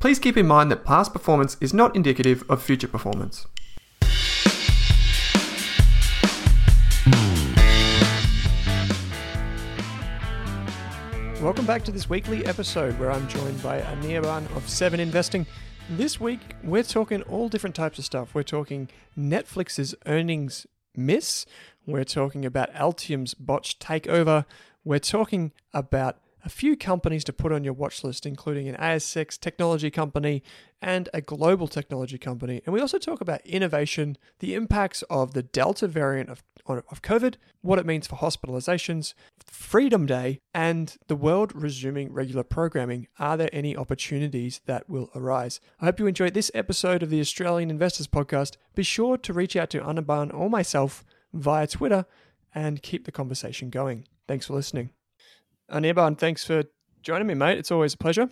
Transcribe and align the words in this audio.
please 0.00 0.18
keep 0.18 0.38
in 0.38 0.46
mind 0.46 0.70
that 0.70 0.82
past 0.82 1.12
performance 1.12 1.58
is 1.60 1.74
not 1.74 1.94
indicative 1.94 2.42
of 2.48 2.62
future 2.62 2.88
performance. 2.88 3.46
Welcome 11.42 11.66
back 11.66 11.84
to 11.84 11.92
this 11.92 12.08
weekly 12.08 12.44
episode 12.46 12.98
where 12.98 13.10
I'm 13.12 13.28
joined 13.28 13.62
by 13.62 13.82
Anirban 13.82 14.44
of 14.56 14.66
Seven 14.68 15.00
Investing. 15.00 15.46
This 15.90 16.18
week, 16.18 16.40
we're 16.64 16.82
talking 16.82 17.20
all 17.22 17.50
different 17.50 17.76
types 17.76 17.98
of 17.98 18.04
stuff. 18.06 18.34
We're 18.34 18.42
talking 18.42 18.88
Netflix's 19.18 19.94
earnings 20.06 20.66
miss. 20.96 21.44
We're 21.86 22.04
talking 22.04 22.46
about 22.46 22.72
Altium's 22.72 23.34
botched 23.34 23.80
takeover. 23.82 24.46
We're 24.82 24.98
talking 24.98 25.52
about 25.74 26.18
a 26.44 26.48
few 26.48 26.76
companies 26.76 27.24
to 27.24 27.32
put 27.32 27.52
on 27.52 27.64
your 27.64 27.72
watch 27.72 28.02
list, 28.04 28.26
including 28.26 28.68
an 28.68 28.76
ASX 28.76 29.38
technology 29.38 29.90
company 29.90 30.42
and 30.82 31.08
a 31.12 31.20
global 31.20 31.68
technology 31.68 32.18
company. 32.18 32.62
And 32.64 32.72
we 32.72 32.80
also 32.80 32.98
talk 32.98 33.20
about 33.20 33.44
innovation, 33.44 34.16
the 34.38 34.54
impacts 34.54 35.02
of 35.10 35.34
the 35.34 35.42
Delta 35.42 35.86
variant 35.86 36.30
of, 36.30 36.42
of 36.66 37.02
COVID, 37.02 37.34
what 37.60 37.78
it 37.78 37.86
means 37.86 38.06
for 38.06 38.16
hospitalizations, 38.16 39.14
Freedom 39.44 40.06
Day, 40.06 40.40
and 40.54 40.96
the 41.08 41.16
world 41.16 41.52
resuming 41.54 42.12
regular 42.12 42.42
programming. 42.42 43.08
Are 43.18 43.36
there 43.36 43.50
any 43.52 43.76
opportunities 43.76 44.60
that 44.66 44.88
will 44.88 45.10
arise? 45.14 45.60
I 45.80 45.86
hope 45.86 45.98
you 45.98 46.06
enjoyed 46.06 46.34
this 46.34 46.50
episode 46.54 47.02
of 47.02 47.10
the 47.10 47.20
Australian 47.20 47.70
Investors 47.70 48.06
Podcast. 48.06 48.56
Be 48.74 48.82
sure 48.82 49.16
to 49.18 49.32
reach 49.32 49.56
out 49.56 49.70
to 49.70 49.80
Anirban 49.80 50.32
or 50.32 50.48
myself 50.48 51.04
via 51.32 51.66
Twitter 51.66 52.06
and 52.54 52.82
keep 52.82 53.04
the 53.04 53.12
conversation 53.12 53.70
going. 53.70 54.06
Thanks 54.26 54.46
for 54.46 54.54
listening. 54.54 54.90
Anirban, 55.70 56.18
thanks 56.18 56.44
for 56.44 56.64
joining 57.02 57.26
me, 57.26 57.34
mate. 57.34 57.58
It's 57.58 57.70
always 57.70 57.94
a 57.94 57.98
pleasure. 57.98 58.28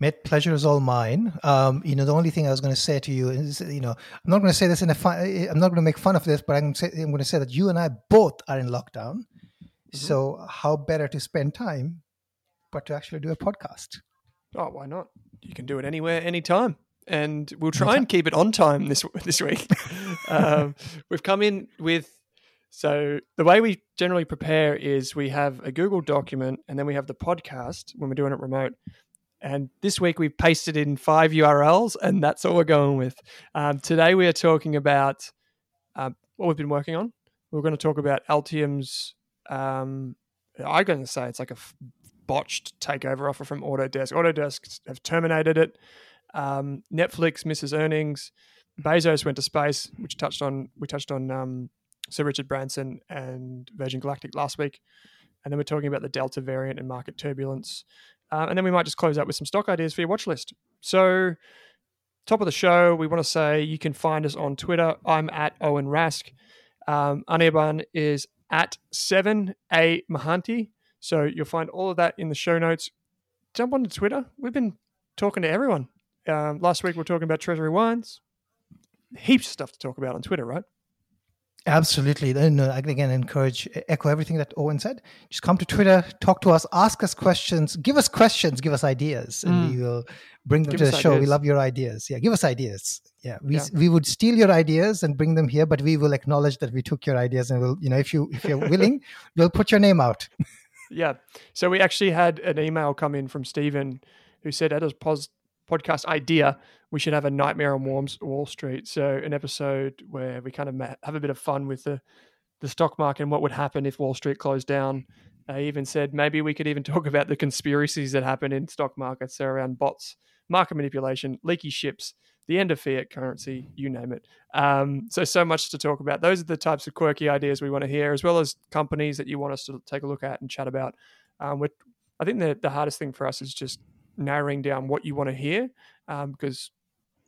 Mate, 0.00 0.24
pleasure 0.24 0.52
is 0.52 0.64
all 0.66 0.80
mine. 0.80 1.32
Um, 1.42 1.80
you 1.84 1.94
know, 1.94 2.04
the 2.04 2.14
only 2.14 2.30
thing 2.30 2.46
I 2.46 2.50
was 2.50 2.60
going 2.60 2.74
to 2.74 2.80
say 2.80 2.98
to 3.00 3.12
you 3.12 3.30
is, 3.30 3.60
you 3.60 3.80
know, 3.80 3.90
I'm 3.92 4.30
not 4.30 4.38
going 4.38 4.50
to 4.50 4.56
say 4.56 4.66
this 4.66 4.82
in 4.82 4.90
a 4.90 4.94
fun, 4.94 5.18
I'm 5.20 5.58
not 5.58 5.68
going 5.68 5.76
to 5.76 5.82
make 5.82 5.98
fun 5.98 6.16
of 6.16 6.24
this, 6.24 6.42
but 6.42 6.56
I'm 6.56 6.62
going, 6.62 6.74
to 6.74 6.78
say, 6.80 7.02
I'm 7.02 7.10
going 7.10 7.18
to 7.18 7.24
say 7.24 7.38
that 7.38 7.50
you 7.50 7.68
and 7.68 7.78
I 7.78 7.90
both 8.10 8.40
are 8.48 8.58
in 8.58 8.68
lockdown. 8.68 9.24
Mm-hmm. 9.24 9.96
So 9.96 10.44
how 10.48 10.76
better 10.76 11.06
to 11.08 11.20
spend 11.20 11.54
time, 11.54 12.02
but 12.72 12.86
to 12.86 12.94
actually 12.94 13.20
do 13.20 13.30
a 13.30 13.36
podcast? 13.36 14.00
Oh, 14.56 14.70
why 14.70 14.86
not? 14.86 15.08
You 15.40 15.54
can 15.54 15.66
do 15.66 15.78
it 15.78 15.84
anywhere, 15.84 16.20
anytime 16.22 16.76
and 17.08 17.52
we'll 17.58 17.72
try 17.72 17.96
and 17.96 18.08
keep 18.08 18.28
it 18.28 18.32
on 18.32 18.52
time 18.52 18.86
this 18.86 19.04
this 19.24 19.40
week. 19.42 19.66
um, 20.28 20.74
we've 21.10 21.22
come 21.22 21.42
in 21.42 21.66
with 21.80 22.08
so 22.74 23.20
the 23.36 23.44
way 23.44 23.60
we 23.60 23.82
generally 23.98 24.24
prepare 24.24 24.74
is 24.74 25.14
we 25.14 25.28
have 25.28 25.60
a 25.60 25.70
Google 25.70 26.00
document 26.00 26.60
and 26.66 26.78
then 26.78 26.86
we 26.86 26.94
have 26.94 27.06
the 27.06 27.14
podcast 27.14 27.92
when 27.96 28.08
we're 28.08 28.14
doing 28.14 28.32
it 28.32 28.40
remote. 28.40 28.72
And 29.42 29.68
this 29.82 30.00
week 30.00 30.18
we've 30.18 30.36
pasted 30.36 30.78
in 30.78 30.96
five 30.96 31.32
URLs 31.32 31.96
and 32.00 32.24
that's 32.24 32.46
all 32.46 32.56
we're 32.56 32.64
going 32.64 32.96
with. 32.96 33.14
Um, 33.54 33.78
today 33.78 34.14
we 34.14 34.26
are 34.26 34.32
talking 34.32 34.74
about 34.74 35.30
uh, 35.96 36.10
what 36.36 36.46
we've 36.46 36.56
been 36.56 36.70
working 36.70 36.96
on. 36.96 37.12
We're 37.50 37.60
going 37.60 37.76
to 37.76 37.76
talk 37.76 37.98
about 37.98 38.22
Altium's. 38.30 39.16
Um, 39.50 40.16
I'm 40.64 40.84
going 40.84 41.00
to 41.00 41.06
say 41.06 41.28
it's 41.28 41.40
like 41.40 41.50
a 41.50 41.54
f- 41.54 41.74
botched 42.26 42.80
takeover 42.80 43.28
offer 43.28 43.44
from 43.44 43.60
Autodesk. 43.60 44.12
Autodesk 44.12 44.80
have 44.86 45.02
terminated 45.02 45.58
it. 45.58 45.76
Um, 46.32 46.84
Netflix 46.90 47.44
misses 47.44 47.74
earnings. 47.74 48.32
Bezos 48.80 49.26
went 49.26 49.36
to 49.36 49.42
space, 49.42 49.90
which 49.98 50.16
touched 50.16 50.40
on 50.40 50.70
we 50.78 50.86
touched 50.86 51.12
on 51.12 51.30
um, 51.30 51.68
Sir 52.12 52.24
Richard 52.24 52.48
Branson 52.48 53.00
and 53.08 53.70
Virgin 53.74 54.00
Galactic 54.00 54.34
last 54.34 54.58
week. 54.58 54.80
And 55.44 55.50
then 55.50 55.58
we're 55.58 55.64
talking 55.64 55.88
about 55.88 56.02
the 56.02 56.08
Delta 56.08 56.40
variant 56.40 56.78
and 56.78 56.86
market 56.86 57.16
turbulence. 57.18 57.84
Uh, 58.30 58.46
and 58.48 58.56
then 58.56 58.64
we 58.64 58.70
might 58.70 58.84
just 58.84 58.96
close 58.96 59.18
out 59.18 59.26
with 59.26 59.36
some 59.36 59.46
stock 59.46 59.68
ideas 59.68 59.92
for 59.92 60.00
your 60.00 60.08
watch 60.08 60.26
list. 60.26 60.54
So, 60.80 61.34
top 62.26 62.40
of 62.40 62.46
the 62.46 62.52
show, 62.52 62.94
we 62.94 63.06
want 63.06 63.22
to 63.22 63.28
say 63.28 63.62
you 63.62 63.78
can 63.78 63.92
find 63.92 64.24
us 64.24 64.36
on 64.36 64.56
Twitter. 64.56 64.94
I'm 65.04 65.28
at 65.30 65.54
Owen 65.60 65.86
Rask. 65.86 66.30
Um, 66.88 67.24
Anirban 67.28 67.82
is 67.92 68.26
at 68.50 68.78
7A 68.94 70.02
Mahanti. 70.10 70.70
So, 71.00 71.24
you'll 71.24 71.44
find 71.44 71.68
all 71.70 71.90
of 71.90 71.96
that 71.96 72.14
in 72.16 72.28
the 72.28 72.34
show 72.34 72.58
notes. 72.58 72.90
Jump 73.54 73.74
onto 73.74 73.90
Twitter. 73.90 74.26
We've 74.38 74.52
been 74.52 74.78
talking 75.16 75.42
to 75.42 75.50
everyone. 75.50 75.88
Um, 76.26 76.60
last 76.60 76.84
week, 76.84 76.96
we 76.96 77.00
are 77.00 77.04
talking 77.04 77.24
about 77.24 77.40
Treasury 77.40 77.68
Wines. 77.68 78.20
Heaps 79.18 79.46
of 79.46 79.52
stuff 79.52 79.72
to 79.72 79.78
talk 79.78 79.98
about 79.98 80.14
on 80.14 80.22
Twitter, 80.22 80.46
right? 80.46 80.62
Absolutely. 81.66 82.32
No, 82.32 82.70
I 82.70 82.78
again 82.78 83.10
encourage 83.10 83.68
echo 83.88 84.08
everything 84.08 84.36
that 84.38 84.52
Owen 84.56 84.78
said. 84.80 85.00
Just 85.30 85.42
come 85.42 85.56
to 85.58 85.64
Twitter, 85.64 86.04
talk 86.20 86.40
to 86.40 86.50
us, 86.50 86.66
ask 86.72 87.02
us 87.04 87.14
questions, 87.14 87.76
give 87.76 87.96
us 87.96 88.08
questions, 88.08 88.60
give 88.60 88.72
us 88.72 88.82
ideas, 88.82 89.44
and 89.44 89.54
mm. 89.54 89.70
we 89.70 89.82
will 89.82 90.04
bring 90.44 90.64
them 90.64 90.72
give 90.72 90.80
to 90.80 90.86
the 90.86 90.96
show. 90.96 91.12
Ideas. 91.12 91.20
We 91.20 91.26
love 91.26 91.44
your 91.44 91.58
ideas. 91.58 92.10
Yeah, 92.10 92.18
give 92.18 92.32
us 92.32 92.42
ideas. 92.42 93.00
Yeah, 93.22 93.38
we 93.42 93.56
yeah. 93.56 93.66
we 93.74 93.88
would 93.88 94.06
steal 94.06 94.34
your 94.34 94.50
ideas 94.50 95.04
and 95.04 95.16
bring 95.16 95.36
them 95.36 95.46
here, 95.46 95.64
but 95.64 95.82
we 95.82 95.96
will 95.96 96.12
acknowledge 96.12 96.58
that 96.58 96.72
we 96.72 96.82
took 96.82 97.06
your 97.06 97.16
ideas, 97.16 97.50
and 97.50 97.60
we'll 97.60 97.76
you 97.80 97.90
know 97.90 97.98
if 97.98 98.12
you 98.12 98.28
if 98.32 98.44
you're 98.44 98.58
willing, 98.58 99.00
we'll 99.36 99.50
put 99.50 99.70
your 99.70 99.80
name 99.80 100.00
out. 100.00 100.28
yeah. 100.90 101.14
So 101.52 101.70
we 101.70 101.78
actually 101.78 102.10
had 102.10 102.40
an 102.40 102.58
email 102.58 102.92
come 102.92 103.14
in 103.14 103.28
from 103.28 103.44
Stephen 103.44 104.00
who 104.42 104.50
said, 104.50 104.72
"At 104.72 104.82
a 104.82 104.90
pos- 104.90 105.28
podcast 105.72 106.04
idea, 106.06 106.58
we 106.90 107.00
should 107.00 107.12
have 107.12 107.24
a 107.24 107.30
Nightmare 107.30 107.74
on 107.74 107.84
Wall 108.20 108.46
Street. 108.46 108.86
So 108.86 109.20
an 109.24 109.32
episode 109.32 110.02
where 110.10 110.40
we 110.42 110.50
kind 110.50 110.68
of 110.68 110.96
have 111.02 111.14
a 111.14 111.20
bit 111.20 111.30
of 111.30 111.38
fun 111.38 111.66
with 111.66 111.84
the 111.84 112.00
the 112.60 112.68
stock 112.68 112.96
market 112.96 113.24
and 113.24 113.30
what 113.30 113.42
would 113.42 113.50
happen 113.50 113.86
if 113.86 113.98
Wall 113.98 114.14
Street 114.14 114.38
closed 114.38 114.68
down. 114.68 115.04
I 115.48 115.62
even 115.62 115.84
said 115.84 116.14
maybe 116.14 116.42
we 116.42 116.54
could 116.54 116.68
even 116.68 116.82
talk 116.84 117.06
about 117.06 117.26
the 117.26 117.36
conspiracies 117.36 118.12
that 118.12 118.22
happen 118.22 118.52
in 118.52 118.68
stock 118.68 118.96
markets 118.96 119.36
so 119.36 119.46
around 119.46 119.78
bots, 119.78 120.16
market 120.48 120.76
manipulation, 120.76 121.38
leaky 121.42 121.70
ships, 121.70 122.14
the 122.46 122.58
end 122.58 122.70
of 122.70 122.78
fiat 122.78 123.10
currency, 123.10 123.68
you 123.74 123.90
name 123.90 124.12
it. 124.12 124.26
Um, 124.54 125.08
so, 125.10 125.24
so 125.24 125.44
much 125.44 125.70
to 125.70 125.78
talk 125.78 126.00
about. 126.00 126.20
Those 126.20 126.40
are 126.40 126.44
the 126.44 126.56
types 126.56 126.86
of 126.86 126.94
quirky 126.94 127.28
ideas 127.28 127.62
we 127.62 127.70
want 127.70 127.82
to 127.82 127.88
hear, 127.88 128.12
as 128.12 128.22
well 128.22 128.38
as 128.38 128.56
companies 128.70 129.16
that 129.16 129.26
you 129.26 129.38
want 129.38 129.52
us 129.52 129.64
to 129.64 129.82
take 129.86 130.02
a 130.02 130.06
look 130.06 130.22
at 130.22 130.40
and 130.40 130.50
chat 130.50 130.68
about. 130.68 130.94
Um, 131.40 131.62
I 132.20 132.24
think 132.24 132.38
the, 132.38 132.56
the 132.60 132.70
hardest 132.70 132.98
thing 132.98 133.12
for 133.12 133.26
us 133.26 133.42
is 133.42 133.52
just 133.52 133.80
narrowing 134.16 134.62
down 134.62 134.88
what 134.88 135.04
you 135.04 135.14
want 135.14 135.30
to 135.30 135.34
hear 135.34 135.68
um, 136.08 136.32
because 136.32 136.70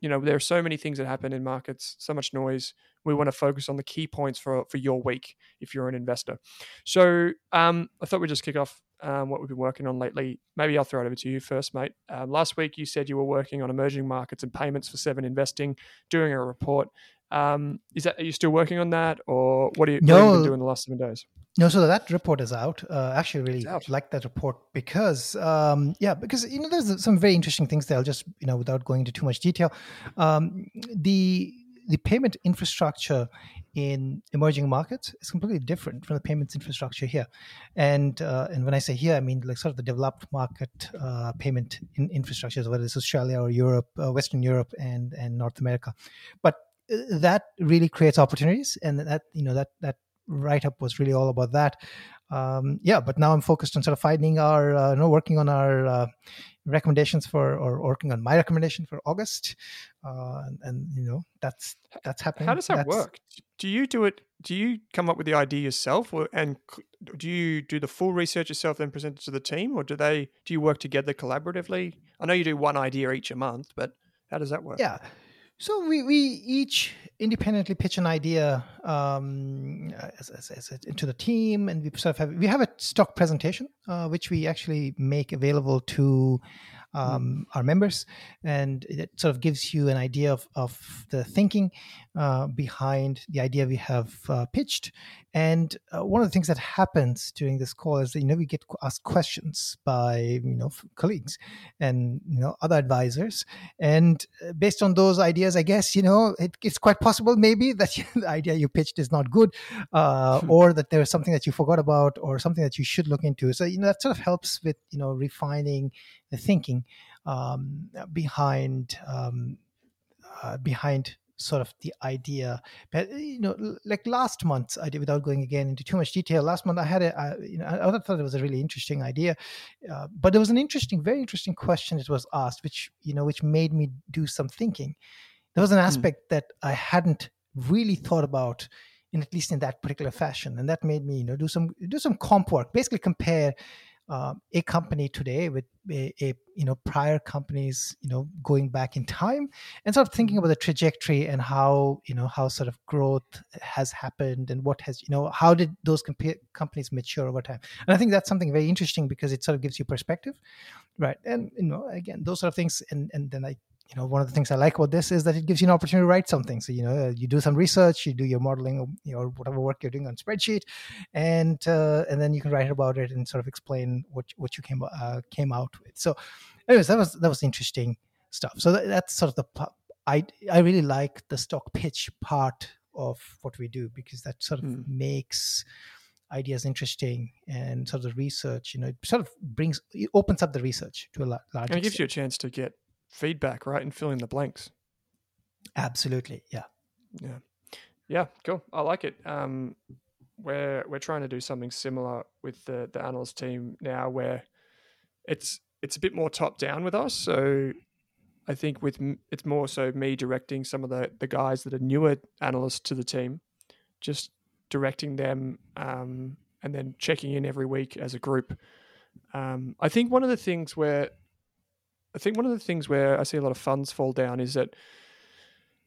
you 0.01 0.09
know 0.09 0.19
there 0.19 0.35
are 0.35 0.39
so 0.39 0.61
many 0.61 0.77
things 0.77 0.97
that 0.97 1.07
happen 1.07 1.33
in 1.33 1.43
markets 1.43 1.95
so 1.99 2.13
much 2.13 2.33
noise. 2.33 2.73
We 3.03 3.13
want 3.13 3.27
to 3.27 3.31
focus 3.31 3.69
on 3.69 3.75
the 3.75 3.83
key 3.83 4.07
points 4.07 4.39
for 4.39 4.65
for 4.69 4.77
your 4.77 5.01
week 5.01 5.35
if 5.61 5.73
you're 5.73 5.89
an 5.89 5.95
investor. 5.95 6.39
So 6.83 7.31
um, 7.51 7.89
i 8.01 8.05
thought 8.05 8.21
we'd 8.21 8.27
just 8.27 8.43
kick 8.43 8.55
off 8.55 8.81
um, 9.01 9.29
what 9.29 9.39
we've 9.39 9.49
been 9.49 9.57
working 9.57 9.87
on 9.87 9.99
lately. 9.99 10.39
Maybe 10.57 10.77
i'll 10.77 10.83
throw 10.83 11.01
it 11.01 11.05
over 11.05 11.15
to 11.15 11.29
you 11.29 11.39
first 11.39 11.73
mate. 11.73 11.93
Um, 12.09 12.29
last 12.29 12.57
week 12.57 12.77
you 12.77 12.85
said 12.85 13.09
you 13.09 13.17
were 13.17 13.25
working 13.25 13.61
on 13.61 13.69
emerging 13.69 14.07
markets 14.07 14.43
and 14.43 14.53
payments 14.53 14.89
for 14.89 14.97
seven 14.97 15.25
investing 15.25 15.75
doing 16.09 16.31
a 16.31 16.43
report. 16.43 16.89
Um, 17.31 17.79
is 17.95 18.03
that 18.03 18.19
are 18.19 18.23
you 18.23 18.31
still 18.31 18.51
working 18.51 18.77
on 18.77 18.91
that 18.91 19.19
or 19.25 19.71
what 19.75 19.89
are 19.89 19.93
you, 19.93 19.99
no. 20.01 20.13
what 20.13 20.21
have 20.21 20.29
you 20.29 20.37
been 20.37 20.49
doing 20.49 20.59
the 20.59 20.65
last 20.65 20.85
seven 20.85 20.99
days 20.99 21.25
no, 21.57 21.69
so 21.69 21.87
that 21.87 22.09
report 22.09 22.41
is 22.41 22.51
out. 22.51 22.83
Uh, 22.89 23.13
actually, 23.15 23.41
really 23.43 23.65
like 23.87 24.11
that 24.11 24.25
report 24.25 24.57
because, 24.73 25.37
um, 25.37 25.95
yeah, 25.99 26.13
because 26.13 26.51
you 26.51 26.59
know, 26.59 26.67
there's 26.67 27.01
some 27.01 27.17
very 27.17 27.33
interesting 27.33 27.65
things 27.65 27.85
there. 27.85 27.97
I'll 27.97 28.03
just, 28.03 28.25
you 28.39 28.47
know, 28.47 28.57
without 28.57 28.83
going 28.83 29.01
into 29.01 29.13
too 29.13 29.25
much 29.25 29.39
detail, 29.39 29.71
um, 30.17 30.67
the 30.93 31.53
the 31.87 31.97
payment 31.97 32.35
infrastructure 32.43 33.29
in 33.75 34.21
emerging 34.33 34.67
markets 34.67 35.13
is 35.21 35.29
completely 35.29 35.59
different 35.59 36.05
from 36.05 36.15
the 36.15 36.21
payments 36.21 36.55
infrastructure 36.55 37.05
here. 37.05 37.27
And 37.75 38.21
uh, 38.21 38.47
and 38.51 38.65
when 38.65 38.73
I 38.73 38.79
say 38.79 38.93
here, 38.93 39.15
I 39.15 39.21
mean 39.21 39.41
like 39.45 39.57
sort 39.57 39.71
of 39.71 39.77
the 39.77 39.83
developed 39.83 40.25
market 40.33 40.89
uh, 40.99 41.31
payment 41.39 41.79
in 41.95 42.09
infrastructures, 42.09 42.69
whether 42.69 42.83
it's 42.83 42.97
Australia 42.97 43.39
or 43.39 43.49
Europe, 43.49 43.87
uh, 44.01 44.11
Western 44.11 44.43
Europe, 44.43 44.73
and 44.79 45.13
and 45.13 45.37
North 45.37 45.59
America. 45.59 45.93
But 46.41 46.55
uh, 46.91 47.19
that 47.19 47.43
really 47.59 47.87
creates 47.87 48.17
opportunities, 48.17 48.77
and 48.83 48.99
that 48.99 49.23
you 49.33 49.43
know 49.43 49.53
that 49.53 49.69
that 49.81 49.97
write 50.27 50.65
up 50.65 50.81
was 50.81 50.99
really 50.99 51.13
all 51.13 51.29
about 51.29 51.51
that. 51.53 51.77
Um, 52.31 52.79
yeah, 52.81 52.99
but 52.99 53.19
now 53.19 53.33
I'm 53.33 53.41
focused 53.41 53.77
on 53.77 53.83
sort 53.83 53.93
of 53.93 53.99
finding 53.99 54.39
our, 54.39 54.75
uh, 54.75 54.89
you 54.91 54.95
know, 54.95 55.09
working 55.09 55.37
on 55.37 55.47
our 55.47 55.85
uh, 55.85 56.07
recommendations 56.65 57.27
for, 57.27 57.55
or 57.55 57.81
working 57.81 58.11
on 58.11 58.23
my 58.23 58.35
recommendation 58.35 58.85
for 58.85 58.99
August, 59.05 59.55
uh, 60.03 60.41
and, 60.47 60.59
and, 60.63 60.87
you 60.95 61.03
know 61.03 61.21
that's 61.39 61.75
that's 62.03 62.23
happening. 62.23 62.47
How 62.47 62.55
does 62.55 62.67
that 62.67 62.77
that's, 62.77 62.87
work? 62.87 63.19
Do 63.59 63.67
you 63.67 63.85
do 63.85 64.05
it? 64.05 64.21
Do 64.41 64.55
you 64.55 64.79
come 64.93 65.09
up 65.09 65.17
with 65.17 65.27
the 65.27 65.35
idea 65.35 65.61
yourself, 65.61 66.13
or 66.13 66.27
and 66.33 66.57
do 67.15 67.29
you 67.29 67.61
do 67.61 67.79
the 67.79 67.87
full 67.87 68.11
research 68.11 68.49
yourself, 68.49 68.77
then 68.77 68.89
present 68.89 69.19
it 69.19 69.25
to 69.25 69.31
the 69.31 69.39
team, 69.39 69.75
or 69.75 69.83
do 69.83 69.95
they 69.95 70.29
do 70.45 70.53
you 70.53 70.61
work 70.61 70.79
together 70.79 71.13
collaboratively? 71.13 71.93
I 72.19 72.25
know 72.25 72.33
you 72.33 72.43
do 72.43 72.57
one 72.57 72.75
idea 72.75 73.11
each 73.11 73.29
a 73.29 73.35
month, 73.35 73.67
but 73.75 73.91
how 74.31 74.39
does 74.39 74.49
that 74.49 74.63
work? 74.63 74.79
Yeah. 74.79 74.97
So 75.57 75.87
we, 75.87 76.03
we 76.03 76.15
each 76.15 76.93
independently 77.17 77.75
pitch 77.75 77.97
an 77.97 78.05
idea 78.05 78.65
um, 78.83 79.93
as, 80.19 80.29
as, 80.29 80.51
as, 80.51 80.79
into 80.85 81.05
the 81.05 81.13
team, 81.13 81.69
and 81.69 81.81
we 81.81 81.89
sort 81.97 82.15
of 82.15 82.17
have 82.17 82.37
we 82.37 82.47
have 82.47 82.59
a 82.59 82.67
stock 82.75 83.15
presentation 83.15 83.69
uh, 83.87 84.09
which 84.09 84.29
we 84.29 84.47
actually 84.47 84.93
make 84.97 85.31
available 85.31 85.79
to 85.79 86.41
um, 86.93 87.45
our 87.55 87.63
members, 87.63 88.05
and 88.43 88.85
it 88.89 89.11
sort 89.15 89.33
of 89.33 89.39
gives 89.39 89.73
you 89.73 89.87
an 89.87 89.95
idea 89.95 90.33
of, 90.33 90.45
of 90.55 91.05
the 91.09 91.23
thinking 91.23 91.71
uh, 92.17 92.47
behind 92.47 93.21
the 93.29 93.39
idea 93.39 93.65
we 93.65 93.77
have 93.77 94.13
uh, 94.27 94.45
pitched. 94.47 94.91
And 95.35 95.75
uh, 95.91 96.05
one 96.05 96.21
of 96.21 96.27
the 96.29 96.31
things 96.31 96.47
that 96.47 96.57
happens 96.57 97.33
during 97.33 97.57
this 97.57 97.73
call 97.73 97.97
is 97.97 98.13
that 98.13 98.21
you 98.21 98.25
know 98.25 98.35
we 98.35 98.45
get 98.45 98.63
asked 98.81 99.03
questions 99.03 99.77
by 99.83 100.39
you 100.41 100.55
know 100.55 100.71
colleagues 100.95 101.37
and 101.77 102.21
you 102.25 102.39
know 102.39 102.55
other 102.61 102.77
advisors, 102.77 103.43
and 103.77 104.25
uh, 104.41 104.53
based 104.53 104.81
on 104.81 104.93
those 104.93 105.19
ideas, 105.19 105.57
I 105.57 105.63
guess 105.63 105.93
you 105.93 106.03
know 106.03 106.37
it, 106.39 106.55
it's 106.63 106.77
quite 106.77 107.01
possible 107.01 107.35
maybe 107.35 107.73
that 107.73 107.89
the 108.15 108.29
idea 108.29 108.53
you 108.53 108.69
pitched 108.69 108.97
is 108.97 109.11
not 109.11 109.29
good, 109.29 109.53
uh, 109.91 110.39
hmm. 110.39 110.49
or 110.49 110.71
that 110.71 110.89
there's 110.89 111.11
something 111.11 111.33
that 111.33 111.45
you 111.45 111.51
forgot 111.51 111.79
about, 111.79 112.17
or 112.21 112.39
something 112.39 112.63
that 112.63 112.77
you 112.77 112.85
should 112.85 113.09
look 113.09 113.25
into. 113.25 113.51
So 113.51 113.65
you 113.65 113.77
know 113.77 113.87
that 113.87 114.01
sort 114.01 114.17
of 114.17 114.23
helps 114.23 114.63
with 114.63 114.77
you 114.91 114.99
know 114.99 115.11
refining 115.11 115.91
the 116.31 116.37
thinking 116.37 116.85
um, 117.25 117.89
behind 118.13 118.97
um, 119.05 119.57
uh, 120.41 120.55
behind 120.55 121.17
sort 121.37 121.61
of 121.61 121.73
the 121.81 121.93
idea. 122.03 122.61
But 122.91 123.11
you 123.11 123.39
know, 123.39 123.77
like 123.85 124.05
last 124.05 124.45
month, 124.45 124.77
I 124.81 124.89
did 124.89 124.99
without 124.99 125.23
going 125.23 125.41
again 125.41 125.69
into 125.69 125.83
too 125.83 125.97
much 125.97 126.11
detail. 126.11 126.43
Last 126.43 126.65
month, 126.65 126.79
I 126.79 126.83
had 126.83 127.03
a, 127.03 127.17
I, 127.19 127.35
you 127.37 127.57
know, 127.57 127.65
I 127.65 127.99
thought 127.99 128.19
it 128.19 128.23
was 128.23 128.35
a 128.35 128.41
really 128.41 128.61
interesting 128.61 129.03
idea, 129.03 129.35
uh, 129.91 130.07
but 130.19 130.33
there 130.33 130.39
was 130.39 130.49
an 130.49 130.57
interesting, 130.57 131.03
very 131.03 131.19
interesting 131.19 131.55
question 131.55 131.97
that 131.97 132.09
was 132.09 132.25
asked, 132.33 132.63
which 132.63 132.91
you 133.01 133.13
know, 133.13 133.25
which 133.25 133.43
made 133.43 133.73
me 133.73 133.91
do 134.11 134.27
some 134.27 134.49
thinking. 134.49 134.95
There 135.53 135.61
was 135.61 135.71
an 135.71 135.79
hmm. 135.79 135.85
aspect 135.85 136.25
mm. 136.25 136.29
that 136.29 136.45
I 136.61 136.71
hadn't 136.71 137.29
really 137.55 137.95
thought 137.95 138.23
about. 138.23 138.67
In 139.13 139.21
at 139.21 139.33
least 139.33 139.53
in 139.53 139.59
that 139.59 139.81
particular 139.81 140.11
fashion, 140.11 140.59
and 140.59 140.67
that 140.67 140.83
made 140.83 141.05
me, 141.05 141.19
you 141.19 141.23
know, 141.23 141.37
do 141.37 141.47
some 141.47 141.69
do 141.87 141.99
some 141.99 142.17
comp 142.17 142.51
work. 142.51 142.73
Basically, 142.73 142.97
compare 142.97 143.53
um, 144.07 144.41
a 144.53 144.61
company 144.61 145.09
today 145.09 145.49
with 145.49 145.65
a, 145.91 146.13
a, 146.21 146.33
you 146.55 146.63
know 146.63 146.75
prior 146.85 147.19
companies 147.19 147.95
you 148.01 148.09
know 148.09 148.27
going 148.43 148.69
back 148.69 148.95
in 148.95 149.05
time 149.05 149.49
and 149.83 149.95
sort 149.95 150.07
of 150.07 150.13
thinking 150.13 150.37
about 150.37 150.47
the 150.47 150.55
trajectory 150.55 151.27
and 151.27 151.41
how 151.41 152.01
you 152.05 152.13
know 152.13 152.27
how 152.27 152.47
sort 152.47 152.67
of 152.67 152.77
growth 152.85 153.43
has 153.61 153.91
happened 153.91 154.51
and 154.51 154.63
what 154.63 154.79
has 154.81 155.01
you 155.01 155.09
know 155.09 155.29
how 155.29 155.53
did 155.53 155.75
those 155.83 156.03
compa- 156.03 156.39
companies 156.53 156.91
mature 156.91 157.27
over 157.27 157.41
time. 157.41 157.59
And 157.87 157.93
i 157.93 157.97
think 157.97 158.11
that's 158.11 158.29
something 158.29 158.51
very 158.51 158.69
interesting 158.69 159.07
because 159.07 159.31
it 159.31 159.43
sort 159.43 159.55
of 159.55 159.61
gives 159.61 159.79
you 159.79 159.85
perspective 159.85 160.35
right? 160.97 161.17
And 161.25 161.51
you 161.57 161.63
know 161.63 161.87
again 161.89 162.23
those 162.23 162.39
sort 162.39 162.49
of 162.49 162.55
things 162.55 162.81
and 162.91 163.09
and 163.13 163.31
then 163.31 163.45
i 163.45 163.55
you 163.89 163.95
know 163.95 164.05
one 164.05 164.21
of 164.21 164.27
the 164.27 164.33
things 164.33 164.51
i 164.51 164.55
like 164.55 164.75
about 164.75 164.91
this 164.91 165.11
is 165.11 165.23
that 165.23 165.35
it 165.35 165.45
gives 165.45 165.61
you 165.61 165.67
an 165.67 165.71
opportunity 165.71 166.03
to 166.03 166.07
write 166.07 166.27
something 166.27 166.59
so 166.59 166.71
you 166.71 166.83
know 166.83 167.13
you 167.15 167.27
do 167.27 167.39
some 167.39 167.55
research 167.55 168.05
you 168.05 168.13
do 168.13 168.25
your 168.25 168.39
modeling 168.39 168.79
or 168.79 168.87
you 169.03 169.13
know 169.13 169.33
whatever 169.37 169.59
work 169.59 169.81
you're 169.83 169.91
doing 169.91 170.07
on 170.07 170.15
spreadsheet 170.15 170.61
and 171.13 171.67
uh, 171.67 172.03
and 172.09 172.19
then 172.19 172.33
you 172.33 172.41
can 172.41 172.51
write 172.51 172.69
about 172.71 172.97
it 172.97 173.11
and 173.11 173.27
sort 173.27 173.39
of 173.39 173.47
explain 173.47 174.03
what 174.09 174.25
what 174.37 174.57
you 174.57 174.63
came 174.63 174.81
uh, 174.83 175.21
came 175.31 175.51
out 175.51 175.73
with 175.83 175.91
so 175.95 176.15
anyways 176.67 176.87
that 176.87 176.97
was 176.97 177.13
that 177.13 177.29
was 177.29 177.43
interesting 177.43 177.95
stuff 178.31 178.53
so 178.57 178.71
that, 178.71 178.87
that's 178.87 179.13
sort 179.13 179.29
of 179.29 179.35
the 179.35 179.67
i 180.07 180.25
i 180.51 180.59
really 180.59 180.81
like 180.81 181.27
the 181.29 181.37
stock 181.37 181.71
pitch 181.73 182.09
part 182.21 182.69
of 182.95 183.19
what 183.41 183.57
we 183.59 183.67
do 183.67 183.89
because 183.93 184.21
that 184.21 184.41
sort 184.41 184.59
of 184.61 184.65
mm. 184.65 184.83
makes 184.87 185.65
ideas 186.31 186.65
interesting 186.65 187.31
and 187.47 187.87
sort 187.87 188.03
of 188.03 188.11
the 188.11 188.15
research 188.15 188.73
you 188.73 188.81
know 188.81 188.87
it 188.87 188.95
sort 189.03 189.21
of 189.21 189.29
brings 189.41 189.79
it 189.91 190.09
opens 190.13 190.41
up 190.41 190.53
the 190.53 190.61
research 190.61 191.09
to 191.13 191.23
a 191.23 191.25
large 191.25 191.41
and 191.53 191.71
it 191.71 191.83
gives 191.83 191.87
extent. 191.87 191.99
you 191.99 192.05
a 192.05 192.07
chance 192.07 192.37
to 192.37 192.49
get 192.49 192.73
feedback, 193.15 193.65
right? 193.65 193.81
And 193.81 193.93
fill 193.93 194.11
in 194.11 194.17
the 194.17 194.27
blanks. 194.27 194.69
Absolutely. 195.75 196.43
Yeah. 196.51 196.63
Yeah. 197.21 197.39
Yeah. 198.07 198.25
Cool. 198.43 198.61
I 198.73 198.81
like 198.81 199.03
it. 199.03 199.15
Um, 199.25 199.75
we're 200.37 200.83
we're 200.87 200.99
trying 200.99 201.21
to 201.21 201.27
do 201.27 201.39
something 201.39 201.71
similar 201.71 202.23
with 202.43 202.63
the 202.65 202.89
the 202.91 203.03
analyst 203.03 203.37
team 203.37 203.77
now, 203.81 204.09
where 204.09 204.43
it's 205.27 205.61
it's 205.81 205.95
a 205.95 205.99
bit 205.99 206.13
more 206.13 206.29
top 206.29 206.57
down 206.57 206.83
with 206.83 206.93
us. 206.93 207.13
So 207.13 207.71
I 208.47 208.53
think 208.53 208.81
with 208.81 208.99
it's 209.31 209.45
more 209.45 209.67
so 209.67 209.91
me 209.93 210.15
directing 210.15 210.65
some 210.65 210.83
of 210.83 210.89
the 210.89 211.09
the 211.19 211.27
guys 211.27 211.63
that 211.63 211.73
are 211.73 211.79
newer 211.79 212.17
analysts 212.41 212.81
to 212.81 212.95
the 212.95 213.03
team, 213.03 213.39
just 214.01 214.31
directing 214.69 215.15
them 215.15 215.57
um, 215.77 216.35
and 216.61 216.75
then 216.75 216.95
checking 216.99 217.33
in 217.33 217.45
every 217.45 217.65
week 217.65 217.95
as 217.95 218.13
a 218.13 218.19
group. 218.19 218.57
Um, 219.33 219.75
I 219.79 219.87
think 219.87 220.11
one 220.11 220.23
of 220.23 220.29
the 220.29 220.37
things 220.37 220.75
where 220.75 221.11
I 222.15 222.17
think 222.17 222.37
one 222.37 222.45
of 222.45 222.51
the 222.51 222.59
things 222.59 222.87
where 222.87 223.19
I 223.19 223.23
see 223.23 223.37
a 223.37 223.41
lot 223.41 223.51
of 223.51 223.57
funds 223.57 223.91
fall 223.91 224.13
down 224.13 224.39
is 224.39 224.53
that 224.53 224.75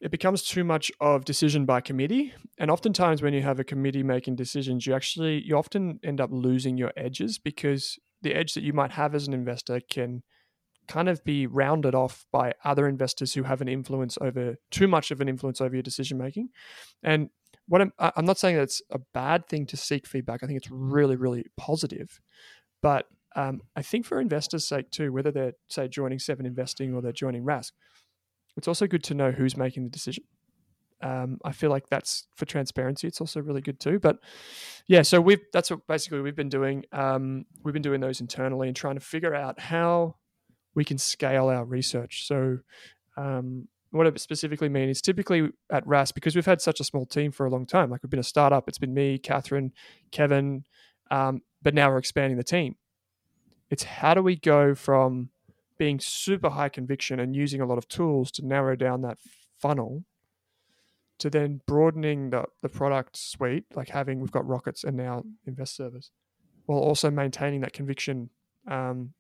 it 0.01 0.11
becomes 0.11 0.43
too 0.43 0.63
much 0.63 0.93
of 1.01 1.25
decision 1.25 1.65
by 1.65 1.81
committee. 1.81 2.33
And 2.59 2.71
oftentimes 2.71 3.23
when 3.23 3.35
you 3.35 3.43
have 3.43 3.59
a 3.59 3.65
committee 3.65 4.03
making 4.03 4.37
decisions 4.37 4.87
you 4.87 4.95
actually 4.95 5.43
you 5.43 5.57
often 5.57 5.99
end 6.05 6.21
up 6.21 6.31
losing 6.31 6.77
your 6.77 6.93
edges 6.97 7.39
because 7.39 7.99
the 8.23 8.35
edge 8.35 8.55
that 8.55 8.63
you 8.63 8.73
might 8.73 8.93
have 8.93 9.15
as 9.15 9.27
an 9.27 9.33
investor 9.33 9.81
can 9.91 10.23
kind 10.87 11.09
of 11.09 11.23
be 11.25 11.47
rounded 11.47 11.95
off 11.95 12.27
by 12.33 12.53
other 12.65 12.87
investors 12.89 13.35
who 13.35 13.43
have 13.43 13.61
an 13.61 13.69
influence 13.69 14.17
over 14.21 14.57
too 14.71 14.89
much 14.89 15.11
of 15.11 15.21
an 15.21 15.29
influence 15.29 15.61
over 15.61 15.75
your 15.75 15.83
decision 15.83 16.19
making 16.19 16.49
and 17.03 17.31
what 17.67 17.83
I'm, 17.83 17.93
I'm 17.99 18.25
not 18.25 18.39
saying 18.39 18.57
that 18.57 18.63
it's 18.63 18.83
a 18.91 18.99
bad 19.13 19.47
thing 19.47 19.67
to 19.67 19.77
seek 19.77 20.07
feedback. 20.07 20.43
I 20.43 20.47
think 20.47 20.57
it's 20.57 20.71
really 20.71 21.17
really 21.17 21.45
positive. 21.57 22.21
But 22.83 23.07
um, 23.39 23.61
I 23.77 23.83
think 23.83 24.05
for 24.05 24.21
investors' 24.21 24.67
sake 24.67 24.91
too, 24.91 25.13
whether 25.13 25.31
they're 25.31 25.53
say 25.69 25.87
joining 25.87 26.19
Seven 26.19 26.45
Investing 26.45 26.93
or 26.93 27.01
they're 27.01 27.13
joining 27.13 27.45
Rask, 27.45 27.71
it's 28.57 28.67
also 28.67 28.89
good 28.89 29.05
to 29.05 29.15
know 29.15 29.31
who's 29.31 29.57
making 29.57 29.85
the 29.85 29.91
decision. 29.91 30.25
Um, 31.01 31.39
I 31.45 31.53
feel 31.53 31.71
like 31.71 31.89
that's 31.89 32.27
for 32.35 32.47
transparency. 32.47 33.07
It's 33.07 33.21
also 33.21 33.41
really 33.41 33.61
good 33.61 33.79
too. 33.79 34.01
But 34.01 34.17
yeah, 34.89 35.03
so 35.03 35.21
we've 35.21 35.39
that's 35.53 35.71
what 35.71 35.87
basically 35.87 36.21
we've 36.21 36.35
been 36.35 36.49
doing. 36.49 36.85
Um, 36.91 37.45
we've 37.63 37.73
been 37.73 37.81
doing 37.83 38.01
those 38.01 38.21
internally 38.21 38.67
and 38.67 38.77
trying 38.77 38.97
to 38.97 39.01
figure 39.01 39.37
out 39.37 39.61
how 39.61 40.17
we 40.75 40.85
can 40.85 40.99
scale 40.99 41.47
our 41.47 41.65
research. 41.65 42.27
So 42.27 42.59
um, 43.17 43.69
what 43.93 44.09
it 44.09 44.21
specifically 44.21 44.69
mean 44.69 44.89
is 44.89 45.01
typically 45.01 45.51
at 45.71 45.87
Rask 45.87 46.15
because 46.15 46.35
we've 46.35 46.45
had 46.45 46.61
such 46.61 46.81
a 46.81 46.85
small 46.85 47.07
team 47.07 47.31
for 47.31 47.47
a 47.47 47.51
long 47.51 47.67
time. 47.67 47.89
Like 47.89 48.03
we've 48.03 48.11
been 48.11 48.19
a 48.19 48.25
startup. 48.25 48.67
It's 48.67 48.79
been 48.79 48.95
me, 48.95 49.17
Catherine, 49.19 49.71
Kevin, 50.11 50.65
um, 51.13 51.43
but 51.63 51.73
now 51.73 51.89
we're 51.89 51.99
expanding 51.99 52.37
the 52.37 52.43
team. 52.43 52.75
It's 53.71 53.85
how 53.85 54.15
do 54.15 54.23
we 54.23 54.37
go 54.37 54.75
from 54.75 55.31
being 55.79 56.01
super 56.01 56.51
high 56.51 56.69
conviction 56.69 57.21
and 57.21 57.37
using 57.37 57.61
a 57.61 57.67
lot 57.67 57.79
of 57.79 57.89
tools 57.89 58.31
to 58.33 58.47
narrow 58.47 58.75
down 58.77 59.03
that 59.03 59.19
funnel 59.59 60.05
to 61.19 61.31
then 61.31 61.61
broadening 61.67 62.31
the, 62.31 62.45
the 62.63 62.69
product 62.69 63.17
suite, 63.17 63.65
like 63.75 63.89
having 63.89 64.21
we've 64.21 64.31
got 64.31 64.47
rockets 64.47 64.85
and 64.85 64.97
now 64.97 65.25
invest 65.47 65.77
servers, 65.77 66.11
while 66.67 66.79
also 66.79 67.11
maintaining 67.11 67.61
that 67.61 67.73
conviction. 67.73 68.31
Um, 68.69 69.15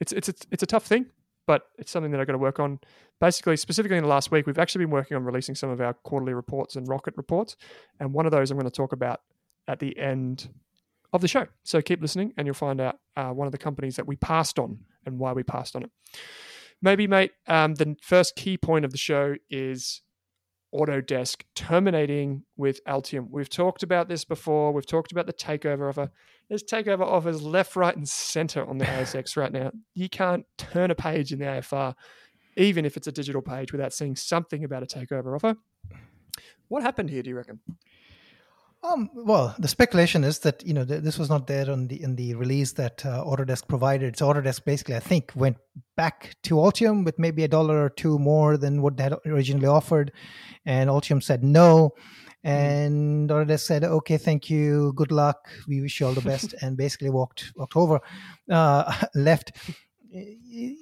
it's, 0.00 0.12
it's 0.12 0.28
it's 0.28 0.46
it's 0.50 0.62
a 0.62 0.66
tough 0.66 0.86
thing, 0.86 1.06
but 1.46 1.64
it's 1.78 1.90
something 1.90 2.12
that 2.12 2.20
I've 2.20 2.26
got 2.26 2.32
to 2.32 2.38
work 2.38 2.58
on. 2.58 2.80
Basically, 3.20 3.56
specifically 3.56 3.98
in 3.98 4.04
the 4.04 4.08
last 4.08 4.30
week, 4.30 4.46
we've 4.46 4.58
actually 4.58 4.84
been 4.84 4.92
working 4.92 5.16
on 5.16 5.24
releasing 5.24 5.54
some 5.54 5.70
of 5.70 5.80
our 5.80 5.92
quarterly 5.92 6.34
reports 6.34 6.76
and 6.76 6.88
rocket 6.88 7.14
reports, 7.16 7.56
and 8.00 8.14
one 8.14 8.26
of 8.26 8.32
those 8.32 8.50
I'm 8.50 8.56
going 8.56 8.70
to 8.70 8.74
talk 8.74 8.92
about 8.92 9.20
at 9.66 9.80
the 9.80 9.98
end 9.98 10.48
of 11.12 11.20
the 11.20 11.28
show. 11.28 11.46
So 11.64 11.80
keep 11.80 12.00
listening 12.00 12.32
and 12.36 12.46
you'll 12.46 12.54
find 12.54 12.80
out 12.80 12.98
uh, 13.16 13.30
one 13.30 13.46
of 13.46 13.52
the 13.52 13.58
companies 13.58 13.96
that 13.96 14.06
we 14.06 14.16
passed 14.16 14.58
on 14.58 14.78
and 15.06 15.18
why 15.18 15.32
we 15.32 15.42
passed 15.42 15.74
on 15.74 15.84
it. 15.84 15.90
Maybe, 16.80 17.06
mate, 17.06 17.32
um, 17.46 17.74
the 17.74 17.96
first 18.02 18.36
key 18.36 18.56
point 18.56 18.84
of 18.84 18.92
the 18.92 18.98
show 18.98 19.34
is 19.50 20.02
Autodesk 20.74 21.42
terminating 21.54 22.44
with 22.56 22.84
Altium. 22.84 23.28
We've 23.30 23.48
talked 23.48 23.82
about 23.82 24.08
this 24.08 24.24
before. 24.24 24.72
We've 24.72 24.86
talked 24.86 25.12
about 25.12 25.26
the 25.26 25.32
takeover 25.32 25.88
offer. 25.88 26.10
There's 26.48 26.62
takeover 26.62 27.02
offers 27.02 27.42
left, 27.42 27.74
right, 27.74 27.96
and 27.96 28.08
center 28.08 28.64
on 28.64 28.78
the 28.78 28.84
ASX 28.86 29.36
right 29.36 29.52
now. 29.52 29.72
You 29.94 30.08
can't 30.08 30.44
turn 30.56 30.90
a 30.90 30.94
page 30.94 31.32
in 31.32 31.38
the 31.38 31.46
AFR, 31.46 31.94
even 32.56 32.84
if 32.84 32.96
it's 32.96 33.06
a 33.06 33.12
digital 33.12 33.42
page, 33.42 33.72
without 33.72 33.92
seeing 33.92 34.14
something 34.14 34.62
about 34.62 34.82
a 34.82 34.86
takeover 34.86 35.34
offer. 35.34 35.56
What 36.68 36.82
happened 36.82 37.10
here, 37.10 37.22
do 37.22 37.30
you 37.30 37.36
reckon? 37.36 37.60
Um, 38.82 39.10
well, 39.12 39.56
the 39.58 39.66
speculation 39.66 40.22
is 40.22 40.38
that 40.40 40.64
you 40.64 40.72
know 40.72 40.84
th- 40.84 41.02
this 41.02 41.18
was 41.18 41.28
not 41.28 41.48
there 41.48 41.70
on 41.70 41.88
the 41.88 42.00
in 42.00 42.14
the 42.14 42.34
release 42.34 42.72
that 42.72 43.04
uh, 43.04 43.24
Autodesk 43.24 43.66
provided. 43.66 44.16
So 44.16 44.28
Autodesk 44.28 44.64
basically, 44.64 44.94
I 44.94 45.00
think, 45.00 45.32
went 45.34 45.56
back 45.96 46.36
to 46.44 46.54
Altium 46.54 47.04
with 47.04 47.18
maybe 47.18 47.42
a 47.42 47.48
dollar 47.48 47.84
or 47.84 47.90
two 47.90 48.18
more 48.20 48.56
than 48.56 48.80
what 48.80 48.96
they 48.96 49.02
had 49.04 49.14
originally 49.26 49.66
offered, 49.66 50.12
and 50.64 50.88
Altium 50.88 51.20
said 51.20 51.42
no, 51.42 51.90
hmm. 52.44 52.48
and 52.48 53.30
Autodesk 53.30 53.60
said, 53.60 53.82
"Okay, 53.82 54.16
thank 54.16 54.48
you, 54.48 54.92
good 54.94 55.10
luck, 55.10 55.48
we 55.66 55.80
wish 55.80 55.98
you 55.98 56.06
all 56.06 56.14
the 56.14 56.20
best," 56.20 56.54
and 56.62 56.76
basically 56.76 57.10
walked 57.10 57.52
walked 57.56 57.76
over, 57.76 58.00
uh, 58.48 59.06
left. 59.16 59.52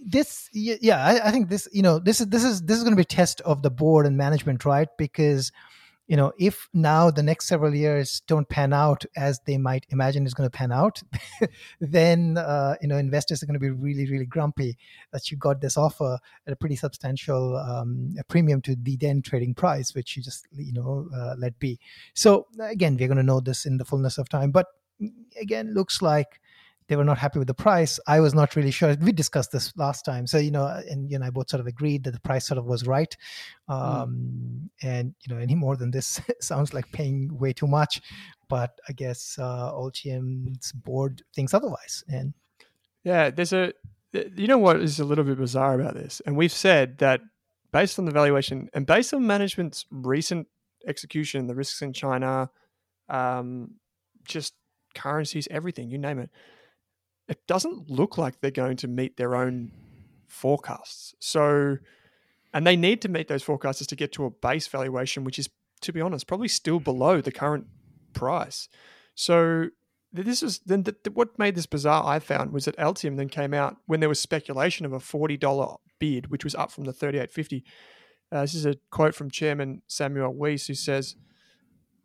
This, 0.06 0.48
yeah, 0.52 1.04
I, 1.04 1.28
I 1.28 1.30
think 1.32 1.48
this, 1.48 1.66
you 1.72 1.82
know, 1.82 1.98
this 1.98 2.20
is 2.20 2.28
this 2.28 2.44
is 2.44 2.60
this 2.62 2.76
is 2.76 2.84
going 2.84 2.92
to 2.92 2.96
be 2.96 3.02
a 3.02 3.16
test 3.16 3.40
of 3.40 3.62
the 3.62 3.70
board 3.70 4.06
and 4.06 4.18
management, 4.18 4.64
right? 4.66 4.88
Because 4.98 5.50
you 6.06 6.16
know, 6.16 6.32
if 6.38 6.68
now 6.72 7.10
the 7.10 7.22
next 7.22 7.46
several 7.46 7.74
years 7.74 8.22
don't 8.26 8.48
pan 8.48 8.72
out 8.72 9.04
as 9.16 9.40
they 9.46 9.58
might 9.58 9.86
imagine 9.90 10.24
is 10.24 10.34
going 10.34 10.48
to 10.48 10.56
pan 10.56 10.70
out, 10.70 11.02
then 11.80 12.38
uh, 12.38 12.76
you 12.80 12.88
know 12.88 12.96
investors 12.96 13.42
are 13.42 13.46
going 13.46 13.58
to 13.58 13.60
be 13.60 13.70
really, 13.70 14.08
really 14.10 14.26
grumpy 14.26 14.76
that 15.12 15.30
you 15.30 15.36
got 15.36 15.60
this 15.60 15.76
offer 15.76 16.18
at 16.46 16.52
a 16.52 16.56
pretty 16.56 16.76
substantial 16.76 17.56
um, 17.56 18.14
premium 18.28 18.60
to 18.62 18.76
the 18.76 18.96
then 18.96 19.20
trading 19.20 19.54
price, 19.54 19.94
which 19.94 20.16
you 20.16 20.22
just 20.22 20.46
you 20.52 20.72
know 20.72 21.08
uh, 21.14 21.34
let 21.38 21.58
be. 21.58 21.78
So 22.14 22.46
again, 22.60 22.96
we're 22.96 23.08
going 23.08 23.16
to 23.16 23.22
know 23.22 23.40
this 23.40 23.66
in 23.66 23.76
the 23.76 23.84
fullness 23.84 24.18
of 24.18 24.28
time, 24.28 24.52
but 24.52 24.66
mm, 25.02 25.10
again, 25.40 25.74
looks 25.74 26.02
like 26.02 26.40
they 26.88 26.96
were 26.96 27.04
not 27.04 27.18
happy 27.18 27.38
with 27.38 27.48
the 27.48 27.54
price. 27.54 27.98
I 28.06 28.20
was 28.20 28.34
not 28.34 28.54
really 28.54 28.70
sure. 28.70 28.96
We 29.00 29.12
discussed 29.12 29.50
this 29.50 29.76
last 29.76 30.04
time, 30.04 30.26
so 30.26 30.38
you 30.38 30.50
know, 30.50 30.66
and 30.66 31.10
you 31.10 31.18
know, 31.18 31.26
I 31.26 31.30
both 31.30 31.50
sort 31.50 31.60
of 31.60 31.66
agreed 31.66 32.04
that 32.04 32.12
the 32.12 32.20
price 32.20 32.46
sort 32.46 32.58
of 32.58 32.66
was 32.66 32.86
right. 32.86 33.14
Hmm. 33.68 33.72
Um, 33.72 34.10
mm. 34.10 34.68
And 34.82 35.14
you 35.22 35.34
know, 35.34 35.40
any 35.40 35.54
more 35.54 35.76
than 35.76 35.90
this 35.90 36.20
sounds 36.40 36.72
like 36.72 36.90
paying 36.92 37.36
way 37.38 37.52
too 37.52 37.66
much. 37.66 38.00
But 38.48 38.78
I 38.88 38.92
guess 38.92 39.36
uh, 39.38 39.72
Altium's 39.72 40.72
board 40.72 41.22
thinks 41.34 41.54
otherwise. 41.54 42.04
And 42.08 42.34
yeah, 43.02 43.30
there's 43.30 43.52
a 43.52 43.72
you 44.12 44.46
know 44.46 44.58
what 44.58 44.80
is 44.80 45.00
a 45.00 45.04
little 45.04 45.24
bit 45.24 45.38
bizarre 45.38 45.78
about 45.78 45.94
this, 45.94 46.22
and 46.24 46.36
we've 46.36 46.52
said 46.52 46.98
that 46.98 47.20
based 47.72 47.98
on 47.98 48.04
the 48.04 48.12
valuation 48.12 48.70
and 48.72 48.86
based 48.86 49.12
on 49.12 49.26
management's 49.26 49.86
recent 49.90 50.46
execution, 50.86 51.48
the 51.48 51.54
risks 51.54 51.82
in 51.82 51.92
China, 51.92 52.48
um, 53.08 53.72
just 54.24 54.54
currencies, 54.94 55.48
everything, 55.50 55.90
you 55.90 55.98
name 55.98 56.20
it 56.20 56.30
it 57.28 57.46
doesn't 57.46 57.90
look 57.90 58.16
like 58.16 58.40
they're 58.40 58.50
going 58.50 58.76
to 58.78 58.88
meet 58.88 59.16
their 59.16 59.34
own 59.34 59.72
forecasts. 60.26 61.14
So, 61.18 61.78
and 62.52 62.66
they 62.66 62.76
need 62.76 63.02
to 63.02 63.08
meet 63.08 63.28
those 63.28 63.42
forecasts 63.42 63.86
to 63.86 63.96
get 63.96 64.12
to 64.12 64.24
a 64.24 64.30
base 64.30 64.66
valuation, 64.66 65.24
which 65.24 65.38
is, 65.38 65.48
to 65.82 65.92
be 65.92 66.00
honest, 66.00 66.26
probably 66.26 66.48
still 66.48 66.80
below 66.80 67.20
the 67.20 67.32
current 67.32 67.66
price. 68.12 68.68
So, 69.14 69.68
this 70.12 70.42
is 70.42 70.60
then 70.64 70.84
the, 70.84 70.96
the, 71.02 71.10
what 71.10 71.38
made 71.38 71.56
this 71.56 71.66
bizarre. 71.66 72.06
I 72.06 72.20
found 72.20 72.52
was 72.52 72.64
that 72.64 72.76
Altium 72.78 73.16
then 73.16 73.28
came 73.28 73.52
out 73.52 73.76
when 73.86 74.00
there 74.00 74.08
was 74.08 74.20
speculation 74.20 74.86
of 74.86 74.92
a 74.92 75.00
forty 75.00 75.36
dollar 75.36 75.76
bid, 75.98 76.30
which 76.30 76.44
was 76.44 76.54
up 76.54 76.70
from 76.70 76.84
the 76.84 76.92
thirty 76.92 77.18
eight 77.18 77.30
fifty. 77.30 77.64
Uh, 78.32 78.40
this 78.42 78.54
is 78.54 78.64
a 78.64 78.76
quote 78.90 79.14
from 79.14 79.30
Chairman 79.30 79.82
Samuel 79.88 80.32
Weiss, 80.32 80.68
who 80.68 80.74
says, 80.74 81.16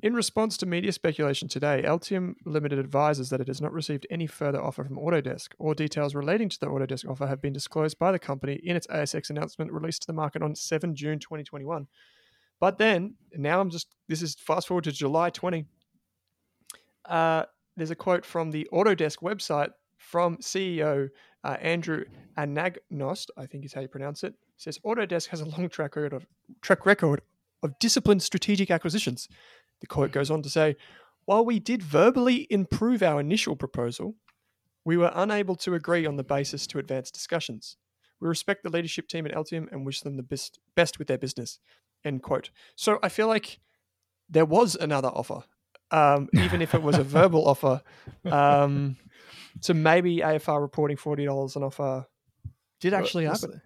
in 0.01 0.13
response 0.13 0.57
to 0.57 0.65
media 0.65 0.91
speculation 0.91 1.47
today, 1.47 1.83
Altium 1.85 2.35
Limited 2.45 2.79
advises 2.79 3.29
that 3.29 3.41
it 3.41 3.47
has 3.47 3.61
not 3.61 3.71
received 3.71 4.07
any 4.09 4.25
further 4.25 4.61
offer 4.61 4.83
from 4.83 4.97
Autodesk. 4.97 5.49
All 5.59 5.73
details 5.73 6.15
relating 6.15 6.49
to 6.49 6.59
the 6.59 6.67
Autodesk 6.67 7.07
offer 7.09 7.27
have 7.27 7.41
been 7.41 7.53
disclosed 7.53 7.99
by 7.99 8.11
the 8.11 8.19
company 8.19 8.59
in 8.63 8.75
its 8.75 8.87
ASX 8.87 9.29
announcement 9.29 9.71
released 9.71 10.01
to 10.01 10.07
the 10.07 10.13
market 10.13 10.41
on 10.41 10.55
7 10.55 10.95
June 10.95 11.19
2021. 11.19 11.87
But 12.59 12.77
then, 12.77 13.15
now 13.35 13.59
I'm 13.59 13.69
just, 13.69 13.87
this 14.07 14.21
is 14.21 14.35
fast 14.35 14.67
forward 14.67 14.85
to 14.85 14.91
July 14.91 15.29
20. 15.29 15.65
Uh, 17.05 17.43
there's 17.77 17.91
a 17.91 17.95
quote 17.95 18.25
from 18.25 18.51
the 18.51 18.67
Autodesk 18.73 19.17
website 19.17 19.69
from 19.97 20.37
CEO 20.37 21.09
uh, 21.43 21.57
Andrew 21.59 22.05
Anagnost, 22.37 23.27
I 23.37 23.45
think 23.45 23.65
is 23.65 23.73
how 23.73 23.81
you 23.81 23.87
pronounce 23.87 24.23
it. 24.23 24.33
says 24.57 24.79
Autodesk 24.85 25.27
has 25.27 25.41
a 25.41 25.45
long 25.45 25.69
track 25.69 25.95
record 25.95 26.13
of 26.13 26.25
track 26.61 26.85
record 26.85 27.21
of 27.63 27.77
disciplined 27.79 28.23
strategic 28.23 28.71
acquisitions. 28.71 29.27
The 29.81 29.87
quote 29.87 30.11
goes 30.11 30.31
on 30.31 30.41
to 30.43 30.49
say, 30.49 30.77
While 31.25 31.45
we 31.45 31.59
did 31.59 31.83
verbally 31.83 32.47
improve 32.49 33.03
our 33.03 33.19
initial 33.19 33.55
proposal, 33.55 34.15
we 34.85 34.97
were 34.97 35.11
unable 35.13 35.55
to 35.57 35.73
agree 35.75 36.05
on 36.05 36.15
the 36.15 36.23
basis 36.23 36.65
to 36.67 36.79
advance 36.79 37.11
discussions. 37.11 37.77
We 38.19 38.27
respect 38.27 38.63
the 38.63 38.69
leadership 38.69 39.07
team 39.07 39.25
at 39.25 39.33
Altium 39.33 39.71
and 39.71 39.85
wish 39.85 40.01
them 40.01 40.15
the 40.15 40.23
best, 40.23 40.59
best 40.75 40.99
with 40.99 41.07
their 41.07 41.17
business. 41.17 41.59
End 42.05 42.21
quote. 42.23 42.51
So 42.75 42.99
I 43.03 43.09
feel 43.09 43.27
like 43.27 43.59
there 44.29 44.45
was 44.45 44.75
another 44.75 45.09
offer, 45.09 45.43
um, 45.91 46.29
even 46.35 46.61
if 46.61 46.73
it 46.73 46.81
was 46.81 46.97
a 46.97 47.03
verbal 47.03 47.47
offer. 47.47 47.81
Um, 48.25 48.97
so 49.59 49.73
maybe 49.73 50.17
AFR 50.17 50.61
reporting 50.61 50.97
forty 50.97 51.25
dollars 51.25 51.55
an 51.55 51.63
offer 51.63 52.05
did 52.79 52.93
actually 52.93 53.25
happen. 53.25 53.61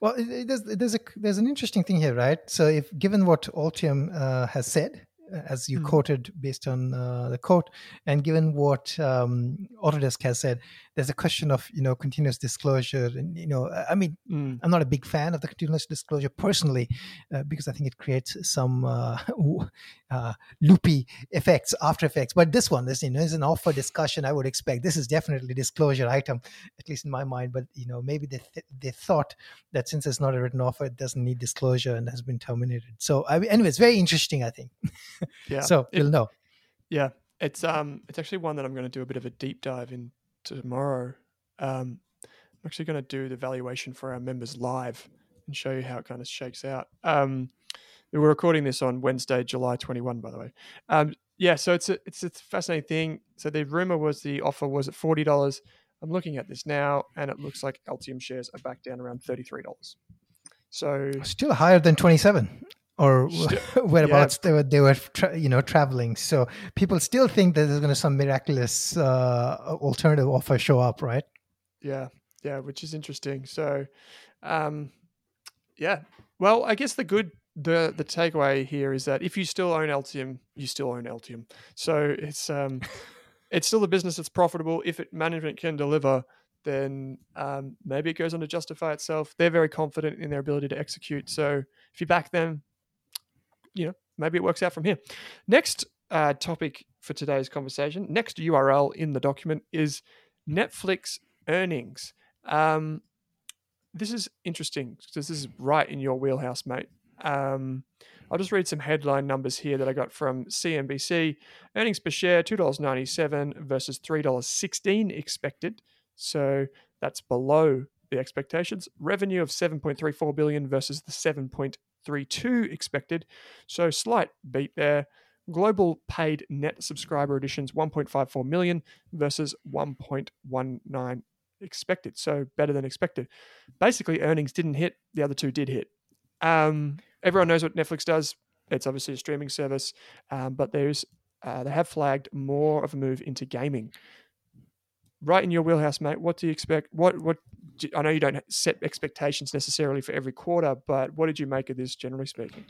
Well, 0.00 0.14
there's 0.16 0.62
there's 0.62 0.94
a 0.94 0.98
there's 1.16 1.38
an 1.38 1.46
interesting 1.46 1.84
thing 1.84 1.96
here, 1.96 2.14
right? 2.14 2.38
So, 2.46 2.66
if 2.66 2.90
given 2.98 3.26
what 3.26 3.42
Altium 3.54 4.14
uh, 4.14 4.46
has 4.48 4.66
said, 4.66 5.06
as 5.48 5.68
you 5.68 5.80
mm. 5.80 5.84
quoted 5.84 6.32
based 6.40 6.66
on 6.66 6.94
uh, 6.94 7.28
the 7.28 7.38
quote, 7.38 7.70
and 8.06 8.22
given 8.24 8.54
what 8.54 8.98
um, 8.98 9.68
Autodesk 9.82 10.22
has 10.22 10.38
said, 10.38 10.60
there's 10.94 11.10
a 11.10 11.14
question 11.14 11.50
of 11.50 11.68
you 11.72 11.82
know 11.82 11.94
continuous 11.94 12.38
disclosure, 12.38 13.06
and 13.06 13.36
you 13.36 13.46
know, 13.46 13.70
I 13.88 13.94
mean, 13.94 14.16
mm. 14.30 14.58
I'm 14.62 14.70
not 14.70 14.82
a 14.82 14.86
big 14.86 15.06
fan 15.06 15.34
of 15.34 15.40
the 15.40 15.48
continuous 15.48 15.86
disclosure 15.86 16.28
personally, 16.28 16.88
uh, 17.34 17.42
because 17.44 17.68
I 17.68 17.72
think 17.72 17.86
it 17.86 17.98
creates 17.98 18.36
some 18.42 18.84
uh, 18.84 19.18
uh, 20.10 20.34
loopy 20.60 21.06
effects, 21.30 21.74
after 21.80 22.06
effects. 22.06 22.34
But 22.34 22.52
this 22.52 22.70
one, 22.70 22.84
this 22.84 23.02
you 23.02 23.10
know, 23.10 23.20
is 23.20 23.32
an 23.32 23.42
offer 23.42 23.72
discussion. 23.72 24.24
I 24.24 24.32
would 24.32 24.46
expect 24.46 24.82
this 24.82 24.96
is 24.96 25.06
definitely 25.06 25.54
disclosure 25.54 26.08
item, 26.08 26.42
at 26.78 26.88
least 26.88 27.04
in 27.04 27.10
my 27.10 27.24
mind. 27.24 27.52
But 27.52 27.64
you 27.74 27.86
know, 27.86 28.02
maybe 28.02 28.26
they 28.26 28.40
th- 28.54 28.66
they 28.78 28.90
thought 28.90 29.34
that 29.72 29.88
since 29.88 30.06
it's 30.06 30.20
not 30.20 30.34
a 30.34 30.40
written 30.40 30.60
offer, 30.60 30.84
it 30.84 30.96
doesn't 30.96 31.24
need 31.24 31.38
disclosure 31.38 31.96
and 31.96 32.08
has 32.10 32.22
been 32.22 32.38
terminated. 32.38 32.94
So, 32.98 33.24
I, 33.24 33.40
anyway, 33.40 33.68
it's 33.68 33.78
very 33.78 33.96
interesting. 33.96 34.44
I 34.44 34.50
think. 34.50 34.70
yeah. 35.48 35.60
So 35.62 35.86
we'll 35.92 36.10
know. 36.10 36.28
Yeah, 36.90 37.10
it's 37.40 37.64
um, 37.64 38.02
it's 38.08 38.18
actually 38.18 38.38
one 38.38 38.56
that 38.56 38.64
I'm 38.64 38.72
going 38.72 38.84
to 38.84 38.90
do 38.90 39.02
a 39.02 39.06
bit 39.06 39.16
of 39.16 39.26
a 39.26 39.30
deep 39.30 39.62
dive 39.62 39.92
in 39.92 40.10
tomorrow. 40.44 41.14
Um, 41.58 41.98
I'm 42.24 42.66
actually 42.66 42.84
going 42.84 43.02
to 43.02 43.02
do 43.02 43.28
the 43.28 43.36
valuation 43.36 43.92
for 43.92 44.12
our 44.12 44.20
members 44.20 44.56
live 44.56 45.08
and 45.46 45.56
show 45.56 45.72
you 45.72 45.82
how 45.82 45.98
it 45.98 46.04
kind 46.04 46.20
of 46.20 46.28
shakes 46.28 46.64
out. 46.64 46.88
Um, 47.02 47.50
we're 48.12 48.28
recording 48.28 48.64
this 48.64 48.82
on 48.82 49.00
Wednesday, 49.00 49.42
July 49.42 49.76
21, 49.76 50.20
by 50.20 50.30
the 50.30 50.38
way. 50.38 50.52
Um, 50.88 51.14
yeah, 51.38 51.54
so 51.54 51.72
it's 51.72 51.88
a 51.88 51.98
it's 52.06 52.22
a 52.22 52.30
fascinating 52.30 52.86
thing. 52.86 53.20
So 53.36 53.50
the 53.50 53.64
rumor 53.64 53.96
was 53.96 54.20
the 54.20 54.42
offer 54.42 54.68
was 54.68 54.86
at 54.86 54.94
forty 54.94 55.24
dollars. 55.24 55.60
I'm 56.02 56.10
looking 56.10 56.36
at 56.36 56.48
this 56.48 56.66
now, 56.66 57.04
and 57.16 57.30
it 57.30 57.40
looks 57.40 57.62
like 57.62 57.80
Altium 57.88 58.20
shares 58.20 58.50
are 58.54 58.58
back 58.58 58.82
down 58.82 59.00
around 59.00 59.24
thirty 59.24 59.42
three 59.42 59.62
dollars. 59.62 59.96
So 60.70 61.10
still 61.22 61.52
higher 61.52 61.78
than 61.78 61.96
27 61.96 62.64
or 63.02 63.28
whereabouts 63.84 64.38
yeah. 64.38 64.48
they 64.48 64.52
were 64.52 64.62
they 64.62 64.80
were 64.80 64.94
tra- 64.94 65.36
you 65.36 65.48
know 65.48 65.60
traveling 65.60 66.16
so 66.16 66.46
people 66.74 66.98
still 67.00 67.28
think 67.28 67.54
that 67.54 67.66
there's 67.66 67.80
going 67.80 67.88
to 67.88 68.02
some 68.06 68.16
miraculous 68.16 68.96
uh, 68.96 69.76
alternative 69.80 70.28
offer 70.28 70.58
show 70.58 70.78
up 70.78 71.02
right 71.02 71.24
yeah 71.80 72.08
yeah 72.42 72.58
which 72.58 72.82
is 72.84 72.94
interesting 72.94 73.44
so 73.44 73.84
um 74.42 74.90
yeah 75.76 76.00
well 76.38 76.64
i 76.64 76.74
guess 76.74 76.94
the 76.94 77.04
good 77.04 77.30
the 77.56 77.92
the 77.96 78.04
takeaway 78.04 78.64
here 78.66 78.92
is 78.92 79.04
that 79.04 79.22
if 79.22 79.36
you 79.36 79.44
still 79.44 79.72
own 79.72 79.88
Altium, 79.88 80.38
you 80.54 80.66
still 80.66 80.90
own 80.90 81.04
Altium. 81.04 81.44
So 81.74 82.14
it's 82.18 82.48
um 82.48 82.80
it's 83.50 83.66
still 83.66 83.84
a 83.84 83.88
business 83.88 84.16
that's 84.16 84.28
profitable. 84.28 84.82
If 84.86 85.00
it, 85.00 85.12
management 85.12 85.58
can 85.58 85.76
deliver, 85.76 86.24
then 86.64 87.18
um, 87.36 87.76
maybe 87.84 88.10
it 88.10 88.14
goes 88.14 88.32
on 88.32 88.40
to 88.40 88.46
justify 88.46 88.92
itself. 88.92 89.34
They're 89.36 89.50
very 89.50 89.68
confident 89.68 90.20
in 90.20 90.30
their 90.30 90.40
ability 90.40 90.68
to 90.68 90.78
execute. 90.78 91.28
So 91.28 91.62
if 91.92 92.00
you 92.00 92.06
back 92.06 92.30
them, 92.30 92.62
you 93.74 93.86
know, 93.86 93.94
maybe 94.18 94.38
it 94.38 94.44
works 94.44 94.62
out 94.62 94.72
from 94.72 94.84
here. 94.84 94.98
Next 95.46 95.84
uh, 96.10 96.34
topic 96.34 96.84
for 97.00 97.14
today's 97.14 97.48
conversation, 97.48 98.06
next 98.10 98.36
URL 98.36 98.94
in 98.94 99.12
the 99.12 99.20
document 99.20 99.62
is 99.72 100.02
Netflix 100.48 101.18
earnings. 101.48 102.14
Um, 102.44 103.02
this 103.94 104.12
is 104.12 104.28
interesting 104.44 104.96
because 104.96 105.14
this 105.14 105.30
is 105.30 105.48
right 105.58 105.88
in 105.88 106.00
your 106.00 106.18
wheelhouse, 106.18 106.64
mate. 106.66 106.88
Um, 107.22 107.84
I'll 108.30 108.38
just 108.38 108.52
read 108.52 108.66
some 108.66 108.78
headline 108.78 109.26
numbers 109.26 109.58
here 109.58 109.76
that 109.76 109.88
I 109.88 109.92
got 109.92 110.12
from 110.12 110.46
CNBC. 110.46 111.36
Earnings 111.76 111.98
per 111.98 112.10
share 112.10 112.42
$2.97 112.42 113.58
versus 113.58 113.98
$3.16 113.98 115.16
expected. 115.16 115.82
So 116.14 116.66
that's 117.00 117.20
below 117.20 117.84
the 118.10 118.18
expectations. 118.18 118.88
Revenue 118.98 119.42
of 119.42 119.50
7.34 119.50 120.34
billion 120.34 120.66
versus 120.66 121.02
the 121.02 121.12
7.32 122.06 122.72
expected. 122.72 123.26
So 123.66 123.90
slight 123.90 124.30
beat 124.50 124.72
there. 124.76 125.06
Global 125.50 126.00
paid 126.08 126.46
net 126.48 126.82
subscriber 126.82 127.36
additions 127.36 127.72
1.54 127.72 128.44
million 128.44 128.82
versus 129.12 129.54
1.19 129.72 131.22
expected. 131.60 132.16
So 132.18 132.46
better 132.56 132.72
than 132.72 132.84
expected. 132.84 133.28
Basically, 133.80 134.20
earnings 134.20 134.52
didn't 134.52 134.74
hit. 134.74 134.96
The 135.14 135.22
other 135.22 135.34
two 135.34 135.50
did 135.50 135.68
hit. 135.68 135.88
Um, 136.40 136.98
everyone 137.22 137.48
knows 137.48 137.62
what 137.62 137.76
Netflix 137.76 138.04
does. 138.04 138.34
It's 138.70 138.86
obviously 138.86 139.14
a 139.14 139.16
streaming 139.16 139.48
service, 139.48 139.92
um, 140.30 140.54
but 140.54 140.72
there's 140.72 141.04
uh, 141.44 141.64
they 141.64 141.70
have 141.70 141.88
flagged 141.88 142.28
more 142.32 142.84
of 142.84 142.94
a 142.94 142.96
move 142.96 143.22
into 143.26 143.44
gaming. 143.44 143.92
Right 145.24 145.44
in 145.44 145.50
your 145.50 145.62
wheelhouse, 145.62 146.00
mate. 146.00 146.20
What 146.20 146.36
do 146.36 146.46
you 146.46 146.52
expect? 146.52 146.88
What 146.92 147.18
what? 147.18 147.38
I 147.96 148.02
know 148.02 148.10
you 148.10 148.20
don't 148.20 148.38
set 148.52 148.76
expectations 148.82 149.54
necessarily 149.54 150.00
for 150.00 150.12
every 150.12 150.32
quarter, 150.32 150.74
but 150.86 151.14
what 151.14 151.26
did 151.26 151.38
you 151.38 151.46
make 151.46 151.70
of 151.70 151.76
this, 151.76 151.96
generally 151.96 152.26
speaking? 152.26 152.64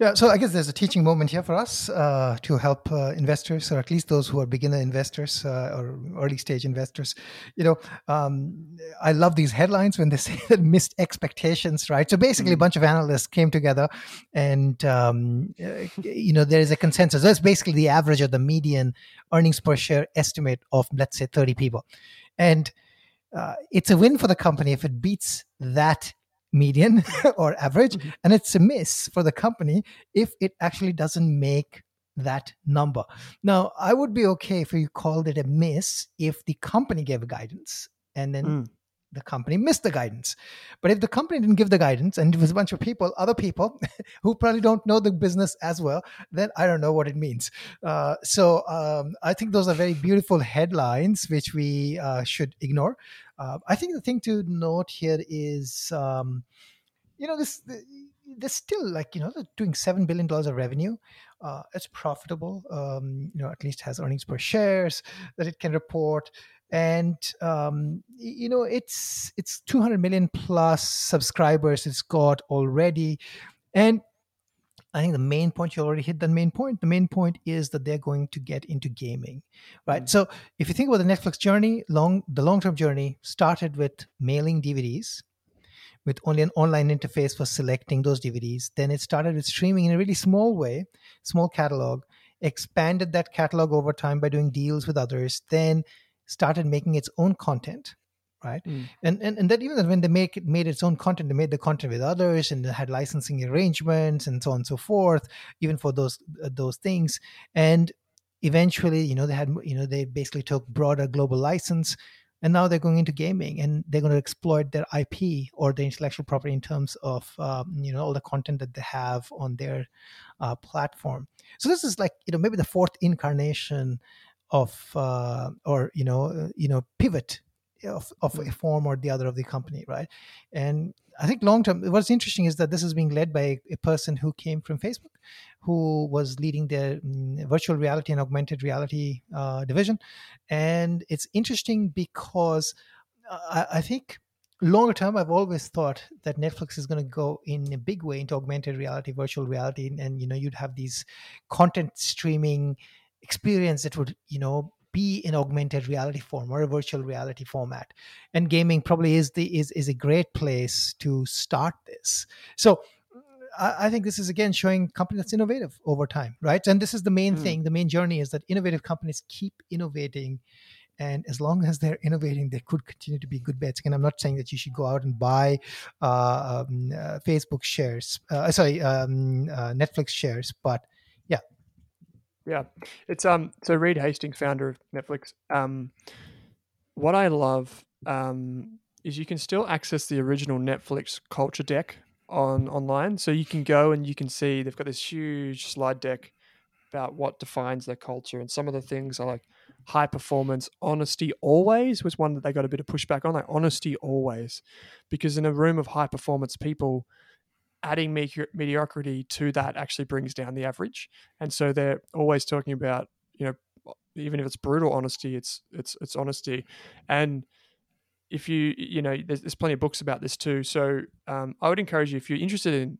Yeah, 0.00 0.14
so 0.14 0.28
I 0.28 0.38
guess 0.38 0.52
there's 0.52 0.68
a 0.68 0.72
teaching 0.72 1.04
moment 1.04 1.30
here 1.30 1.42
for 1.42 1.54
us 1.54 1.88
uh, 1.88 2.36
to 2.42 2.58
help 2.58 2.90
uh, 2.90 3.12
investors, 3.12 3.70
or 3.70 3.78
at 3.78 3.90
least 3.90 4.08
those 4.08 4.26
who 4.26 4.40
are 4.40 4.46
beginner 4.46 4.78
investors 4.78 5.44
uh, 5.44 5.72
or 5.76 5.98
early 6.18 6.36
stage 6.36 6.64
investors. 6.64 7.14
You 7.54 7.64
know, 7.64 7.76
um, 8.08 8.76
I 9.00 9.12
love 9.12 9.36
these 9.36 9.52
headlines 9.52 9.98
when 9.98 10.08
they 10.08 10.16
say 10.28 10.40
that 10.48 10.60
missed 10.60 10.94
expectations, 10.98 11.88
right? 11.90 12.08
So 12.10 12.16
basically, 12.16 12.50
mm-hmm. 12.50 12.60
a 12.60 12.64
bunch 12.64 12.76
of 12.76 12.82
analysts 12.82 13.28
came 13.28 13.50
together, 13.50 13.88
and 14.32 14.84
um, 14.84 15.54
you 16.02 16.32
know, 16.32 16.44
there 16.44 16.60
is 16.60 16.70
a 16.70 16.76
consensus. 16.76 17.22
That's 17.22 17.40
basically 17.40 17.74
the 17.74 17.88
average 17.88 18.20
or 18.20 18.26
the 18.26 18.38
median 18.38 18.94
earnings 19.32 19.60
per 19.60 19.76
share 19.76 20.08
estimate 20.16 20.60
of, 20.72 20.88
let's 20.92 21.18
say, 21.18 21.26
30 21.26 21.54
people, 21.54 21.86
and 22.36 22.70
uh, 23.34 23.54
it's 23.70 23.90
a 23.90 23.96
win 23.96 24.18
for 24.18 24.26
the 24.26 24.36
company 24.36 24.72
if 24.72 24.84
it 24.84 25.00
beats 25.00 25.44
that 25.60 26.14
median 26.54 27.04
or 27.36 27.54
average 27.60 27.96
mm-hmm. 27.96 28.10
and 28.22 28.32
it's 28.32 28.54
a 28.54 28.58
miss 28.58 29.08
for 29.12 29.22
the 29.22 29.32
company 29.32 29.82
if 30.14 30.32
it 30.40 30.52
actually 30.60 30.92
doesn't 30.92 31.38
make 31.38 31.82
that 32.16 32.52
number 32.64 33.02
now 33.42 33.72
i 33.78 33.92
would 33.92 34.14
be 34.14 34.24
okay 34.24 34.60
if 34.60 34.72
you 34.72 34.88
called 34.88 35.26
it 35.26 35.36
a 35.36 35.44
miss 35.44 36.06
if 36.18 36.44
the 36.44 36.54
company 36.62 37.02
gave 37.02 37.26
guidance 37.26 37.88
and 38.14 38.34
then 38.34 38.44
mm. 38.44 38.66
The 39.14 39.22
company 39.22 39.56
missed 39.56 39.82
the 39.82 39.90
guidance 39.90 40.36
but 40.80 40.90
if 40.90 41.00
the 41.00 41.08
company 41.08 41.40
didn't 41.40 41.56
give 41.56 41.70
the 41.70 41.78
guidance 41.78 42.18
and 42.18 42.34
it 42.34 42.40
was 42.40 42.50
a 42.50 42.54
bunch 42.54 42.72
of 42.72 42.80
people 42.80 43.12
other 43.16 43.34
people 43.34 43.80
who 44.22 44.34
probably 44.34 44.60
don't 44.60 44.84
know 44.86 45.00
the 45.00 45.12
business 45.12 45.56
as 45.62 45.80
well 45.80 46.02
then 46.32 46.50
i 46.56 46.66
don't 46.66 46.80
know 46.80 46.92
what 46.92 47.08
it 47.08 47.16
means 47.16 47.50
uh, 47.84 48.14
so 48.22 48.66
um, 48.68 49.14
i 49.22 49.32
think 49.32 49.52
those 49.52 49.68
are 49.68 49.74
very 49.74 49.94
beautiful 49.94 50.38
headlines 50.38 51.26
which 51.30 51.54
we 51.54 51.98
uh, 51.98 52.22
should 52.24 52.54
ignore 52.60 52.96
uh, 53.38 53.58
I 53.66 53.74
think 53.74 53.94
the 53.94 54.00
thing 54.00 54.20
to 54.20 54.44
note 54.46 54.90
here 54.90 55.18
is, 55.28 55.90
um, 55.92 56.44
you 57.18 57.26
know, 57.26 57.36
this 57.36 57.62
they're 58.38 58.48
still 58.48 58.88
like 58.88 59.14
you 59.14 59.20
know 59.20 59.30
they're 59.34 59.44
doing 59.56 59.74
seven 59.74 60.06
billion 60.06 60.26
dollars 60.26 60.46
of 60.46 60.56
revenue. 60.56 60.96
Uh, 61.40 61.62
it's 61.74 61.88
profitable. 61.88 62.62
Um, 62.70 63.30
you 63.34 63.42
know, 63.42 63.50
at 63.50 63.62
least 63.62 63.80
has 63.82 64.00
earnings 64.00 64.24
per 64.24 64.38
shares 64.38 65.02
that 65.36 65.46
it 65.46 65.58
can 65.58 65.72
report, 65.72 66.30
and 66.70 67.16
um, 67.40 68.02
you 68.16 68.48
know 68.48 68.62
it's 68.62 69.32
it's 69.36 69.60
200 69.60 70.00
million 70.00 70.28
plus 70.28 70.88
subscribers 70.88 71.86
it's 71.86 72.02
got 72.02 72.40
already, 72.50 73.18
and 73.74 74.00
I 74.92 75.00
think 75.00 75.12
the 75.12 75.18
main 75.18 75.50
point 75.50 75.76
you 75.76 75.82
already 75.82 76.02
hit 76.02 76.20
the 76.20 76.28
main 76.28 76.50
point. 76.50 76.80
The 76.80 76.86
main 76.86 77.08
point 77.08 77.38
is 77.44 77.68
that 77.70 77.84
they're 77.84 77.98
going 77.98 78.28
to 78.28 78.38
get 78.38 78.64
into 78.66 78.88
gaming, 78.88 79.42
right? 79.86 80.02
Mm-hmm. 80.02 80.08
So 80.08 80.28
if 80.58 80.68
you 80.68 80.74
think 80.74 80.88
about 80.88 80.98
the 80.98 81.12
Netflix 81.12 81.38
journey, 81.38 81.84
long 81.88 82.22
the 82.28 82.42
long 82.42 82.60
term 82.60 82.76
journey 82.76 83.18
started 83.22 83.76
with 83.76 84.06
mailing 84.20 84.62
DVDs, 84.62 85.22
with 86.06 86.20
only 86.24 86.42
an 86.42 86.50
online 86.54 86.90
interface 86.90 87.36
for 87.36 87.46
selecting 87.46 88.02
those 88.02 88.20
DVDs. 88.20 88.70
Then 88.76 88.90
it 88.90 89.00
started 89.00 89.34
with 89.34 89.46
streaming 89.46 89.86
in 89.86 89.92
a 89.92 89.98
really 89.98 90.14
small 90.14 90.56
way, 90.56 90.86
small 91.22 91.48
catalog. 91.48 92.02
Expanded 92.40 93.12
that 93.12 93.32
catalog 93.32 93.72
over 93.72 93.92
time 93.92 94.20
by 94.20 94.28
doing 94.28 94.50
deals 94.50 94.86
with 94.86 94.98
others. 94.98 95.40
Then 95.48 95.82
started 96.26 96.66
making 96.66 96.94
its 96.94 97.08
own 97.18 97.34
content 97.34 97.94
right? 98.44 98.62
Mm. 98.64 98.88
And, 99.02 99.22
and 99.22 99.38
and 99.38 99.50
that 99.50 99.62
even 99.62 99.88
when 99.88 100.02
they 100.02 100.08
make 100.08 100.36
it 100.36 100.46
made 100.46 100.66
its 100.66 100.82
own 100.82 100.96
content, 100.96 101.28
they 101.28 101.34
made 101.34 101.50
the 101.50 101.58
content 101.58 101.92
with 101.92 102.02
others 102.02 102.52
and 102.52 102.64
they 102.64 102.70
had 102.70 102.90
licensing 102.90 103.42
arrangements 103.42 104.26
and 104.26 104.42
so 104.42 104.50
on 104.50 104.56
and 104.56 104.66
so 104.66 104.76
forth, 104.76 105.26
even 105.60 105.76
for 105.76 105.92
those 105.92 106.18
uh, 106.44 106.50
those 106.52 106.76
things. 106.76 107.18
And 107.54 107.90
eventually, 108.42 109.00
you 109.00 109.14
know, 109.14 109.26
they 109.26 109.34
had 109.34 109.54
you 109.64 109.74
know 109.74 109.86
they 109.86 110.04
basically 110.04 110.42
took 110.42 110.68
broader 110.68 111.06
global 111.06 111.38
license, 111.38 111.96
and 112.42 112.52
now 112.52 112.68
they're 112.68 112.78
going 112.78 112.98
into 112.98 113.12
gaming 113.12 113.60
and 113.60 113.84
they're 113.88 114.02
going 114.02 114.12
to 114.12 114.18
exploit 114.18 114.70
their 114.70 114.84
IP 114.96 115.48
or 115.54 115.72
the 115.72 115.84
intellectual 115.84 116.26
property 116.26 116.52
in 116.52 116.60
terms 116.60 116.96
of 117.02 117.32
um, 117.38 117.72
you 117.74 117.92
know 117.92 118.04
all 118.04 118.12
the 118.12 118.20
content 118.20 118.58
that 118.58 118.74
they 118.74 118.82
have 118.82 119.26
on 119.32 119.56
their 119.56 119.88
uh, 120.40 120.54
platform. 120.56 121.26
So 121.58 121.68
this 121.70 121.84
is 121.84 121.98
like 121.98 122.12
you 122.26 122.32
know 122.32 122.38
maybe 122.38 122.56
the 122.56 122.64
fourth 122.64 122.92
incarnation 123.00 123.98
of 124.54 124.90
uh, 124.94 125.50
or 125.66 125.90
you 125.94 126.04
know 126.04 126.26
uh, 126.26 126.48
you 126.56 126.68
know 126.68 126.86
pivot 126.98 127.40
of, 127.82 128.10
of 128.22 128.38
a 128.38 128.44
mm. 128.44 128.54
form 128.54 128.86
or 128.86 128.96
the 128.96 129.10
other 129.10 129.26
of 129.26 129.34
the 129.34 129.42
company, 129.44 129.84
right? 129.86 130.08
And 130.52 130.94
I 131.20 131.26
think 131.26 131.42
long 131.42 131.62
term, 131.64 131.82
what's 131.90 132.10
interesting 132.10 132.46
is 132.46 132.56
that 132.56 132.70
this 132.70 132.82
is 132.82 132.94
being 132.94 133.10
led 133.10 133.32
by 133.32 133.58
a 133.70 133.76
person 133.82 134.16
who 134.16 134.32
came 134.34 134.62
from 134.62 134.78
Facebook, 134.78 135.16
who 135.60 136.06
was 136.06 136.38
leading 136.38 136.68
their 136.68 137.00
mm, 137.00 137.46
virtual 137.48 137.76
reality 137.76 138.12
and 138.12 138.20
augmented 138.20 138.62
reality 138.62 139.22
uh, 139.34 139.64
division. 139.64 139.98
And 140.48 141.04
it's 141.08 141.26
interesting 141.34 141.88
because 141.88 142.74
uh, 143.28 143.38
I, 143.50 143.78
I 143.78 143.80
think 143.80 144.18
longer 144.62 144.94
term, 144.94 145.16
I've 145.16 145.30
always 145.30 145.66
thought 145.66 146.02
that 146.22 146.38
Netflix 146.38 146.78
is 146.78 146.86
going 146.86 147.02
to 147.02 147.08
go 147.08 147.40
in 147.44 147.72
a 147.72 147.78
big 147.78 148.04
way 148.04 148.20
into 148.20 148.36
augmented 148.36 148.76
reality, 148.76 149.10
virtual 149.12 149.46
reality, 149.46 149.88
and, 149.88 149.98
and 149.98 150.20
you 150.20 150.28
know 150.28 150.36
you'd 150.36 150.54
have 150.54 150.76
these 150.76 151.04
content 151.50 151.90
streaming 151.96 152.76
experience 153.24 153.82
that 153.82 153.96
would 153.96 154.14
you 154.28 154.38
know 154.38 154.72
be 154.94 155.18
in 155.18 155.34
augmented 155.34 155.88
reality 155.88 156.20
form 156.20 156.50
or 156.50 156.62
a 156.62 156.68
virtual 156.68 157.02
reality 157.02 157.44
format. 157.44 157.92
And 158.32 158.48
gaming 158.48 158.80
probably 158.80 159.16
is 159.16 159.32
the 159.32 159.58
is, 159.58 159.72
is 159.72 159.88
a 159.88 159.94
great 159.94 160.32
place 160.32 160.94
to 161.00 161.26
start 161.26 161.74
this. 161.86 162.26
So 162.56 162.80
I, 163.58 163.74
I 163.80 163.90
think 163.90 164.04
this 164.04 164.20
is 164.20 164.28
again 164.28 164.52
showing 164.52 164.88
company 164.88 165.18
that's 165.18 165.32
innovative 165.32 165.78
over 165.84 166.06
time 166.06 166.36
right? 166.40 166.64
And 166.66 166.80
this 166.80 166.94
is 166.94 167.02
the 167.02 167.10
main 167.10 167.34
mm. 167.34 167.42
thing 167.42 167.64
the 167.64 167.70
main 167.78 167.88
journey 167.88 168.20
is 168.20 168.30
that 168.30 168.44
innovative 168.48 168.84
companies 168.84 169.24
keep 169.28 169.54
innovating. 169.70 170.38
And 171.00 171.24
as 171.28 171.40
long 171.40 171.64
as 171.64 171.80
they're 171.80 171.98
innovating 172.04 172.50
they 172.50 172.62
could 172.64 172.86
continue 172.86 173.18
to 173.18 173.26
be 173.26 173.40
good 173.40 173.58
bets. 173.58 173.80
And 173.84 173.94
i'm 173.94 174.02
not 174.08 174.20
saying 174.20 174.36
that 174.36 174.52
you 174.52 174.58
should 174.58 174.74
go 174.74 174.86
out 174.86 175.02
and 175.02 175.18
buy 175.18 175.58
uh, 176.00 176.64
um, 176.68 176.92
uh, 176.92 177.18
facebook 177.26 177.64
shares 177.64 178.20
uh, 178.30 178.52
sorry 178.52 178.80
um, 178.80 179.48
uh, 179.50 179.72
netflix 179.82 180.10
shares 180.10 180.54
but 180.62 180.82
yeah, 181.28 181.40
it's 183.08 183.24
um. 183.24 183.52
So 183.62 183.74
Reed 183.74 183.98
Hastings, 183.98 184.36
founder 184.36 184.68
of 184.68 184.78
Netflix. 184.94 185.32
Um, 185.50 185.90
what 186.94 187.14
I 187.14 187.28
love 187.28 187.84
um 188.06 188.78
is 189.02 189.18
you 189.18 189.26
can 189.26 189.38
still 189.38 189.66
access 189.66 190.06
the 190.06 190.20
original 190.20 190.58
Netflix 190.58 191.20
culture 191.30 191.62
deck 191.62 191.98
on 192.28 192.68
online. 192.68 193.18
So 193.18 193.30
you 193.30 193.44
can 193.44 193.64
go 193.64 193.92
and 193.92 194.06
you 194.06 194.14
can 194.14 194.28
see 194.28 194.62
they've 194.62 194.76
got 194.76 194.86
this 194.86 195.12
huge 195.12 195.66
slide 195.66 196.00
deck 196.00 196.32
about 196.90 197.14
what 197.14 197.40
defines 197.40 197.86
their 197.86 197.96
culture, 197.96 198.40
and 198.40 198.50
some 198.50 198.68
of 198.68 198.74
the 198.74 198.80
things 198.80 199.18
are 199.18 199.26
like 199.26 199.42
high 199.86 200.06
performance, 200.06 200.70
honesty 200.80 201.32
always 201.40 202.04
was 202.04 202.16
one 202.16 202.34
that 202.34 202.44
they 202.44 202.52
got 202.52 202.64
a 202.64 202.68
bit 202.68 202.80
of 202.80 202.86
pushback 202.86 203.24
on, 203.24 203.34
like 203.34 203.44
honesty 203.48 203.96
always, 203.96 204.62
because 205.10 205.36
in 205.36 205.44
a 205.44 205.52
room 205.52 205.78
of 205.78 205.88
high 205.88 206.06
performance 206.06 206.56
people 206.56 207.04
adding 207.84 208.12
mediocrity 208.12 209.24
to 209.24 209.52
that 209.52 209.76
actually 209.76 210.06
brings 210.06 210.34
down 210.34 210.54
the 210.54 210.64
average. 210.64 211.08
And 211.38 211.52
so 211.52 211.72
they're 211.72 212.00
always 212.14 212.44
talking 212.44 212.72
about, 212.72 213.08
you 213.34 213.46
know, 213.46 213.94
even 214.16 214.40
if 214.40 214.46
it's 214.46 214.56
brutal 214.56 214.92
honesty, 214.92 215.36
it's 215.36 215.60
it's 215.70 215.96
it's 216.00 216.16
honesty. 216.16 216.64
And 217.08 217.44
if 218.30 218.48
you 218.48 218.74
you 218.76 219.02
know, 219.02 219.16
there's, 219.24 219.42
there's 219.42 219.54
plenty 219.54 219.74
of 219.74 219.80
books 219.80 220.00
about 220.00 220.20
this 220.22 220.36
too. 220.36 220.62
So 220.62 221.02
um, 221.28 221.54
I 221.60 221.68
would 221.68 221.78
encourage 221.78 222.10
you 222.10 222.16
if 222.16 222.30
you're 222.30 222.38
interested 222.38 222.74
in 222.74 222.98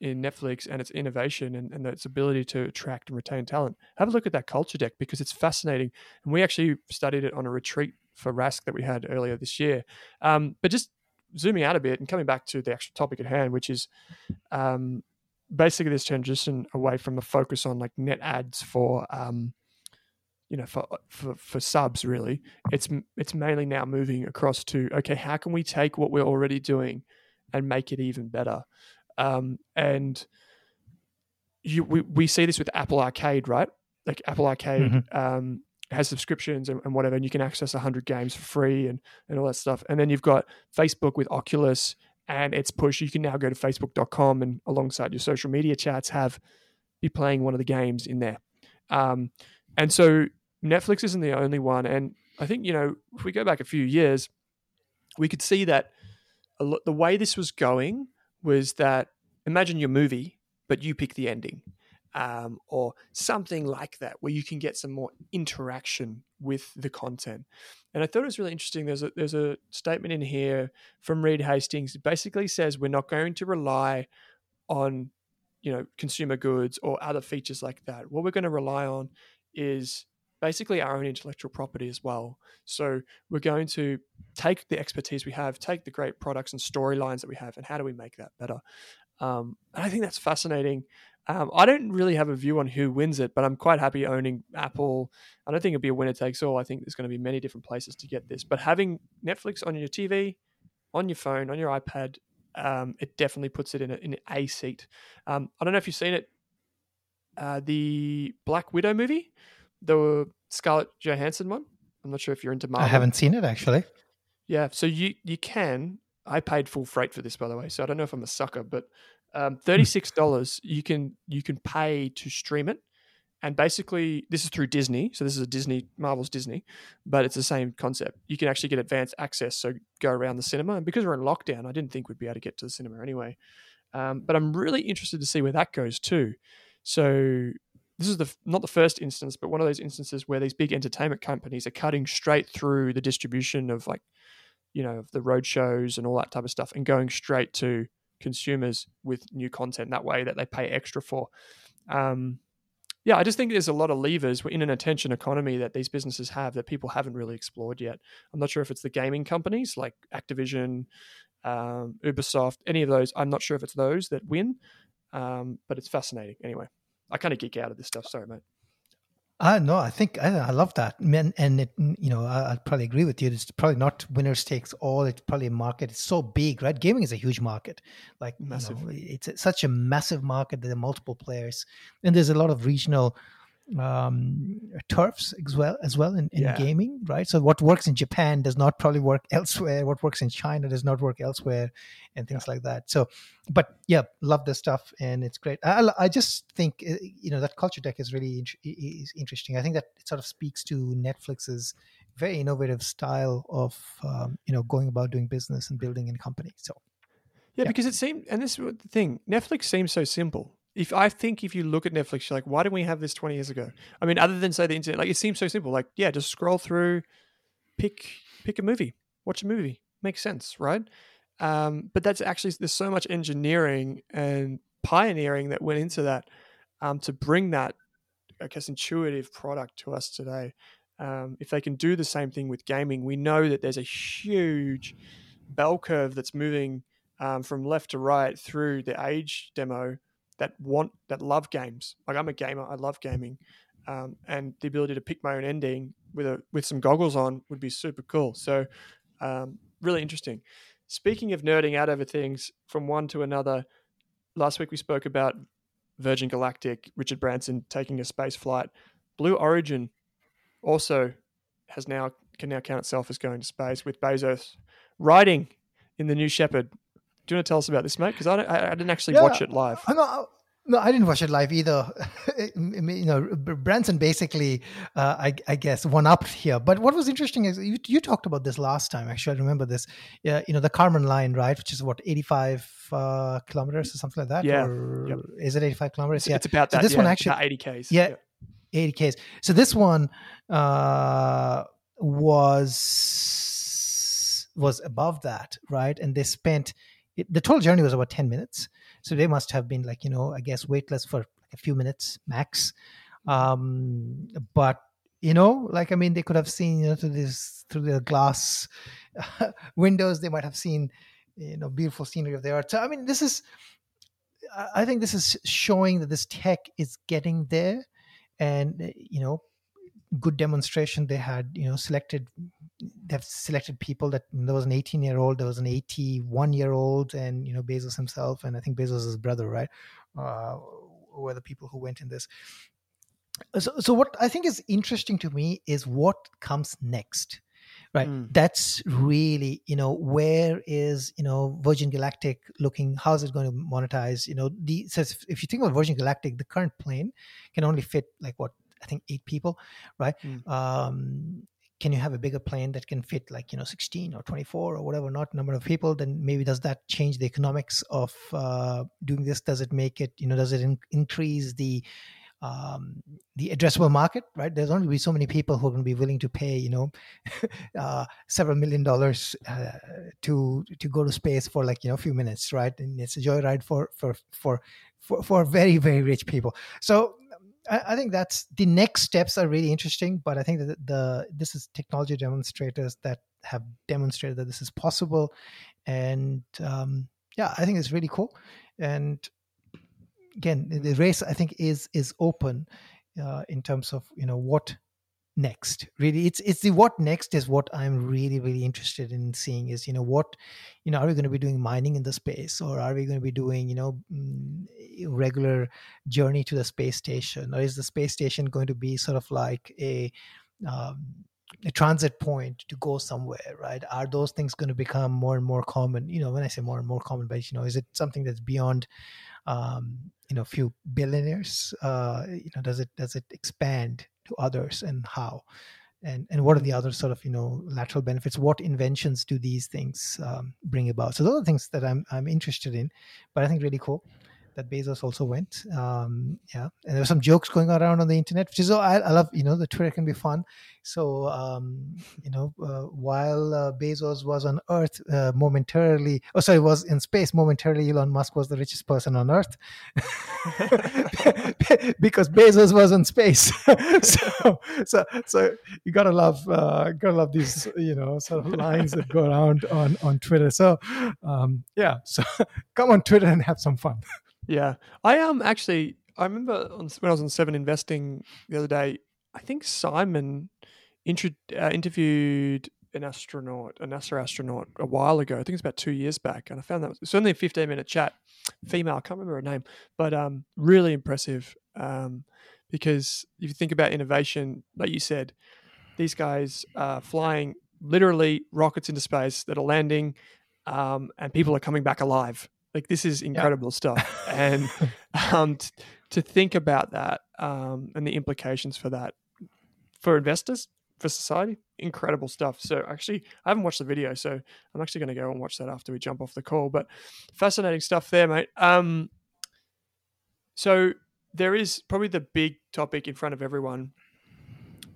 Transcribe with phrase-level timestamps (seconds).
[0.00, 4.08] in Netflix and its innovation and, and its ability to attract and retain talent, have
[4.08, 5.90] a look at that culture deck because it's fascinating.
[6.24, 9.58] And we actually studied it on a retreat for Rask that we had earlier this
[9.58, 9.84] year.
[10.22, 10.90] Um, but just
[11.36, 13.88] zooming out a bit and coming back to the actual topic at hand, which is
[14.50, 15.02] um,
[15.54, 19.52] basically this transition away from a focus on like net ads for um,
[20.48, 22.42] you know for, for for subs really.
[22.72, 26.60] It's it's mainly now moving across to okay how can we take what we're already
[26.60, 27.02] doing
[27.52, 28.62] and make it even better?
[29.16, 30.24] Um, and
[31.62, 33.68] you we, we see this with apple arcade right?
[34.06, 35.18] Like apple arcade mm-hmm.
[35.18, 39.00] um, has subscriptions and, and, whatever, and you can access 100 games for free and,
[39.28, 39.82] and all that stuff.
[39.88, 40.44] And then you've got
[40.76, 41.96] Facebook with Oculus
[42.28, 43.00] and its push.
[43.00, 46.38] You can now go to facebook.com and alongside your social media chats have
[47.00, 48.38] be playing one of the games in there.
[48.90, 49.30] Um,
[49.76, 50.26] and so
[50.64, 51.86] Netflix isn't the only one.
[51.86, 54.28] And I think, you know, if we go back a few years,
[55.16, 55.90] we could see that
[56.60, 58.08] lot, the way this was going
[58.42, 59.08] was that
[59.46, 61.62] imagine your movie, but you pick the ending
[62.14, 67.44] um, or something like that, where you can get some more interaction with the content.
[67.94, 68.86] And I thought it was really interesting.
[68.86, 71.94] There's a there's a statement in here from Reed Hastings.
[71.94, 74.06] It basically says we're not going to rely
[74.68, 75.10] on
[75.62, 78.10] you know consumer goods or other features like that.
[78.10, 79.10] What we're going to rely on
[79.54, 80.06] is
[80.40, 82.38] basically our own intellectual property as well.
[82.64, 83.98] So we're going to
[84.34, 87.66] take the expertise we have, take the great products and storylines that we have, and
[87.66, 88.60] how do we make that better?
[89.20, 90.84] Um, and I think that's fascinating.
[91.30, 94.06] Um, I don't really have a view on who wins it, but I'm quite happy
[94.06, 95.12] owning Apple.
[95.46, 96.56] I don't think it'll be a winner takes all.
[96.56, 98.44] I think there's going to be many different places to get this.
[98.44, 100.36] But having Netflix on your TV,
[100.94, 102.16] on your phone, on your iPad,
[102.54, 104.86] um, it definitely puts it in a, in a seat.
[105.26, 106.30] Um, I don't know if you've seen it.
[107.36, 109.30] Uh, the Black Widow movie,
[109.82, 111.64] the Scarlett Johansson one.
[112.04, 112.86] I'm not sure if you're into Marvel.
[112.86, 113.84] I haven't seen it actually.
[114.48, 115.98] Yeah, so you you can.
[116.26, 118.22] I paid full freight for this, by the way, so I don't know if I'm
[118.22, 118.84] a sucker, but
[119.34, 122.82] um, thirty six dollars you can you can pay to stream it,
[123.42, 125.10] and basically this is through Disney.
[125.14, 126.64] So this is a Disney Marvel's Disney,
[127.04, 128.18] but it's the same concept.
[128.26, 130.76] You can actually get advanced access, so go around the cinema.
[130.76, 132.70] And because we're in lockdown, I didn't think we'd be able to get to the
[132.70, 133.36] cinema anyway.
[133.94, 136.34] Um, but I'm really interested to see where that goes too.
[136.82, 137.50] So
[137.98, 140.72] this is the not the first instance, but one of those instances where these big
[140.72, 144.02] entertainment companies are cutting straight through the distribution of like,
[144.72, 147.86] you know, the road shows and all that type of stuff, and going straight to
[148.20, 151.28] consumers with new content that way that they pay extra for.
[151.88, 152.40] Um,
[153.04, 155.72] yeah, I just think there's a lot of levers We're in an attention economy that
[155.72, 157.98] these businesses have that people haven't really explored yet.
[158.34, 160.84] I'm not sure if it's the gaming companies like Activision,
[161.44, 163.12] um, Ubisoft, any of those.
[163.16, 164.56] I'm not sure if it's those that win,
[165.12, 166.66] um, but it's fascinating anyway.
[167.10, 168.06] I kind of geek out of this stuff.
[168.06, 168.42] Sorry, mate.
[169.40, 172.64] Uh, no, I think I, I love that, and, and it, you know, I, would
[172.64, 173.28] probably agree with you.
[173.28, 175.04] It's probably not winners takes all.
[175.04, 175.90] It's probably a market.
[175.92, 176.78] It's so big, right?
[176.78, 177.80] Gaming is a huge market.
[178.20, 178.80] Like, massive.
[178.80, 180.60] You know, it's such a massive market.
[180.60, 181.66] That there are multiple players,
[182.02, 183.16] and there's a lot of regional
[183.78, 186.56] um, turfs as well as well in, in yeah.
[186.56, 187.26] gaming, right?
[187.26, 189.84] So what works in Japan does not probably work elsewhere.
[189.84, 191.72] What works in China does not work elsewhere,
[192.16, 192.54] and things yeah.
[192.54, 192.90] like that.
[192.90, 193.08] So,
[193.50, 195.58] but yeah, love this stuff, and it's great.
[195.64, 199.56] I, I just think uh, you know that culture deck is really is interesting.
[199.56, 201.74] I think that it sort of speaks to Netflix's
[202.16, 206.52] very innovative style of um, you know going about doing business and building a company.
[206.56, 206.74] So.
[207.54, 209.18] Yeah, yeah, because it seemed, and this is the thing.
[209.28, 212.62] Netflix seems so simple if I think if you look at Netflix, you're like, why
[212.62, 213.72] didn't we have this 20 years ago?
[214.00, 215.72] I mean, other than say the internet, like it seems so simple.
[215.72, 217.02] Like, yeah, just scroll through,
[217.76, 218.06] pick
[218.44, 220.82] pick a movie, watch a movie, makes sense, right?
[221.40, 226.30] Um, but that's actually there's so much engineering and pioneering that went into that
[226.80, 227.74] um, to bring that,
[228.40, 230.54] I guess, intuitive product to us today.
[231.00, 233.82] Um, if they can do the same thing with gaming, we know that there's a
[233.82, 234.94] huge
[235.48, 236.84] bell curve that's moving
[237.18, 239.96] um, from left to right through the age demo
[240.38, 241.96] that want that love games.
[242.06, 243.38] Like I'm a gamer, I love gaming,
[243.86, 247.42] um, and the ability to pick my own ending with a with some goggles on
[247.48, 248.34] would be super cool.
[248.34, 248.66] So,
[249.20, 250.40] um, really interesting.
[250.86, 253.66] Speaking of nerding out over things from one to another,
[254.36, 255.34] last week we spoke about
[255.98, 258.70] Virgin Galactic, Richard Branson taking a space flight.
[259.18, 259.90] Blue Origin
[260.62, 261.12] also
[261.68, 264.56] has now can now count itself as going to space with Bezos
[264.98, 265.48] riding
[265.98, 266.70] in the New Shepard
[267.28, 268.12] do you want to tell us about this, mate?
[268.12, 269.80] Because I, I, I, didn't actually yeah, watch it live.
[269.86, 270.28] Not,
[270.66, 271.90] no, I didn't watch it live either.
[272.56, 274.62] you know, Branson basically,
[274.96, 276.58] uh, I, I, guess, one up here.
[276.58, 279.08] But what was interesting is you, you, talked about this last time.
[279.08, 279.86] Actually, I remember this.
[280.22, 284.22] Yeah, you know, the Kármán line, right, which is what eighty-five uh, kilometers or something
[284.22, 284.44] like that.
[284.44, 285.18] Yeah, or yep.
[285.38, 286.22] is it eighty-five kilometers?
[286.22, 286.78] It's, yeah, it's about that.
[286.78, 287.92] So this yeah, one actually eighty k's.
[287.92, 288.14] Yeah,
[288.72, 289.16] eighty k's.
[289.42, 290.10] So this one
[290.50, 291.64] uh,
[291.98, 292.74] was
[294.54, 295.98] was above that, right?
[295.98, 296.74] And they spent
[297.18, 298.68] it, the total journey was about 10 minutes.
[299.02, 302.18] So they must have been like you know i guess weightless for a few minutes
[302.26, 302.72] max.
[303.26, 304.80] Um, but
[305.20, 308.00] you know like i mean they could have seen you know through this through the
[308.00, 308.68] glass
[309.76, 310.92] windows they might have seen
[311.36, 313.42] you know beautiful scenery of the earth so i mean this is
[314.74, 317.86] i think this is showing that this tech is getting there.
[318.40, 319.42] And you know
[320.20, 321.06] good demonstration.
[321.06, 322.28] They had, you know, selected
[323.06, 326.72] they've selected people that there was an 18 year old, there was an 81 year
[326.72, 329.68] old, and you know Bezos himself, and I think Bezos' brother, right,
[330.18, 330.56] uh,
[331.14, 332.28] were the people who went in this.
[333.58, 337.40] So, so what I think is interesting to me is what comes next
[337.94, 338.26] right mm.
[338.32, 343.46] that's really you know where is you know virgin galactic looking how is it going
[343.46, 347.12] to monetize you know the so if you think about virgin galactic the current plane
[347.54, 349.58] can only fit like what I think eight people,
[349.98, 350.14] right?
[350.24, 350.48] Mm.
[350.48, 351.42] Um,
[351.80, 354.76] can you have a bigger plane that can fit like you know 16 or 24
[354.76, 358.84] or whatever not number of people then maybe does that change the economics of uh,
[359.04, 361.82] doing this does it make it you know does it in- increase the
[362.40, 363.02] um,
[363.36, 364.54] the addressable market, right?
[364.54, 366.70] There's only be so many people who are going to be willing to pay, you
[366.70, 366.92] know,
[367.78, 369.72] uh, several million dollars uh,
[370.22, 372.78] to to go to space for like you know a few minutes, right?
[372.78, 374.60] And it's a joyride for for for
[375.00, 376.54] for, for very very rich people.
[376.80, 377.16] So
[377.70, 381.26] I, think that's the next steps are really interesting, but I think that the, the
[381.30, 385.32] this is technology demonstrators that have demonstrated that this is possible,
[385.86, 388.34] and um, yeah, I think it's really cool.
[388.78, 389.18] And
[390.36, 392.66] again, the race I think is is open
[393.22, 394.76] uh, in terms of you know what
[395.38, 396.26] next really.
[396.26, 399.92] It's it's the what next is what i'm really really interested in seeing is you
[399.92, 400.34] know what
[400.84, 403.06] you know are we going to be doing mining in the space or are we
[403.06, 404.66] going to be doing you know mm,
[405.06, 405.68] regular
[406.08, 407.54] journey to the space station?
[407.54, 410.10] Or is the space station going to be sort of like a
[410.68, 411.06] um,
[411.64, 413.82] a transit point to go somewhere right?
[413.90, 416.08] Are those things going to become more and more common?
[416.08, 418.24] You know when i say more and more common but you know is it something
[418.24, 418.86] that's beyond
[419.46, 419.98] um,
[420.28, 421.74] you know a few billionaires?
[421.80, 425.42] Uh, you know does it does it expand to others and how.
[426.04, 428.38] And and what are the other sort of you know lateral benefits?
[428.38, 431.16] What inventions do these things um, bring about?
[431.16, 432.88] So those are things that i'm i'm interested in
[433.34, 434.04] but i think really cool
[434.58, 435.64] that Bezos also went.
[435.76, 438.80] Um, yeah, and there were some jokes going around on the internet, which is oh,
[438.80, 439.28] I, I love.
[439.32, 440.44] You know, the Twitter can be fun.
[440.82, 441.94] So um,
[442.24, 446.98] you know, uh, while uh, Bezos was on Earth uh, momentarily, oh sorry, was in
[446.98, 449.56] space momentarily, Elon Musk was the richest person on Earth
[452.00, 453.52] because Bezos was in space.
[454.02, 458.90] so so so you gotta love uh, gotta love these you know sort of lines
[458.90, 460.50] that go around on on Twitter.
[460.50, 460.80] So
[461.22, 462.24] um, yeah, so
[462.74, 464.00] come on Twitter and have some fun.
[464.48, 468.66] Yeah, I um actually I remember on, when I was on Seven Investing the other
[468.66, 468.98] day.
[469.34, 470.48] I think Simon
[471.04, 475.34] intro, uh, interviewed an astronaut, a NASA astronaut, a while ago.
[475.34, 477.68] I think it's about two years back, and I found that was, only a fifteen
[477.68, 478.14] minute chat.
[478.66, 479.64] Female, I can't remember her name,
[479.98, 481.54] but um, really impressive.
[481.76, 482.24] Um,
[482.70, 485.34] because if you think about innovation, like you said,
[485.98, 490.14] these guys are flying literally rockets into space that are landing,
[490.66, 492.48] um, and people are coming back alive.
[492.74, 494.68] Like this is incredible stuff, and
[495.32, 495.70] um, t-
[496.10, 499.14] to think about that um, and the implications for that
[500.00, 502.60] for investors, for society, incredible stuff.
[502.60, 504.40] So actually, I haven't watched the video, so
[504.74, 506.68] I'm actually going to go and watch that after we jump off the call.
[506.68, 506.86] But
[507.34, 508.48] fascinating stuff there, mate.
[508.56, 509.10] Um,
[510.54, 510.92] so
[511.34, 513.92] there is probably the big topic in front of everyone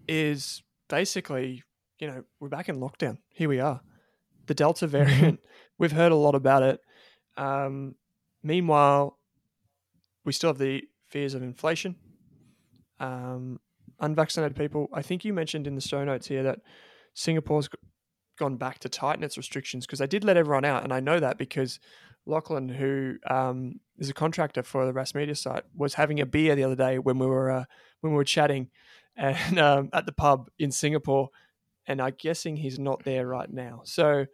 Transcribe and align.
is 0.08 0.62
basically, 0.88 1.62
you 1.98 2.06
know, 2.06 2.24
we're 2.40 2.48
back 2.48 2.68
in 2.68 2.78
lockdown. 2.78 3.18
Here 3.28 3.48
we 3.48 3.60
are. 3.60 3.80
The 4.46 4.54
Delta 4.54 4.86
variant. 4.86 5.40
We've 5.78 5.92
heard 5.92 6.12
a 6.12 6.16
lot 6.16 6.34
about 6.34 6.62
it. 6.62 6.80
Um, 7.36 7.94
meanwhile, 8.42 9.18
we 10.24 10.32
still 10.32 10.50
have 10.50 10.58
the 10.58 10.84
fears 11.08 11.34
of 11.34 11.42
inflation. 11.42 11.96
Um, 13.00 13.60
unvaccinated 14.00 14.56
people. 14.56 14.88
I 14.92 15.02
think 15.02 15.24
you 15.24 15.32
mentioned 15.32 15.66
in 15.66 15.74
the 15.74 15.80
show 15.80 16.04
notes 16.04 16.26
here 16.26 16.42
that 16.42 16.60
Singapore's 17.14 17.68
gone 18.38 18.56
back 18.56 18.78
to 18.80 18.88
tighten 18.88 19.22
its 19.22 19.36
restrictions 19.36 19.86
because 19.86 19.98
they 19.98 20.06
did 20.06 20.24
let 20.24 20.36
everyone 20.36 20.64
out, 20.64 20.84
and 20.84 20.92
I 20.92 21.00
know 21.00 21.20
that 21.20 21.38
because 21.38 21.78
Lachlan, 22.26 22.68
who 22.68 23.16
um, 23.28 23.80
is 23.98 24.10
a 24.10 24.14
contractor 24.14 24.62
for 24.62 24.86
the 24.86 24.92
Rask 24.92 25.14
Media 25.14 25.34
site, 25.34 25.64
was 25.74 25.94
having 25.94 26.20
a 26.20 26.26
beer 26.26 26.54
the 26.54 26.64
other 26.64 26.76
day 26.76 26.98
when 26.98 27.18
we 27.18 27.26
were 27.26 27.50
uh, 27.50 27.64
when 28.00 28.12
we 28.12 28.16
were 28.16 28.24
chatting 28.24 28.68
and 29.16 29.58
um, 29.66 29.90
at 29.92 30.06
the 30.06 30.12
pub 30.12 30.48
in 30.58 30.70
Singapore, 30.70 31.28
and 31.86 32.00
I'm 32.00 32.14
guessing 32.18 32.56
he's 32.56 32.78
not 32.78 33.04
there 33.04 33.26
right 33.26 33.52
now. 33.52 33.82
So 33.84 34.26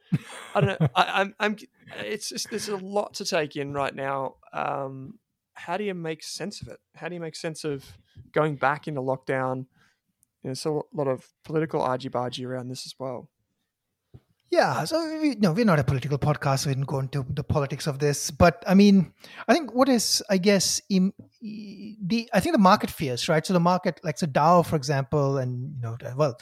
I 0.55 0.61
don't 0.61 0.81
know. 0.81 0.89
I, 0.95 1.21
am 1.23 1.35
I'm, 1.41 1.57
I'm. 1.57 1.57
It's 2.05 2.29
just, 2.29 2.51
there's 2.51 2.69
a 2.69 2.77
lot 2.77 3.15
to 3.15 3.25
take 3.25 3.57
in 3.57 3.73
right 3.73 3.95
now. 3.95 4.37
Um, 4.53 5.19
how 5.55 5.77
do 5.77 5.85
you 5.85 5.95
make 5.95 6.23
sense 6.23 6.61
of 6.61 6.69
it? 6.69 6.79
How 6.95 7.09
do 7.09 7.15
you 7.15 7.21
make 7.21 7.37
sense 7.37 7.65
of 7.65 7.85
going 8.33 8.57
back 8.57 8.87
into 8.87 9.01
lockdown? 9.01 9.67
You 10.43 10.51
know, 10.51 10.55
so 10.55 10.87
a 10.93 10.97
lot 10.97 11.09
of 11.09 11.27
political 11.45 11.83
argy 11.83 12.09
bargy 12.09 12.47
around 12.47 12.69
this 12.69 12.87
as 12.87 12.95
well. 12.99 13.29
Yeah, 14.51 14.85
so 14.85 15.21
we, 15.21 15.35
no, 15.35 15.53
we're 15.53 15.67
not 15.67 15.79
a 15.79 15.85
political 15.85 16.19
podcast. 16.19 16.61
So 16.61 16.71
we 16.71 16.75
didn't 16.75 16.87
go 16.87 17.01
into 17.01 17.27
the 17.29 17.45
politics 17.45 17.87
of 17.87 17.99
this, 17.99 18.31
but 18.31 18.65
I 18.67 18.73
mean, 18.75 19.13
I 19.47 19.53
think 19.53 19.75
what 19.75 19.91
is, 19.91 20.23
I 20.31 20.39
guess, 20.39 20.81
in, 20.89 21.13
the 21.43 22.31
I 22.33 22.41
think 22.41 22.55
the 22.55 22.59
market 22.59 22.91
fears, 22.91 23.29
right? 23.29 23.45
So 23.45 23.53
the 23.53 23.61
market, 23.61 24.01
like 24.03 24.17
so 24.17 24.27
Dow, 24.27 24.63
for 24.63 24.77
example, 24.77 25.37
and 25.37 25.75
you 25.77 25.83
know, 25.83 25.97
well, 26.17 26.39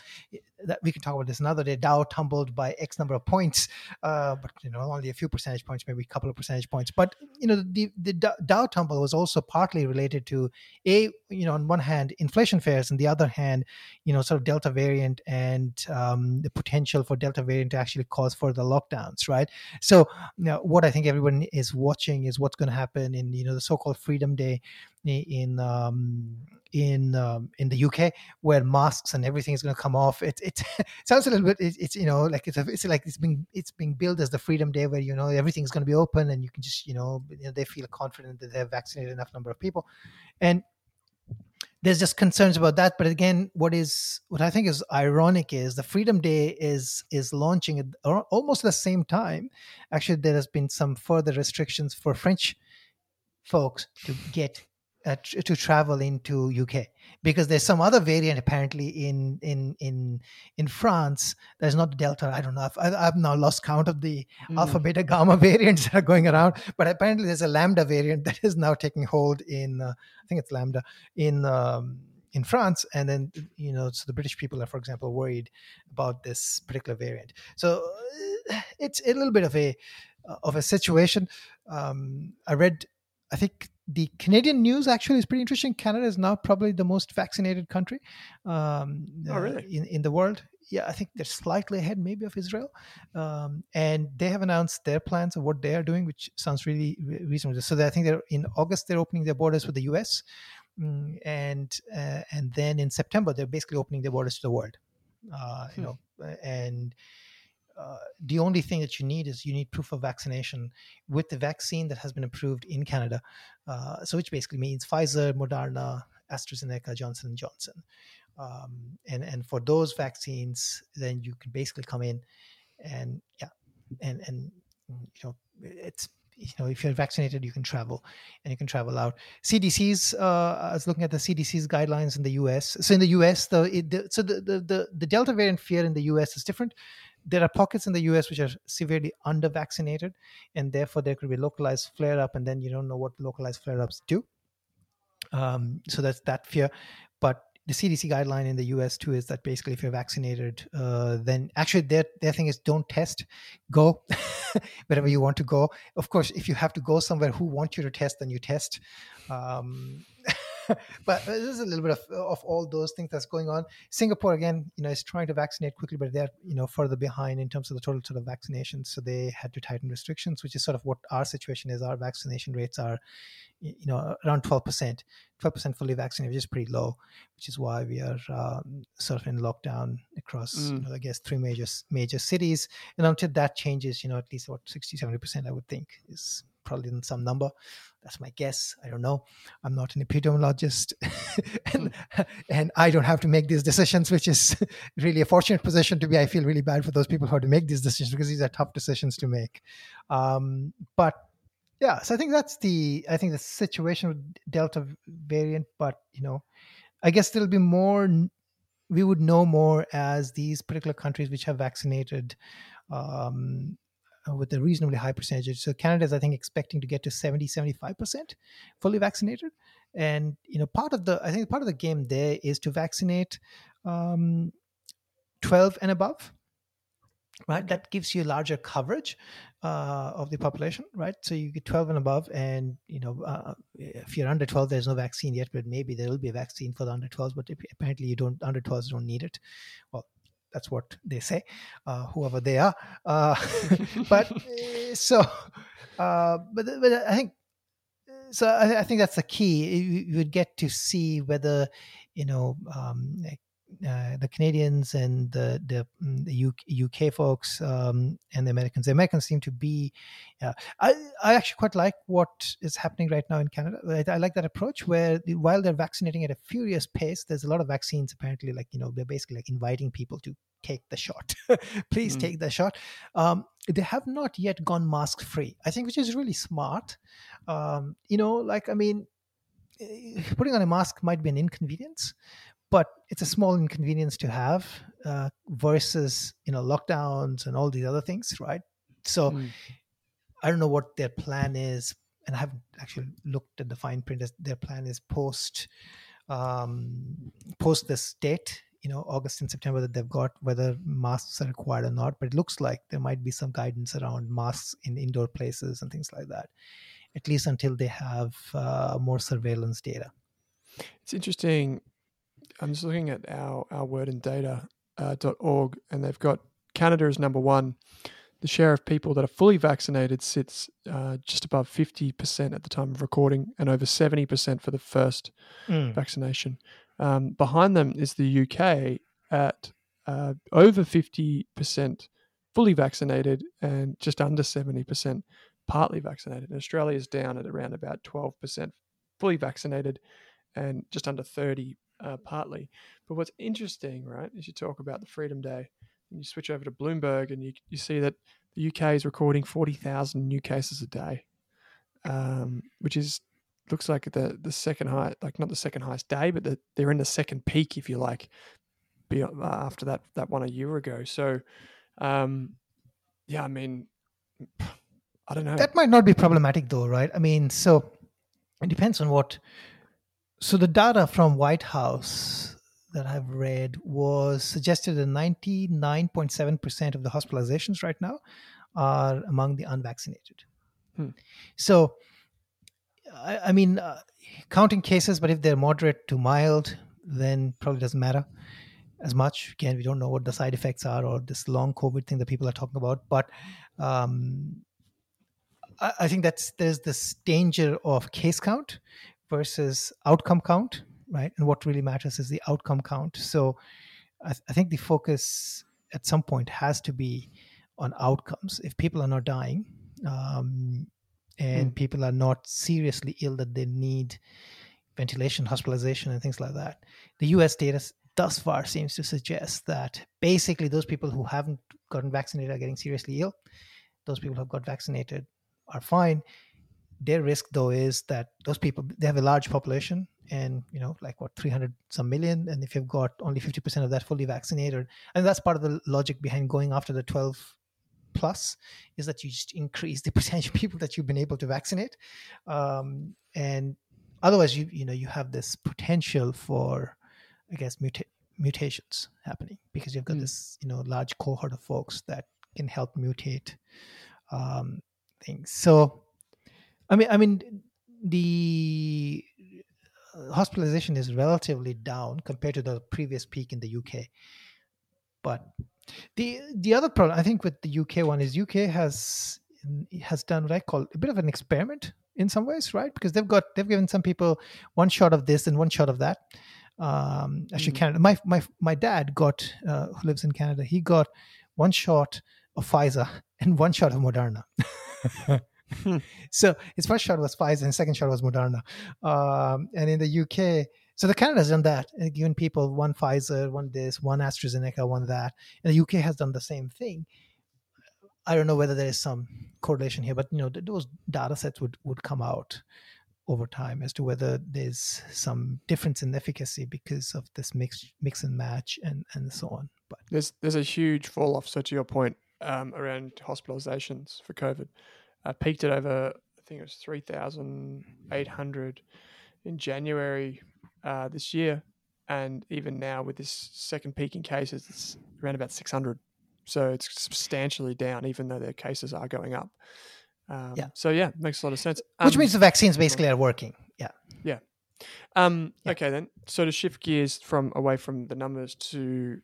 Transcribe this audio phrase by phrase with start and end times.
[0.66, 1.76] that we can talk about this another day.
[1.76, 3.68] Dow tumbled by X number of points,
[4.02, 6.90] uh, but you know only a few percentage points, maybe a couple of percentage points.
[6.90, 8.12] But you know the the
[8.44, 10.50] Dow tumble was also partly related to
[10.86, 13.64] a you know on one hand inflation fears, and the other hand
[14.04, 18.04] you know sort of Delta variant and um, the potential for Delta variant to actually
[18.04, 19.48] cause further lockdowns, right?
[19.80, 23.44] So you what I think everyone is watching is what's going to happen in you
[23.44, 24.60] know the so-called Freedom Day
[25.06, 26.36] in um,
[26.72, 30.22] in um, in the UK where masks and everything is going to come off.
[30.22, 30.62] It it,
[31.04, 31.56] sounds a little bit.
[31.60, 34.30] It, it's you know like it's a, it's like it's being it's being billed as
[34.30, 36.86] the Freedom Day where you know everything's going to be open and you can just
[36.86, 39.86] you know, you know they feel confident that they've vaccinated enough number of people,
[40.40, 40.62] and
[41.82, 42.94] there's just concerns about that.
[42.98, 47.32] But again, what is what I think is ironic is the Freedom Day is is
[47.32, 49.50] launching at almost the same time.
[49.92, 52.56] Actually, there has been some further restrictions for French
[53.44, 54.66] folks to get
[55.06, 56.86] uh, to travel into UK
[57.22, 60.20] because there's some other variant apparently in in in
[60.56, 61.36] in France.
[61.60, 62.32] There's not Delta.
[62.34, 62.68] I don't know.
[62.76, 64.58] I've, I've now lost count of the mm.
[64.58, 66.54] Alpha, Beta, Gamma variants that are going around.
[66.76, 69.80] But apparently there's a Lambda variant that is now taking hold in.
[69.80, 70.82] Uh, I think it's Lambda
[71.14, 71.44] in.
[71.44, 72.00] Um,
[72.32, 75.48] in France, and then you know, so the British people are, for example, worried
[75.90, 77.32] about this particular variant.
[77.56, 77.82] So
[78.52, 79.74] uh, it's a little bit of a
[80.42, 81.28] of a situation.
[81.70, 82.84] Um, I read,
[83.32, 85.72] I think the Canadian news actually is pretty interesting.
[85.74, 88.00] Canada is now probably the most vaccinated country
[88.44, 89.56] um, oh, really?
[89.56, 90.42] uh, in, in the world.
[90.68, 92.68] Yeah, I think they're slightly ahead maybe of Israel.
[93.14, 96.98] Um, and they have announced their plans of what they are doing, which sounds really
[97.00, 97.60] reasonable.
[97.62, 100.24] So I think they're in August, they're opening their borders with the US.
[100.80, 104.76] Mm, and uh, and then in September, they're basically opening their borders to the world.
[105.34, 105.88] Uh, you hmm.
[105.88, 105.98] know,
[106.42, 106.94] and
[107.78, 110.70] uh, the only thing that you need is you need proof of vaccination
[111.08, 113.20] with the vaccine that has been approved in Canada.
[113.66, 117.74] Uh, so, which basically means Pfizer, Moderna, AstraZeneca, Johnson and Johnson.
[118.38, 122.20] Um, and and for those vaccines, then you can basically come in
[122.78, 123.48] and yeah,
[124.00, 124.50] and and
[124.88, 128.04] you know it's you know if you're vaccinated you can travel
[128.44, 132.22] and you can travel out cdc's uh, i was looking at the cdc's guidelines in
[132.22, 135.32] the us so in the us the, it, the so the, the, the the delta
[135.32, 136.74] variant fear in the us is different
[137.26, 140.14] there are pockets in the US which are severely under vaccinated,
[140.54, 143.62] and therefore there could be localized flare up, and then you don't know what localized
[143.64, 144.24] flare ups do.
[145.32, 146.70] Um, so that's that fear.
[147.20, 151.18] But the CDC guideline in the US too is that basically if you're vaccinated, uh,
[151.20, 153.26] then actually their their thing is don't test,
[153.70, 154.02] go
[154.86, 155.68] wherever you want to go.
[155.96, 158.38] Of course, if you have to go somewhere who want you to test, then you
[158.38, 158.80] test.
[159.28, 160.04] Um,
[161.04, 163.64] but there's a little bit of, of all those things that's going on.
[163.90, 167.40] Singapore again, you know, is trying to vaccinate quickly, but they're you know further behind
[167.40, 168.88] in terms of the total sort of vaccinations.
[168.88, 171.82] So they had to tighten restrictions, which is sort of what our situation is.
[171.82, 172.98] Our vaccination rates are,
[173.60, 175.02] you know, around twelve percent,
[175.40, 176.96] twelve percent fully vaccinated, which is pretty low,
[177.36, 180.82] which is why we are um, sort of in lockdown across, mm.
[180.82, 182.68] you know, I guess three major major cities.
[182.98, 185.88] And until that changes, you know, at least about 60, 70 percent, I would think
[186.08, 187.48] is probably in some number.
[188.02, 188.76] That's my guess.
[188.84, 189.24] I don't know.
[189.64, 190.92] I'm not an epidemiologist,
[191.72, 191.92] and
[192.50, 194.54] and I don't have to make these decisions, which is
[194.98, 196.18] really a fortunate position to be.
[196.18, 198.42] I feel really bad for those people who have to make these decisions because these
[198.42, 199.62] are tough decisions to make.
[200.10, 201.14] Um, but
[201.80, 205.66] yeah, so I think that's the I think the situation with Delta variant.
[205.78, 206.42] But you know,
[207.02, 208.08] I guess there'll be more.
[208.88, 212.36] We would know more as these particular countries which have vaccinated
[212.90, 213.76] um,
[214.28, 215.60] uh, with a reasonably high percentage.
[215.60, 218.34] So Canada is, I think, expecting to get to 70, 75%
[218.80, 219.52] fully vaccinated.
[219.94, 222.70] And, you know, part of the, I think part of the game there is to
[222.70, 223.38] vaccinate
[223.84, 224.52] um,
[225.42, 226.32] 12 and above,
[227.48, 227.66] right?
[227.66, 229.16] That gives you larger coverage
[229.62, 231.14] uh, of the population, right?
[231.20, 234.88] So you get 12 and above, and you know, uh, if you're under 12, there's
[234.88, 237.34] no vaccine yet, but maybe there will be a vaccine for the under 12s.
[237.34, 239.38] But apparently, you don't under 12s don't need it.
[239.92, 240.06] Well,
[240.52, 241.44] that's what they say,
[241.86, 242.74] uh, whoever they are.
[243.04, 243.34] Uh,
[244.08, 245.20] but eh, so,
[245.98, 247.32] uh, but but I think
[248.30, 248.48] so.
[248.48, 249.66] I, I, think that's the key.
[249.76, 251.68] You, would get to see whether
[252.14, 253.22] you know um,
[253.86, 258.86] uh, the Canadians and the the, mm, the UK, folks um, and the Americans.
[258.86, 259.92] The Americans seem to be.
[260.40, 263.78] Uh, I I actually quite like what is happening right now in Canada.
[263.88, 267.48] I, I, like that approach where while they're vaccinating at a furious pace, there's a
[267.48, 268.52] lot of vaccines apparently.
[268.52, 271.34] Like you know, they're basically like inviting people to take the shot.
[271.90, 272.20] Please mm.
[272.20, 272.76] take the shot.
[273.14, 275.56] Um, they have not yet gone mask free.
[275.64, 276.96] I think, which is really smart.
[277.48, 279.06] Um, you know, like I mean,
[279.80, 282.14] eh, putting on a mask might be an inconvenience
[282.70, 284.66] but it's a small inconvenience to have
[285.04, 288.60] uh, versus you know lockdowns and all these other things right
[289.04, 289.48] so mm.
[290.42, 291.94] i don't know what their plan is
[292.26, 295.68] and i haven't actually looked at the fine print As their plan is post
[296.28, 301.46] um, post this date you know august and september that they've got whether masks are
[301.46, 304.98] required or not but it looks like there might be some guidance around masks in
[304.98, 306.48] indoor places and things like that
[307.14, 310.10] at least until they have uh, more surveillance data
[311.02, 311.80] it's interesting
[312.60, 316.40] I'm just looking at our our World in Data uh, .org, and they've got
[316.74, 317.76] Canada as number one.
[318.42, 322.68] The share of people that are fully vaccinated sits uh, just above 50% at the
[322.68, 325.30] time of recording, and over 70% for the first
[325.66, 325.92] mm.
[325.94, 326.58] vaccination.
[326.98, 329.72] Um, behind them is the UK at
[330.06, 332.08] uh, over 50%
[332.54, 335.22] fully vaccinated and just under 70%
[335.66, 336.50] partly vaccinated.
[336.50, 338.70] And Australia is down at around about 12%
[339.18, 339.98] fully vaccinated
[340.54, 342.68] and just under 30 uh, partly.
[343.08, 345.68] But what's interesting, right, is you talk about the Freedom Day
[346.10, 348.14] and you switch over to Bloomberg and you, you see that
[348.54, 351.24] the UK is recording 40,000 new cases a day,
[352.04, 353.20] um, which is
[353.70, 356.90] looks like the the second high, like not the second highest day, but the, they're
[356.90, 358.28] in the second peak, if you like,
[359.08, 361.04] be, uh, after that that one a year ago.
[361.04, 361.40] So,
[361.98, 362.54] um,
[363.26, 363.86] yeah, I mean,
[365.28, 365.56] I don't know.
[365.56, 367.10] That might not be problematic, though, right?
[367.14, 367.90] I mean, so
[368.62, 369.38] it depends on what
[370.40, 372.56] so the data from White House
[372.92, 378.20] that I've read was suggested that 99.7% of the hospitalizations right now
[378.74, 380.44] are among the unvaccinated.
[380.96, 381.10] Hmm.
[381.56, 381.94] So
[383.14, 384.00] I, I mean, uh,
[384.50, 388.24] counting cases, but if they're moderate to mild, then probably doesn't matter
[389.00, 389.52] as much.
[389.52, 392.26] Again, we don't know what the side effects are or this long COVID thing that
[392.26, 393.08] people are talking about.
[393.08, 393.30] But
[393.78, 394.62] um,
[395.80, 398.80] I, I think that's there's this danger of case count
[399.30, 401.32] versus outcome count, right?
[401.38, 403.16] And what really matters is the outcome count.
[403.16, 403.56] So
[404.24, 405.64] I, th- I think the focus
[405.94, 407.30] at some point has to be
[407.78, 408.60] on outcomes.
[408.64, 409.64] If people are not dying
[410.06, 410.86] um,
[411.38, 411.74] and mm.
[411.74, 414.18] people are not seriously ill that they need
[414.96, 416.82] ventilation, hospitalization, and things like that,
[417.18, 417.80] the US data
[418.16, 421.60] thus far seems to suggest that basically those people who haven't
[421.90, 423.34] gotten vaccinated are getting seriously ill.
[424.06, 425.26] Those people who have got vaccinated
[425.68, 426.22] are fine.
[427.00, 430.96] Their risk, though, is that those people they have a large population, and you know,
[431.02, 434.86] like what 300 some million, and if you've got only 50% of that fully vaccinated,
[435.14, 437.54] and that's part of the logic behind going after the 12
[438.14, 438.56] plus
[438.96, 441.96] is that you just increase the percentage of people that you've been able to vaccinate,
[442.46, 443.76] um, and
[444.22, 446.96] otherwise you you know you have this potential for
[447.52, 448.04] I guess muta-
[448.38, 450.20] mutations happening because you've got mm.
[450.20, 452.24] this you know large cohort of folks that
[452.56, 453.54] can help mutate
[454.32, 454.80] um,
[455.22, 455.52] things.
[455.52, 456.02] So,
[456.88, 457.62] I mean, I mean,
[458.04, 459.24] the
[460.14, 464.06] uh, hospitalization is relatively down compared to the previous peak in the UK.
[465.22, 465.46] But
[466.16, 469.40] the the other problem I think with the UK one is UK has
[470.02, 472.92] has done what I call a bit of an experiment in some ways, right?
[472.92, 474.40] Because they've got they've given some people
[474.74, 476.18] one shot of this and one shot of that.
[476.78, 477.76] Um, actually, mm.
[477.76, 477.98] Canada.
[477.98, 480.64] My my my dad got uh, who lives in Canada.
[480.64, 481.08] He got
[481.54, 482.20] one shot
[482.56, 483.08] of Pfizer
[483.40, 484.44] and one shot of Moderna.
[486.30, 488.60] so his first shot was Pfizer, and second shot was Moderna.
[489.02, 493.50] Um, and in the UK, so the Canada's done that, and given people one Pfizer,
[493.50, 497.06] one this, one AstraZeneca, one that, and the UK has done the same thing.
[498.26, 499.28] I don't know whether there is some
[499.60, 502.60] correlation here, but you know those data sets would would come out
[503.28, 508.24] over time as to whether there's some difference in efficacy because of this mix mix
[508.24, 509.68] and match and and so on.
[509.88, 511.48] But there's there's a huge fall off.
[511.48, 514.68] So to your point um, around hospitalizations for COVID,
[515.26, 518.80] uh, peaked at over I think it was three thousand eight hundred
[519.44, 520.40] in January
[520.84, 521.62] uh, this year,
[522.08, 525.98] and even now with this second peak in cases, it's around about six hundred.
[526.44, 529.50] So it's substantially down, even though their cases are going up.
[530.28, 530.68] Um, yeah.
[530.74, 531.80] So yeah, makes a lot of sense.
[531.98, 533.54] Um, Which means the vaccines basically are working.
[533.78, 533.90] Yeah.
[534.22, 534.38] Yeah.
[535.16, 535.72] Um, yeah.
[535.72, 536.08] Okay then.
[536.26, 539.20] So to shift gears from away from the numbers to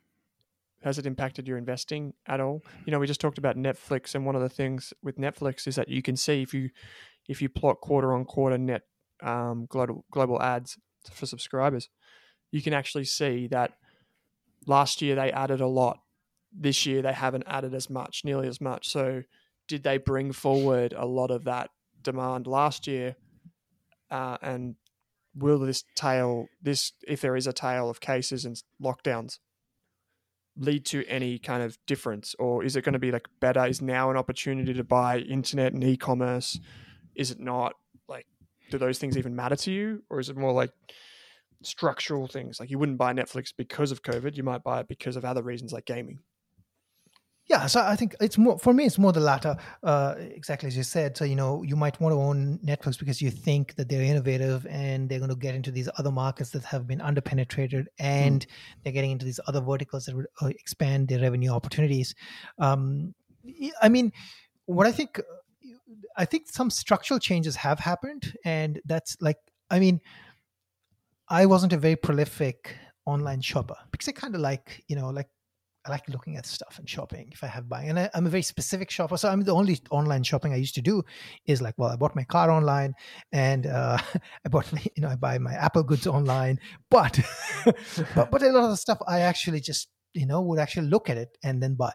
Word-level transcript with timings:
has 0.82 0.98
it 0.98 1.06
impacted 1.06 1.46
your 1.46 1.58
investing 1.58 2.14
at 2.26 2.40
all? 2.40 2.62
You 2.84 2.92
know, 2.92 2.98
we 2.98 3.06
just 3.06 3.20
talked 3.20 3.38
about 3.38 3.56
Netflix, 3.56 4.14
and 4.14 4.26
one 4.26 4.34
of 4.34 4.42
the 4.42 4.48
things 4.48 4.92
with 5.02 5.16
Netflix 5.16 5.66
is 5.66 5.76
that 5.76 5.88
you 5.88 6.02
can 6.02 6.16
see 6.16 6.42
if 6.42 6.52
you 6.52 6.70
if 7.28 7.40
you 7.40 7.48
plot 7.48 7.80
quarter 7.80 8.12
on 8.12 8.24
quarter 8.24 8.58
net 8.58 8.82
um, 9.22 9.66
global 9.68 10.04
global 10.10 10.42
ads 10.42 10.78
for 11.10 11.26
subscribers, 11.26 11.88
you 12.50 12.62
can 12.62 12.74
actually 12.74 13.04
see 13.04 13.46
that 13.48 13.72
last 14.66 15.02
year 15.02 15.14
they 15.14 15.32
added 15.32 15.60
a 15.60 15.66
lot. 15.66 15.98
This 16.52 16.84
year 16.84 17.02
they 17.02 17.12
haven't 17.12 17.44
added 17.46 17.74
as 17.74 17.88
much, 17.88 18.22
nearly 18.24 18.48
as 18.48 18.60
much. 18.60 18.88
So, 18.88 19.22
did 19.68 19.82
they 19.82 19.98
bring 19.98 20.32
forward 20.32 20.92
a 20.96 21.06
lot 21.06 21.30
of 21.30 21.44
that 21.44 21.70
demand 22.02 22.46
last 22.46 22.86
year? 22.86 23.16
Uh, 24.10 24.36
and 24.42 24.76
will 25.34 25.58
this 25.58 25.84
tail, 25.94 26.48
this 26.60 26.92
if 27.06 27.20
there 27.20 27.36
is 27.36 27.46
a 27.46 27.52
tail 27.52 27.88
of 27.88 28.00
cases 28.00 28.44
and 28.44 28.62
lockdowns, 28.82 29.38
lead 30.56 30.84
to 30.86 31.04
any 31.06 31.38
kind 31.38 31.62
of 31.62 31.78
difference? 31.86 32.34
Or 32.38 32.64
is 32.64 32.76
it 32.76 32.84
going 32.84 32.92
to 32.94 32.98
be 32.98 33.12
like 33.12 33.28
better? 33.40 33.66
Is 33.66 33.82
now 33.82 34.10
an 34.10 34.16
opportunity 34.16 34.74
to 34.74 34.84
buy 34.84 35.18
internet 35.18 35.72
and 35.72 35.82
e-commerce? 35.84 36.58
Is 37.14 37.30
it 37.30 37.40
not? 37.40 37.74
Like 38.08 38.26
do 38.70 38.78
those 38.78 38.98
things 38.98 39.16
even 39.16 39.36
matter 39.36 39.56
to 39.56 39.72
you? 39.72 40.02
Or 40.10 40.20
is 40.20 40.28
it 40.28 40.36
more 40.36 40.52
like 40.52 40.72
structural 41.62 42.26
things? 42.26 42.60
Like 42.60 42.70
you 42.70 42.78
wouldn't 42.78 42.98
buy 42.98 43.12
netflix 43.12 43.52
because 43.56 43.92
of 43.92 44.02
covid. 44.02 44.36
You 44.36 44.42
might 44.42 44.62
buy 44.62 44.80
it 44.80 44.88
because 44.88 45.16
of 45.16 45.24
other 45.24 45.42
reasons 45.42 45.72
like 45.72 45.86
gaming 45.86 46.20
yeah, 47.46 47.66
so 47.66 47.80
I 47.80 47.96
think 47.96 48.14
it's 48.20 48.38
more 48.38 48.58
for 48.58 48.72
me. 48.72 48.84
It's 48.84 48.98
more 48.98 49.12
the 49.12 49.20
latter, 49.20 49.56
uh, 49.82 50.14
exactly 50.18 50.68
as 50.68 50.76
you 50.76 50.84
said. 50.84 51.16
So 51.16 51.24
you 51.24 51.34
know, 51.34 51.62
you 51.62 51.74
might 51.76 52.00
want 52.00 52.14
to 52.14 52.18
own 52.20 52.58
Netflix 52.64 52.98
because 52.98 53.20
you 53.20 53.30
think 53.30 53.74
that 53.74 53.88
they're 53.88 54.02
innovative 54.02 54.66
and 54.70 55.08
they're 55.08 55.18
going 55.18 55.30
to 55.30 55.36
get 55.36 55.54
into 55.54 55.70
these 55.70 55.88
other 55.98 56.12
markets 56.12 56.50
that 56.50 56.64
have 56.64 56.86
been 56.86 57.00
underpenetrated, 57.00 57.86
and 57.98 58.46
mm. 58.46 58.50
they're 58.82 58.92
getting 58.92 59.10
into 59.10 59.24
these 59.24 59.40
other 59.46 59.60
verticals 59.60 60.06
that 60.06 60.14
would 60.14 60.26
uh, 60.40 60.46
expand 60.46 61.08
their 61.08 61.20
revenue 61.20 61.50
opportunities. 61.50 62.14
Um, 62.58 63.14
I 63.82 63.88
mean, 63.88 64.12
what 64.66 64.86
I 64.86 64.92
think, 64.92 65.20
I 66.16 66.24
think 66.24 66.48
some 66.48 66.70
structural 66.70 67.18
changes 67.18 67.56
have 67.56 67.80
happened, 67.80 68.34
and 68.44 68.80
that's 68.84 69.16
like, 69.20 69.38
I 69.68 69.80
mean, 69.80 70.00
I 71.28 71.46
wasn't 71.46 71.72
a 71.72 71.76
very 71.76 71.96
prolific 71.96 72.76
online 73.04 73.40
shopper 73.40 73.76
because 73.90 74.06
I 74.06 74.12
kind 74.12 74.34
of 74.36 74.40
like, 74.40 74.84
you 74.86 74.94
know, 74.94 75.10
like 75.10 75.28
I 75.84 75.90
like 75.90 76.08
looking 76.08 76.36
at 76.36 76.46
stuff 76.46 76.78
and 76.78 76.88
shopping 76.88 77.30
if 77.32 77.42
I 77.42 77.48
have 77.48 77.68
buying. 77.68 77.90
And 77.90 77.98
I, 77.98 78.10
am 78.14 78.26
a 78.26 78.30
very 78.30 78.42
specific 78.42 78.90
shopper. 78.90 79.16
So 79.16 79.28
I'm 79.28 79.42
the 79.42 79.54
only 79.54 79.80
online 79.90 80.22
shopping 80.22 80.52
I 80.52 80.56
used 80.56 80.76
to 80.76 80.82
do 80.82 81.02
is 81.46 81.60
like, 81.60 81.74
well, 81.76 81.90
I 81.90 81.96
bought 81.96 82.14
my 82.14 82.24
car 82.24 82.50
online 82.50 82.94
and 83.32 83.66
uh, 83.66 83.98
I 84.44 84.48
bought, 84.48 84.72
you 84.96 85.02
know, 85.02 85.08
I 85.08 85.16
buy 85.16 85.38
my 85.38 85.54
Apple 85.54 85.82
goods 85.82 86.06
online. 86.06 86.60
But, 86.88 87.18
but, 88.14 88.30
but 88.30 88.42
a 88.42 88.50
lot 88.50 88.64
of 88.64 88.70
the 88.70 88.76
stuff 88.76 88.98
I 89.08 89.20
actually 89.20 89.60
just, 89.60 89.88
you 90.14 90.26
know, 90.26 90.40
would 90.42 90.58
actually 90.58 90.88
look 90.88 91.10
at 91.10 91.16
it 91.16 91.36
and 91.42 91.62
then 91.62 91.74
buy. 91.74 91.92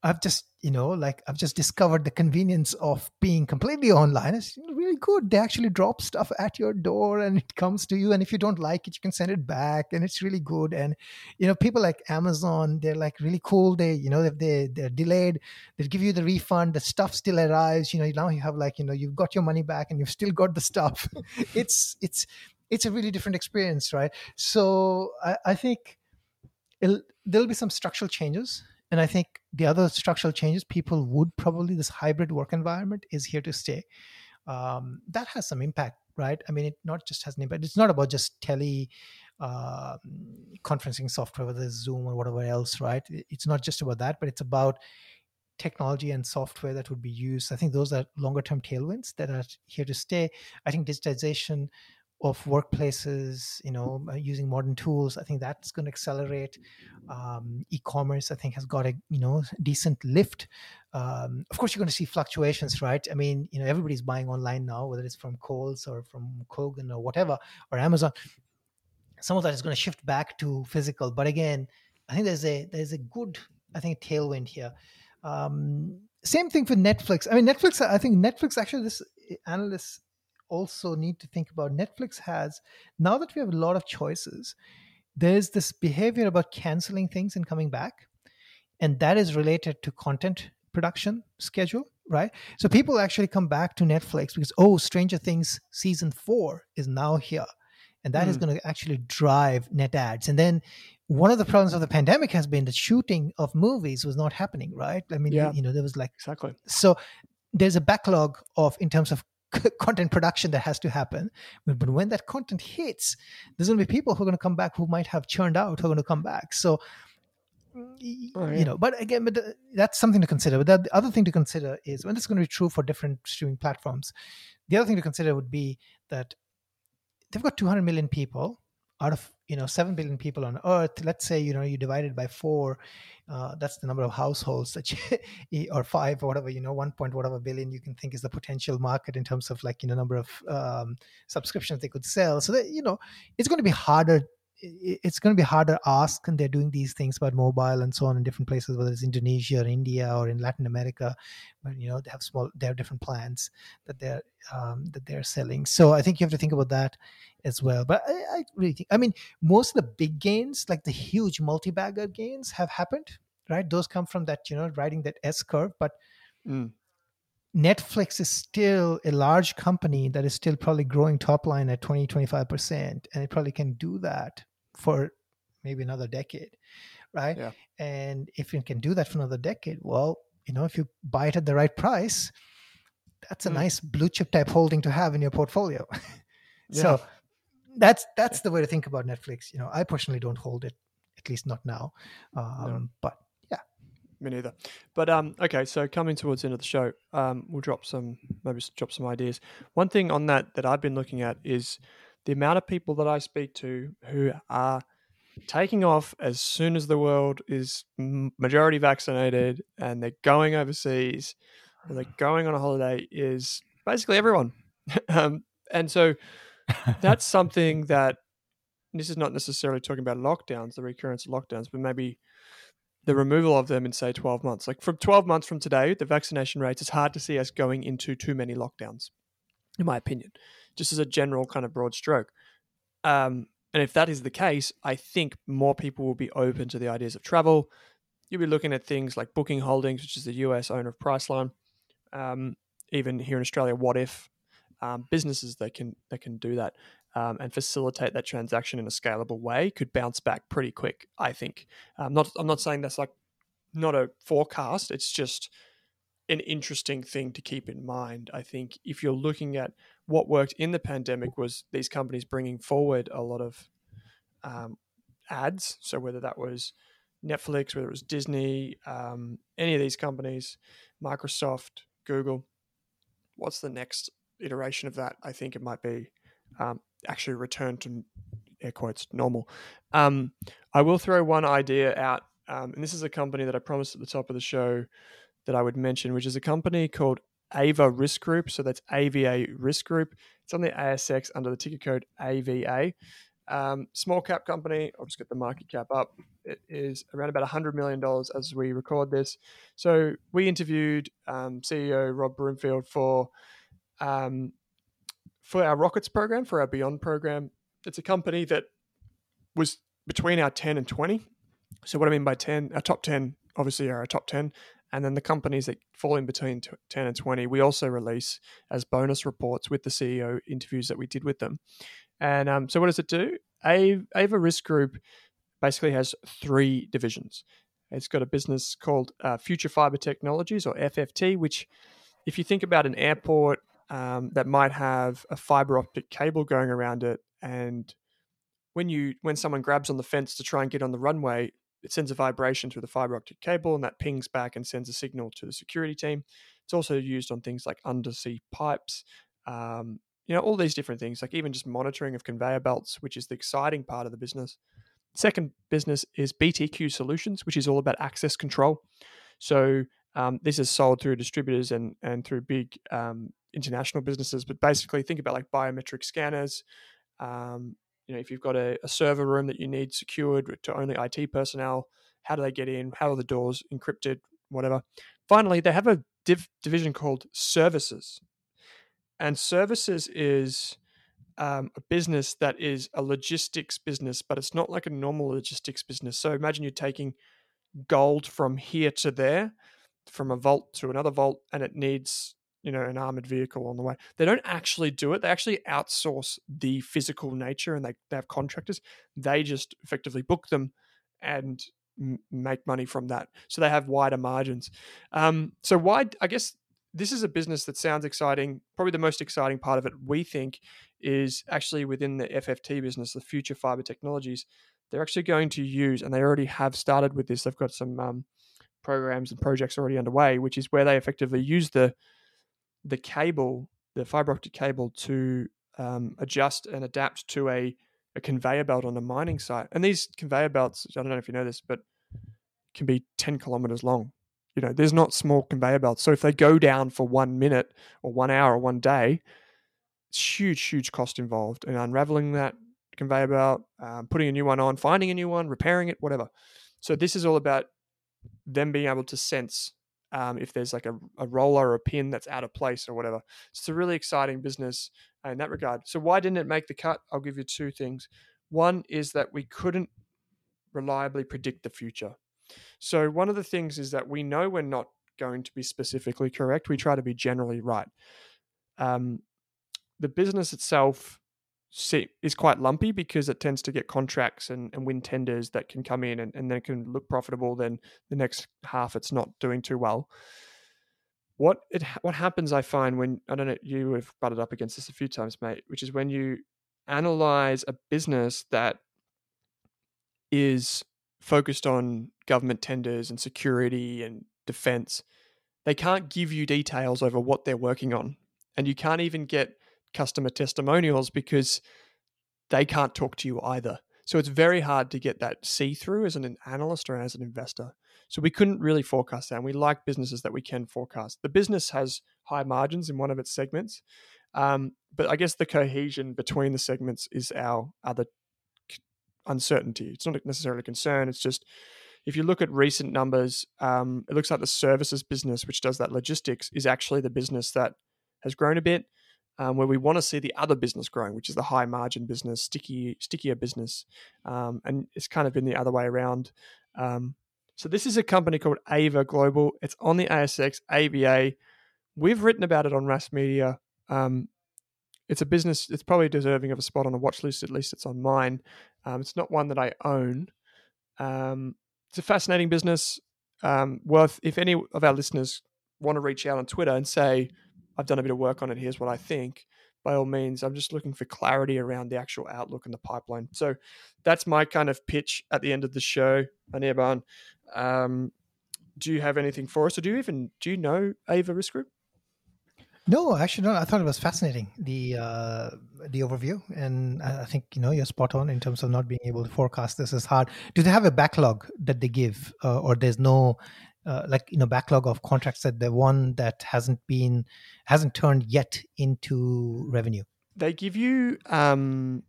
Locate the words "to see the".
529.96-530.34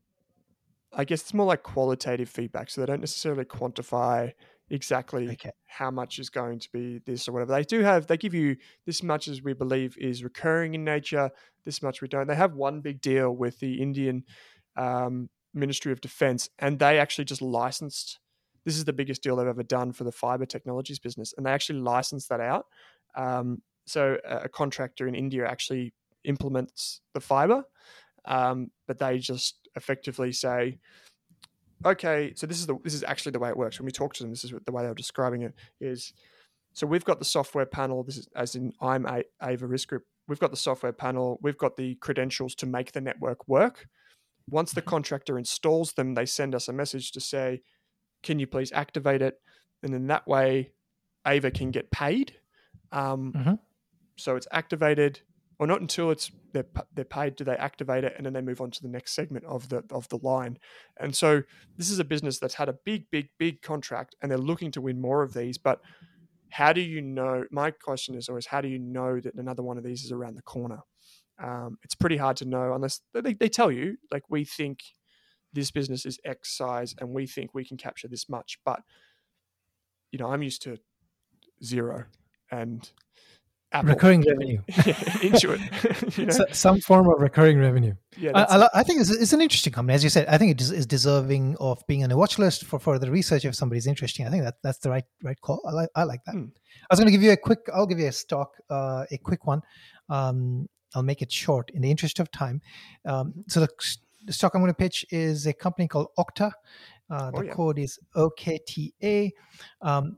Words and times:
i 0.92 1.04
guess 1.04 1.22
it's 1.22 1.34
more 1.36 1.46
like 1.46 1.62
qualitative 1.62 2.28
feedback 2.28 2.68
so 2.68 2.82
they 2.82 2.88
don't 2.88 3.00
necessarily 3.00 3.46
quantify 3.46 4.32
exactly 4.70 5.30
okay. 5.30 5.52
how 5.66 5.92
much 5.92 6.20
is 6.20 6.30
going 6.30 6.60
to 6.60 6.70
be 6.72 7.00
this 7.06 7.28
or 7.28 7.32
whatever. 7.32 7.54
They 7.54 7.64
do 7.64 7.82
have 7.82 8.08
they 8.08 8.18
give 8.18 8.34
you 8.34 8.58
this 8.86 9.02
much 9.02 9.28
as 9.28 9.42
we 9.42 9.54
believe 9.54 9.98
is 9.98 10.24
recurring 10.24 10.76
in 10.76 10.84
nature 10.84 11.32
this 11.66 11.82
much 11.82 12.02
we 12.02 12.08
don't. 12.08 12.28
They 12.28 12.36
have 12.36 12.54
one 12.54 12.82
big 12.82 13.02
deal 13.02 13.32
with 13.32 13.60
the 13.60 13.82
indian 13.82 14.24
um, 14.76 15.30
ministry 15.54 15.92
of 15.92 16.02
defense 16.02 16.50
and 16.60 16.80
they 16.80 17.00
actually 17.00 17.26
just 17.26 17.42
licensed 17.42 18.20
this 18.66 18.78
is 18.78 18.86
the 18.86 18.94
biggest 18.94 19.22
deal 19.22 19.36
they've 19.36 19.48
ever 19.48 19.64
done 19.64 19.92
for 19.92 20.04
the 20.04 20.12
fiber 20.12 20.46
technologies 20.46 21.00
business, 21.00 21.34
and 21.38 21.46
they 21.46 21.52
actually 21.52 21.80
license 21.80 22.28
that 22.28 22.40
out. 22.40 22.66
Um, 23.16 23.62
so 23.86 24.18
a 24.24 24.48
contractor 24.50 25.08
in 25.08 25.16
India 25.16 25.48
actually 25.48 25.94
implements 26.24 27.02
the 27.14 27.20
fiber, 27.20 27.64
um, 28.26 28.70
but 28.88 29.00
they 29.00 29.18
just 29.18 29.68
effectively 29.76 30.32
say, 30.32 30.78
okay, 31.86 32.34
so 32.36 32.46
this 32.46 32.60
is 32.60 32.68
the 32.68 32.78
this 32.84 32.94
is 32.94 33.04
actually 33.04 33.32
the 33.32 33.40
way 33.40 33.50
it 33.50 33.58
works. 33.58 33.80
When 33.80 33.86
we 33.86 33.92
talk 33.92 34.14
to 34.16 34.24
them, 34.24 34.32
this 34.32 34.44
is 34.44 34.54
the 34.66 34.72
way 34.72 34.84
they 34.84 34.90
were 34.90 34.96
describing 34.96 35.44
it. 35.44 35.54
Is 35.80 36.14
so 36.74 36.86
we've 36.86 37.06
got 37.06 37.20
the 37.20 37.26
software 37.26 37.66
panel. 37.66 38.04
This 38.04 38.18
is 38.18 38.28
as 38.36 38.56
in 38.56 38.74
I'm 38.82 39.06
a 39.06 39.24
Ava 39.44 39.68
Risk 39.68 39.90
Group. 39.90 40.04
We've 40.28 40.40
got 40.40 40.52
the 40.52 40.58
software 40.58 40.94
panel. 40.94 41.40
We've 41.42 41.58
got 41.58 41.76
the 41.76 41.96
credentials 41.96 42.56
to 42.56 42.66
make 42.66 42.92
the 42.92 43.02
network 43.02 43.48
work. 43.48 43.88
Once 44.50 44.72
the 44.72 44.82
mm-hmm. 44.82 44.90
contractor 44.90 45.38
installs 45.38 45.94
them, 45.94 46.14
they 46.14 46.26
send 46.26 46.54
us 46.56 46.68
a 46.68 46.74
message 46.74 47.12
to 47.14 47.20
say 47.20 47.62
can 48.24 48.40
you 48.40 48.48
please 48.48 48.72
activate 48.72 49.22
it? 49.22 49.40
And 49.84 49.94
then 49.94 50.08
that 50.08 50.28
way, 50.28 50.72
Ava 51.26 51.52
can 51.52 51.72
get 51.72 51.92
paid. 51.92 52.34
Um, 52.92 53.34
mm-hmm. 53.34 53.54
So 54.18 54.36
it's 54.36 54.48
activated, 54.52 55.22
or 55.60 55.68
not 55.68 55.82
until 55.82 56.12
it's 56.12 56.32
they're 56.52 56.66
they're 56.94 57.06
paid 57.06 57.36
do 57.36 57.44
they 57.44 57.56
activate 57.56 58.04
it, 58.04 58.14
and 58.18 58.26
then 58.26 58.34
they 58.34 58.42
move 58.42 58.62
on 58.62 58.72
to 58.72 58.82
the 58.82 58.90
next 58.90 59.14
segment 59.14 59.46
of 59.46 59.70
the 59.70 59.84
of 59.92 60.10
the 60.10 60.20
line. 60.22 60.58
And 61.00 61.16
so 61.16 61.44
this 61.78 61.90
is 61.90 62.00
a 62.00 62.04
business 62.04 62.40
that's 62.40 62.56
had 62.56 62.70
a 62.70 62.74
big, 62.86 63.10
big, 63.12 63.30
big 63.38 63.62
contract, 63.62 64.16
and 64.22 64.30
they're 64.30 64.38
looking 64.38 64.72
to 64.72 64.82
win 64.82 65.00
more 65.00 65.24
of 65.24 65.34
these. 65.34 65.58
But 65.58 65.82
how 66.50 66.74
do 66.74 66.82
you 66.82 67.02
know? 67.02 67.46
My 67.52 67.72
question 67.72 68.16
is 68.16 68.28
always, 68.28 68.48
how 68.48 68.62
do 68.62 68.68
you 68.68 68.80
know 68.80 69.20
that 69.20 69.36
another 69.36 69.64
one 69.64 69.78
of 69.78 69.84
these 69.84 70.04
is 70.04 70.12
around 70.12 70.36
the 70.36 70.42
corner? 70.42 70.80
Um, 71.42 71.78
it's 71.84 71.96
pretty 71.96 72.18
hard 72.18 72.36
to 72.38 72.46
know 72.46 72.74
unless 72.74 73.02
they, 73.14 73.34
they 73.34 73.50
tell 73.50 73.72
you, 73.72 73.98
like 74.12 74.24
we 74.30 74.44
think 74.44 74.80
this 75.54 75.72
business 75.72 76.06
is 76.06 76.20
X 76.24 76.56
size 76.56 76.96
and 77.00 77.10
we 77.10 77.28
think 77.28 77.54
we 77.54 77.66
can 77.66 77.78
capture 77.78 78.08
this 78.08 78.30
much. 78.30 78.60
But 78.66 78.82
you 80.12 80.20
know, 80.20 80.28
I'm 80.28 80.44
used 80.44 80.62
to 80.64 80.78
Xero 81.64 82.06
and 82.52 82.90
Apple. 83.72 83.90
recurring 83.90 84.22
revenue. 84.28 84.62
Intuit. 84.68 86.18
you 86.18 86.26
know? 86.26 86.32
so, 86.32 86.46
some 86.52 86.80
form 86.80 87.08
of 87.08 87.20
recurring 87.20 87.60
revenue. 87.60 87.94
Yeah, 88.18 88.32
I, 88.34 88.58
I, 88.58 88.70
I, 88.76 88.84
think 88.84 89.02
it's, 89.02 89.12
it's, 89.12 89.34
an 89.34 89.42
interesting 89.42 89.74
company. 89.74 89.94
As 89.94 90.04
you 90.04 90.10
said, 90.10 90.26
I 90.28 90.38
think 90.38 90.52
it 90.52 90.62
is 90.62 90.86
deserving 90.88 91.56
of 91.60 91.86
being 91.88 92.04
on 92.04 92.12
a 92.12 92.18
watch 92.18 92.40
list 92.40 92.66
for 92.66 92.80
further 92.80 93.12
research 93.12 93.46
if 93.46 93.54
somebody's 93.56 93.86
interesting. 93.86 94.26
I 94.26 94.32
think 94.32 94.44
that 94.44 94.56
that's 94.64 94.80
the 94.80 94.90
right 94.90 95.04
right 95.24 95.40
call. 95.40 95.62
I 95.68 95.72
like 95.72 95.90
I 95.96 96.04
like 96.04 96.22
that. 96.26 96.34
Hmm. 96.34 96.46
I 96.90 96.94
was 96.94 97.00
going 97.00 97.08
to 97.08 97.12
give 97.12 97.22
you 97.22 97.32
a 97.32 97.38
quick. 97.38 97.60
I'll 97.74 97.86
give 97.86 98.00
you 98.00 98.08
a 98.08 98.12
stock, 98.12 98.54
uh, 98.70 99.06
a 99.12 99.18
quick 99.20 99.46
one. 99.46 99.62
Um, 100.10 100.68
I'll 100.96 101.04
make 101.04 101.22
it 101.22 101.32
short 101.32 101.70
in 101.70 101.84
the 101.84 101.92
interest 101.92 102.20
of 102.20 102.32
time. 102.32 102.62
Um, 103.06 103.34
so 103.48 103.60
the, 103.60 103.70
the, 104.24 104.34
stock 104.34 104.54
I'm 104.56 104.62
going 104.62 104.72
to 104.72 104.76
pitch 104.76 105.06
is 105.10 105.48
a 105.48 105.54
company 105.54 105.88
called 105.88 106.08
Okta. 106.18 106.52
Uh, 107.10 107.32
the 107.32 107.38
oh, 107.38 107.42
yeah. 107.42 107.54
code 107.54 107.80
is 107.80 108.00
OKTA. 108.16 109.32
Um, 109.82 110.18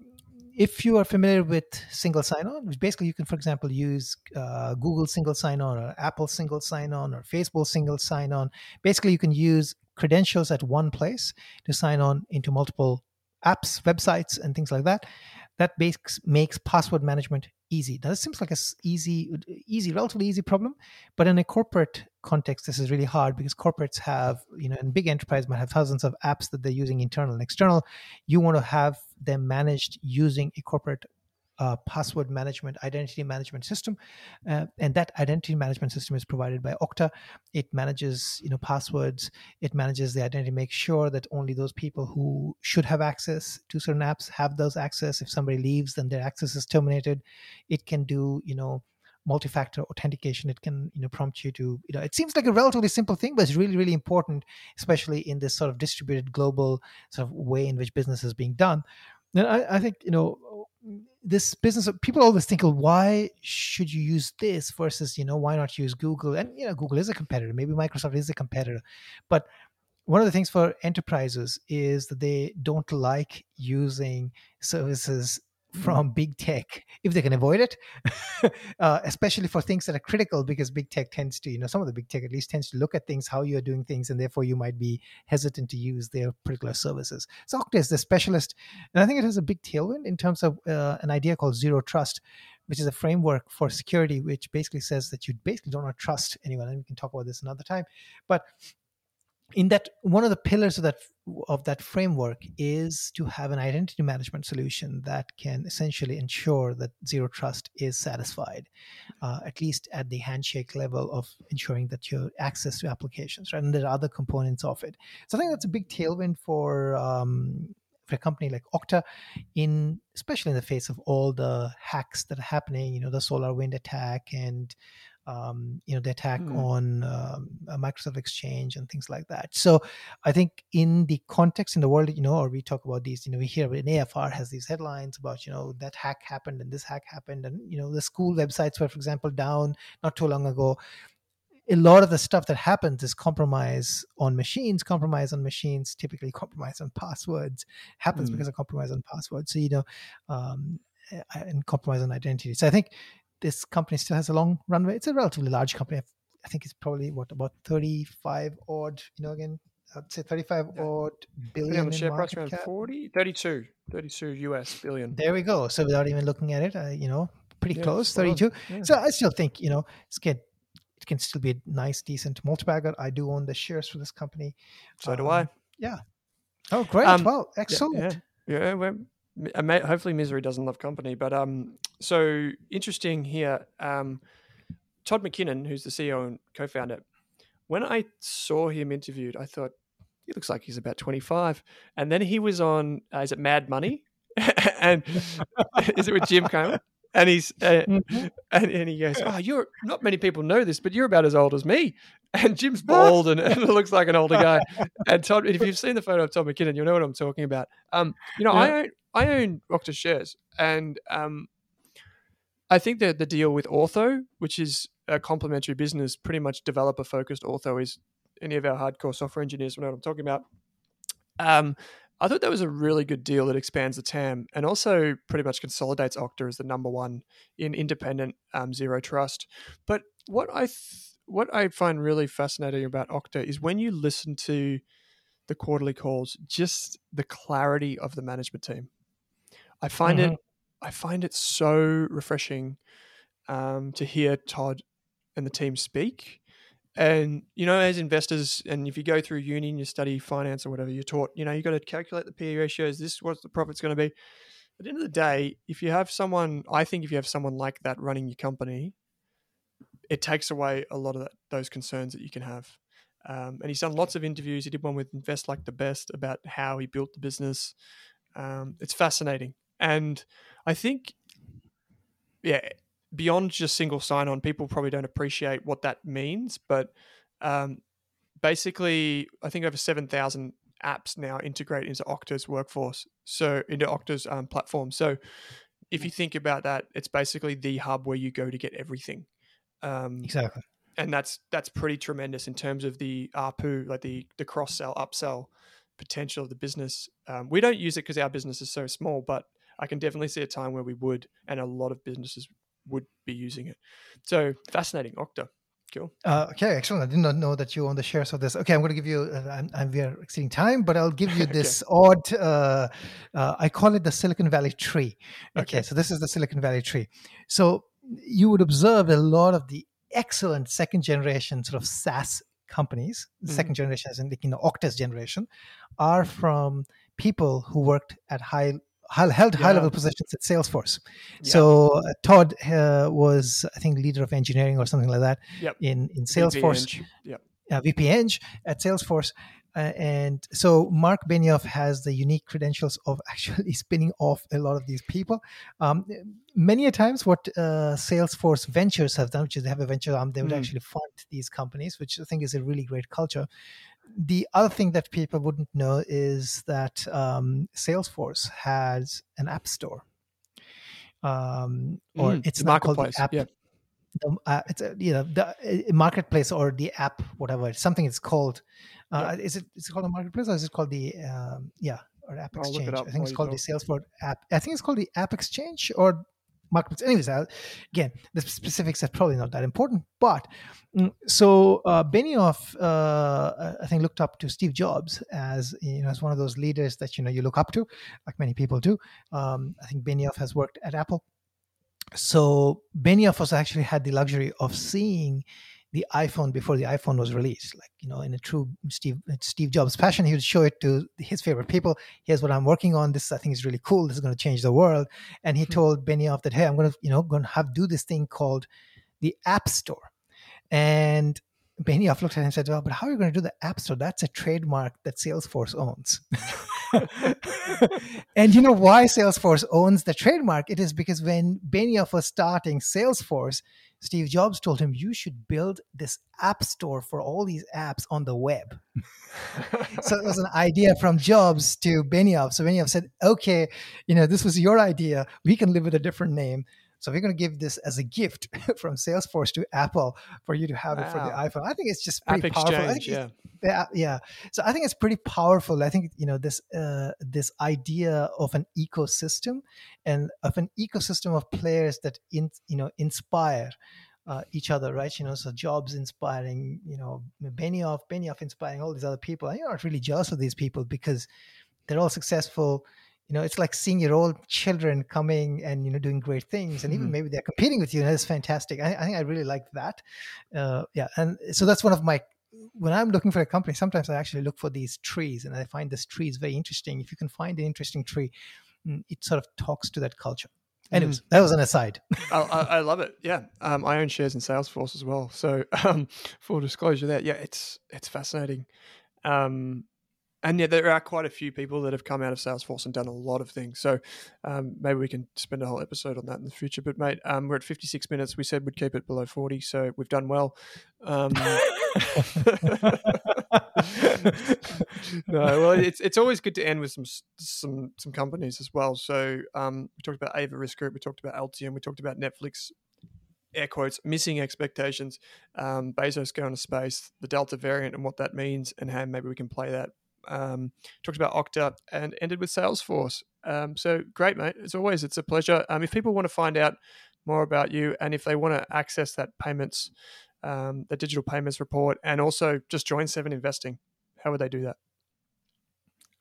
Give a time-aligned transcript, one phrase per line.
[0.56, 4.76] if you are familiar with single sign-on, which basically you can, for example, use uh,
[4.76, 8.52] Google single sign-on or Apple single sign-on or Facebook single sign-on.
[8.84, 11.34] Basically, you can use credentials at one place
[11.66, 13.04] to sign on into multiple
[13.46, 15.06] apps, websites, and things like that.
[15.62, 18.00] That makes makes password management easy.
[18.04, 19.32] Now, this seems like a easy,
[19.68, 20.74] easy, relatively easy problem,
[21.16, 24.92] but in a corporate context, this is really hard because corporates have, you know, and
[24.92, 27.86] big enterprise might have thousands of apps that they're using internal and external.
[28.26, 31.06] You want to have them managed using a corporate
[31.62, 33.96] uh, password management, identity management system,
[34.50, 37.12] uh, and that identity management system is provided by Okta.
[37.54, 39.30] It manages, you know, passwords.
[39.62, 43.80] It manages the identity, makes sure that only those people who should have access to
[43.80, 45.22] certain apps have those access.
[45.22, 47.22] If somebody leaves, then their access is terminated.
[47.70, 48.82] It can do, you know,
[49.28, 52.52] multi-factor authentication it can you know prompt you to you know it seems like a
[52.52, 54.44] relatively simple thing but it's really really important
[54.80, 56.82] especially in this sort of distributed global
[57.12, 58.82] sort of way in which business is being done
[59.36, 60.40] and I, I think you know
[61.24, 65.56] this business people always think well, why should you use this versus you know why
[65.56, 68.82] not use google and you know google is a competitor maybe microsoft is a competitor
[69.30, 69.46] but
[70.06, 75.40] one of the things for enterprises is that they don't like using services.
[75.74, 77.78] From big tech if they can avoid it
[78.80, 81.82] uh, especially for things that are critical because big tech tends to you know some
[81.82, 84.10] of the big tech at least tends to look at things how you're doing things
[84.10, 87.28] and therefore you might be hesitant to use their particular services.
[87.48, 88.56] So okta is the specialist
[88.94, 91.56] and i think it has a big tailwind in terms of uh, an idea called
[91.56, 92.22] zero trust
[92.68, 95.98] which is a framework for security which basically says that you basically do not want
[95.98, 97.84] to trust anyone and we can talk about this another time.
[98.28, 98.44] But
[99.54, 100.98] in that one of the pillars of that
[101.48, 106.92] of that framework is to have an identity management solution that can essentially ensure that
[107.06, 108.68] zero trust is satisfied
[109.22, 113.64] uh, at least at the handshake level of ensuring that your access to applications right?
[113.64, 114.96] And there are other components of it.
[115.28, 117.76] So i think that's a big tailwind for um,
[118.12, 119.04] for a company like Okta,
[119.56, 123.22] in especially in the face of all the hacks that are happening, you know, the
[123.22, 124.76] solar wind attack and
[125.32, 126.56] um, you know, the attack mm.
[126.56, 129.50] on um, Microsoft Exchange and things like that.
[129.52, 129.82] So
[130.26, 133.26] I think in the context in the world, you know, or we talk about these,
[133.26, 136.60] you know, we hear in AFR has these headlines about, you know, that hack happened
[136.62, 140.16] and this hack happened, and you know, the school websites were, for example, down not
[140.16, 140.78] too long ago.
[141.70, 144.84] A lot of the stuff that happens is compromise on machines.
[144.84, 147.66] Compromise on machines, typically compromise on passwords,
[148.00, 148.34] happens mm.
[148.34, 149.54] because of compromise on passwords.
[149.54, 149.84] So you know,
[150.28, 150.80] um,
[151.36, 152.54] and compromise on identity.
[152.54, 152.88] So I think
[153.42, 154.96] this company still has a long runway.
[154.96, 156.02] It's a relatively large company.
[156.46, 159.60] I think it's probably what about 35 odd, you know, again,
[159.96, 160.84] I'd say 35 yeah.
[160.84, 161.12] odd
[161.54, 161.80] billion.
[161.82, 162.64] on the share price around cap.
[162.64, 165.16] 40, 32, 32 US billion.
[165.16, 165.68] There we go.
[165.68, 167.30] So without even looking at it, uh, you know,
[167.60, 168.52] pretty yeah, close, 32.
[168.70, 168.84] Yeah.
[168.84, 170.40] So I still think, you know, it's good.
[170.98, 172.94] It can still be a nice, decent multiplier.
[172.98, 174.56] I do own the shares for this company.
[175.00, 175.48] So um, do I.
[175.78, 175.98] Yeah.
[176.72, 177.08] Oh, great.
[177.08, 178.22] Um, well, excellent.
[178.48, 178.92] Yeah, yeah
[179.64, 184.20] hopefully misery doesn't love company but um so interesting here um
[185.06, 187.00] todd mckinnon who's the ceo and co-founder
[187.68, 189.72] when i saw him interviewed i thought
[190.26, 191.64] he looks like he's about 25
[191.98, 194.04] and then he was on uh, is it mad money
[194.80, 195.04] and
[195.98, 196.80] is it with jim Cramer?
[197.14, 198.28] and he's uh, mm-hmm.
[198.52, 201.36] and, and he goes oh you're not many people know this but you're about as
[201.36, 201.96] old as me
[202.34, 204.62] and jim's bald and, and looks like an older guy
[205.08, 207.44] and todd if you've seen the photo of todd mckinnon you'll know what i'm talking
[207.44, 208.60] about um you know yeah.
[208.60, 211.48] i own I own Okta shares, and um,
[212.70, 217.04] I think that the deal with Auth0, which is a complementary business, pretty much developer
[217.04, 217.44] focused.
[217.44, 218.00] Auth0 is
[218.42, 220.44] any of our hardcore software engineers know what I'm talking about.
[221.38, 221.76] Um,
[222.22, 225.44] I thought that was a really good deal that expands the TAM and also pretty
[225.44, 227.24] much consolidates Okta as the number one
[227.58, 229.48] in independent um, zero trust.
[229.88, 234.36] But what I th- what I find really fascinating about Okta is when you listen
[234.36, 234.80] to
[235.48, 238.90] the quarterly calls, just the clarity of the management team.
[239.82, 240.34] I find mm-hmm.
[240.34, 240.40] it
[240.82, 242.78] I find it so refreshing
[243.48, 244.82] um, to hear Todd
[245.36, 246.42] and the team speak.
[246.96, 250.66] And you know, as investors, and if you go through uni and you study finance
[250.66, 253.00] or whatever, you're taught, you know, you got to calculate the PE ratios.
[253.00, 254.14] This is what the profit's going to be.
[254.80, 257.28] At the end of the day, if you have someone, I think if you have
[257.28, 258.94] someone like that running your company,
[260.10, 262.68] it takes away a lot of that, those concerns that you can have.
[263.26, 264.64] Um, and he's done lots of interviews.
[264.64, 267.76] He did one with Invest Like the Best about how he built the business.
[268.36, 269.54] Um, it's fascinating.
[269.82, 270.24] And
[270.66, 271.14] I think,
[272.44, 272.62] yeah,
[273.14, 276.58] beyond just single sign on, people probably don't appreciate what that means.
[276.58, 276.94] But
[277.42, 277.80] um,
[278.42, 280.54] basically, I think over 7,000
[280.86, 284.92] apps now integrate into Okta's workforce, so into Okta's um, platform.
[284.92, 285.18] So
[285.90, 289.26] if you think about that, it's basically the hub where you go to get everything.
[289.82, 290.62] Um, exactly.
[290.98, 294.94] And that's that's pretty tremendous in terms of the ARPU, like the the cross sell,
[294.96, 295.46] upsell
[295.98, 297.10] potential of the business.
[297.28, 299.46] Um, we don't use it because our business is so small, but
[299.82, 302.48] I can definitely see a time where we would, and a lot of businesses
[302.88, 303.78] would be using it.
[304.24, 305.48] So fascinating, Okta.
[305.94, 306.10] Cool.
[306.24, 307.04] Uh, okay, excellent.
[307.04, 308.56] I did not know that you own the shares of this.
[308.56, 309.24] Okay, I'm going to give you.
[309.24, 311.92] Uh, I'm, I'm, we are exceeding time, but I'll give you this okay.
[311.92, 312.34] odd.
[312.34, 312.88] Uh,
[313.34, 315.18] uh, I call it the Silicon Valley tree.
[315.58, 317.10] Okay, okay, so this is the Silicon Valley tree.
[317.50, 317.84] So
[318.26, 323.54] you would observe a lot of the excellent second generation sort of SaaS companies, mm-hmm.
[323.54, 325.48] second generation as in the you know, Okta's generation,
[326.00, 326.86] are from
[327.18, 328.74] people who worked at high
[329.12, 331.00] held high level positions at Salesforce.
[331.42, 331.52] Yeah.
[331.52, 335.76] So uh, Todd uh, was, I think, leader of engineering or something like that yep.
[335.82, 337.02] in in Salesforce.
[337.24, 337.38] Yeah,
[337.72, 338.30] uh, VP Eng
[338.66, 339.34] at Salesforce.
[339.74, 344.76] Uh, and so Mark Benioff has the unique credentials of actually spinning off a lot
[344.76, 345.42] of these people.
[345.80, 346.06] Um,
[346.56, 350.16] many a times, what uh, Salesforce Ventures have done, which is they have a venture
[350.16, 350.58] arm, they would mm.
[350.58, 353.48] actually fund these companies, which I think is a really great culture
[354.18, 360.04] the other thing that people wouldn't know is that um, Salesforce has an app store,
[361.24, 363.34] um, or mm, it's not called the app.
[363.34, 363.46] Yeah.
[364.22, 367.72] The, uh, it's a, you know the uh, marketplace or the app, whatever.
[367.74, 368.62] something it's called.
[369.12, 369.46] Uh, yeah.
[369.46, 372.38] Is it is it called a marketplace or is it called the um, yeah or
[372.38, 372.90] app exchange?
[372.90, 374.40] I think it's called the Salesforce app.
[374.52, 376.26] I think it's called the app exchange or
[376.72, 377.06] marketplace.
[377.06, 377.48] Anyways, I'll,
[377.94, 380.04] again, the specifics are probably not that important.
[380.20, 380.48] But
[380.96, 386.10] mm, so uh, Benioff, uh, I think, looked up to Steve Jobs as you know
[386.10, 387.86] as one of those leaders that you know you look up to,
[388.26, 388.98] like many people do.
[389.32, 391.24] Um, I think Benioff has worked at Apple.
[392.14, 395.44] So Benioff was actually had the luxury of seeing
[395.94, 397.76] the iPhone before the iPhone was released.
[397.76, 401.06] Like, you know, in a true Steve Steve Jobs fashion, he would show it to
[401.18, 401.98] his favorite people.
[402.24, 403.12] Here's what I'm working on.
[403.12, 404.08] This I think is really cool.
[404.08, 405.08] This is going to change the world.
[405.44, 405.74] And he hmm.
[405.74, 408.28] told Benioff that, hey, I'm going to, you know, going to have do this thing
[408.28, 408.68] called
[409.20, 410.12] the App Store.
[410.72, 411.40] And
[411.82, 413.54] Benioff looked at him and said, Well, but how are you going to do the
[413.62, 413.96] App Store?
[413.96, 416.22] That's a trademark that Salesforce owns.
[418.36, 420.70] and you know why Salesforce owns the trademark?
[420.70, 423.62] It is because when Benioff was starting Salesforce,
[424.02, 428.26] Steve Jobs told him, You should build this app store for all these apps on
[428.26, 428.80] the web.
[430.02, 432.54] so it was an idea from Jobs to Benioff.
[432.54, 433.68] So Benioff said, Okay,
[434.08, 435.28] you know, this was your idea.
[435.46, 436.66] We can live with a different name.
[437.02, 438.48] So we're going to give this as a gift
[438.78, 441.04] from Salesforce to Apple for you to have wow.
[441.04, 441.68] it for the iPhone.
[441.68, 442.90] I think it's just pretty App powerful.
[442.90, 443.28] Exchange, yeah.
[443.64, 444.20] yeah, yeah.
[444.52, 445.82] So I think it's pretty powerful.
[445.82, 449.62] I think you know this uh, this idea of an ecosystem
[450.06, 453.72] and of an ecosystem of players that in, you know inspire.
[454.28, 455.18] Uh, each other, right?
[455.18, 459.48] You know, so Jobs inspiring, you know, Benioff, Benioff inspiring all these other people.
[459.48, 461.28] And you're not really jealous of these people because
[461.88, 462.86] they're all successful
[463.32, 466.84] you know it's like seeing your old children coming and you know doing great things
[466.84, 467.14] and even mm-hmm.
[467.14, 468.82] maybe they're competing with you and it's fantastic.
[468.82, 470.02] I, I, think i really like that.
[470.54, 472.20] Uh, yeah and so that's one of my
[472.74, 475.64] when i'm looking for a company sometimes i actually look for these trees and i
[475.64, 477.00] find this tree is very interesting.
[477.00, 478.32] If you can find an interesting tree
[478.86, 480.50] mm, it sort of talks to that culture.
[480.92, 481.30] Anyways mm.
[481.30, 482.02] that was an aside.
[482.34, 483.16] I, I, love it.
[483.24, 485.30] Yeah um, i own shares in salesforce as well.
[485.30, 486.10] So um,
[486.42, 487.22] full disclosure there.
[487.22, 488.66] Yeah it's it's fascinating.
[489.24, 489.86] Um,
[490.44, 492.94] and yeah, there are quite a few people that have come out of Salesforce and
[492.94, 493.80] done a lot of things.
[493.80, 494.00] So
[494.44, 496.82] um, maybe we can spend a whole episode on that in the future.
[496.82, 498.38] But mate, um, we're at 56 minutes.
[498.38, 500.56] We said we'd keep it below 40, so we've done well.
[501.04, 501.34] Um,
[505.28, 507.06] no, well, it's it's always good to end with some
[507.38, 508.96] some some companies as well.
[508.96, 512.20] So um, we talked about Ava Risk Group, we talked about Altium, we talked about
[512.20, 512.72] Netflix.
[513.54, 515.20] Air quotes, missing expectations.
[515.56, 519.28] Um, Bezos going to space, the Delta variant, and what that means, and how maybe
[519.28, 519.90] we can play that
[520.28, 520.72] um,
[521.04, 523.24] talked about Okta, and ended with Salesforce.
[523.44, 524.56] Um, so great, mate.
[524.64, 525.66] As always, it's a pleasure.
[525.70, 526.76] Um, if people want to find out
[527.26, 529.92] more about you and if they want to access that payments,
[530.44, 533.78] um, the digital payments report, and also just join Seven Investing,
[534.24, 534.78] how would they do that?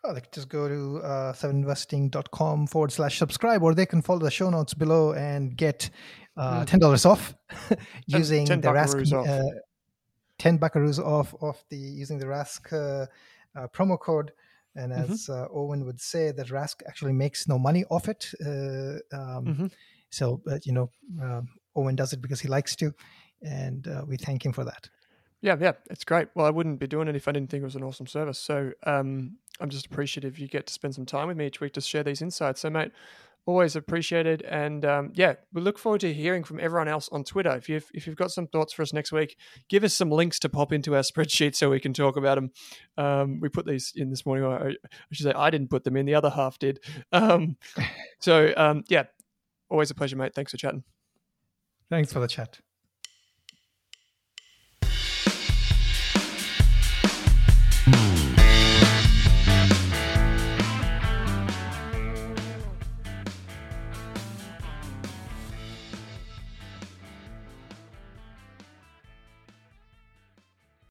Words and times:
Oh, 0.03 0.15
they 0.15 0.21
can 0.21 0.31
just 0.33 0.49
go 0.49 0.67
to 0.67 0.99
uh, 1.05 1.33
seveninvesting.com 1.35 2.67
forward 2.69 2.91
slash 2.91 3.19
subscribe, 3.19 3.63
or 3.63 3.75
they 3.75 3.85
can 3.85 4.01
follow 4.01 4.21
the 4.21 4.31
show 4.31 4.49
notes 4.49 4.73
below 4.73 5.13
and 5.13 5.55
get 5.57 5.91
uh, 6.39 6.65
mm. 6.65 6.81
$10 6.81 7.07
off 7.07 7.35
using 8.07 8.47
10, 8.47 8.63
10 8.63 8.73
the 8.73 8.79
Rask. 8.79 9.29
Uh, 9.29 9.61
10 10.39 10.59
buckaroos 10.59 10.99
off 10.99 11.35
of 11.43 11.63
the 11.69 11.77
using 11.77 12.19
the 12.19 12.25
Rask 12.25 12.73
uh, 12.73 13.07
uh, 13.57 13.67
promo 13.69 13.99
code. 13.99 14.33
And 14.77 14.93
mm-hmm. 14.93 15.13
as 15.13 15.27
mm-hmm. 15.27 15.57
Owen 15.57 15.85
would 15.85 16.01
say, 16.01 16.31
that 16.33 16.49
Rask 16.49 16.83
actually 16.87 17.13
makes 17.13 17.49
no 17.49 17.59
money 17.59 17.85
off 17.91 18.09
it. 18.09 18.31
Um, 18.41 19.01
mm-hmm. 19.13 19.67
So, 20.11 20.41
you 20.63 20.73
know, 20.73 20.91
um, 21.23 21.49
Owen 21.75 21.97
does 21.97 22.13
it 22.13 22.21
because 22.23 22.41
he 22.41 22.49
likes 22.49 22.77
to. 22.77 22.93
And 23.43 23.89
we 24.07 24.17
thank 24.17 24.45
him 24.45 24.53
for 24.53 24.65
that. 24.65 24.89
Yeah, 25.43 25.57
yeah, 25.59 25.73
it's 25.91 26.05
great. 26.05 26.29
Well, 26.35 26.45
I 26.45 26.51
wouldn't 26.51 26.79
be 26.79 26.87
doing 26.87 27.09
it 27.09 27.17
if 27.17 27.27
I 27.27 27.33
didn't 27.33 27.51
think 27.51 27.63
it 27.63 27.65
was 27.65 27.77
an 27.77 27.83
awesome 27.83 28.07
service. 28.07 28.39
So 28.39 28.73
um, 28.85 29.39
I'm 29.59 29.71
just 29.71 29.87
appreciative 29.87 30.39
you 30.39 30.49
get 30.49 30.67
to 30.67 30.73
spend 30.73 30.95
some 30.95 31.07
time 31.07 31.29
with 31.29 31.37
me 31.37 31.47
each 31.47 31.61
week 31.61 31.73
to 31.75 31.81
share 31.81 32.03
these 32.03 32.21
insights. 32.21 32.61
So, 32.61 32.71
mate, 32.71 32.93
always 33.47 33.77
appreciated. 33.77 34.43
And 34.43 34.85
um, 34.85 35.13
yeah, 35.15 35.35
we 35.53 35.61
look 35.61 35.79
forward 35.79 36.01
to 36.03 36.13
hearing 36.13 36.45
from 36.45 36.61
everyone 36.61 36.89
else 36.89 37.09
on 37.13 37.25
Twitter. 37.25 37.51
If 37.57 37.69
you've 37.69 37.91
if 37.95 38.07
you've 38.07 38.17
got 38.17 38.31
some 38.31 38.47
thoughts 38.47 38.73
for 38.73 38.83
us 38.83 38.93
next 38.93 39.13
week, 39.13 39.37
give 39.69 39.85
us 39.85 39.95
some 39.95 40.11
links 40.11 40.39
to 40.41 40.49
pop 40.49 40.73
into 40.73 40.95
our 40.95 41.03
spreadsheet 41.11 41.55
so 41.55 41.71
we 41.71 41.81
can 41.81 41.93
talk 41.93 42.17
about 42.17 42.37
them. 42.37 42.51
Um, 42.97 43.41
we 43.41 43.49
put 43.49 43.67
these 43.67 43.93
in 43.95 44.11
this 44.11 44.25
morning. 44.25 44.45
I 44.45 44.75
should 45.13 45.25
say 45.25 45.33
I 45.33 45.51
didn't 45.51 45.71
put 45.71 45.85
them 45.85 45.97
in; 45.97 46.07
the 46.07 46.15
other 46.15 46.31
half 46.31 46.59
did. 46.59 46.81
Um, 47.13 47.57
so 48.21 48.53
um, 48.57 48.85
yeah, 48.89 49.05
always 49.69 49.91
a 49.91 49.95
pleasure, 49.95 50.17
mate. 50.17 50.35
Thanks 50.35 50.53
for 50.53 50.59
chatting. 50.59 50.85
Thanks 51.89 52.13
for 52.13 52.21
the 52.21 52.29
chat. 52.29 52.61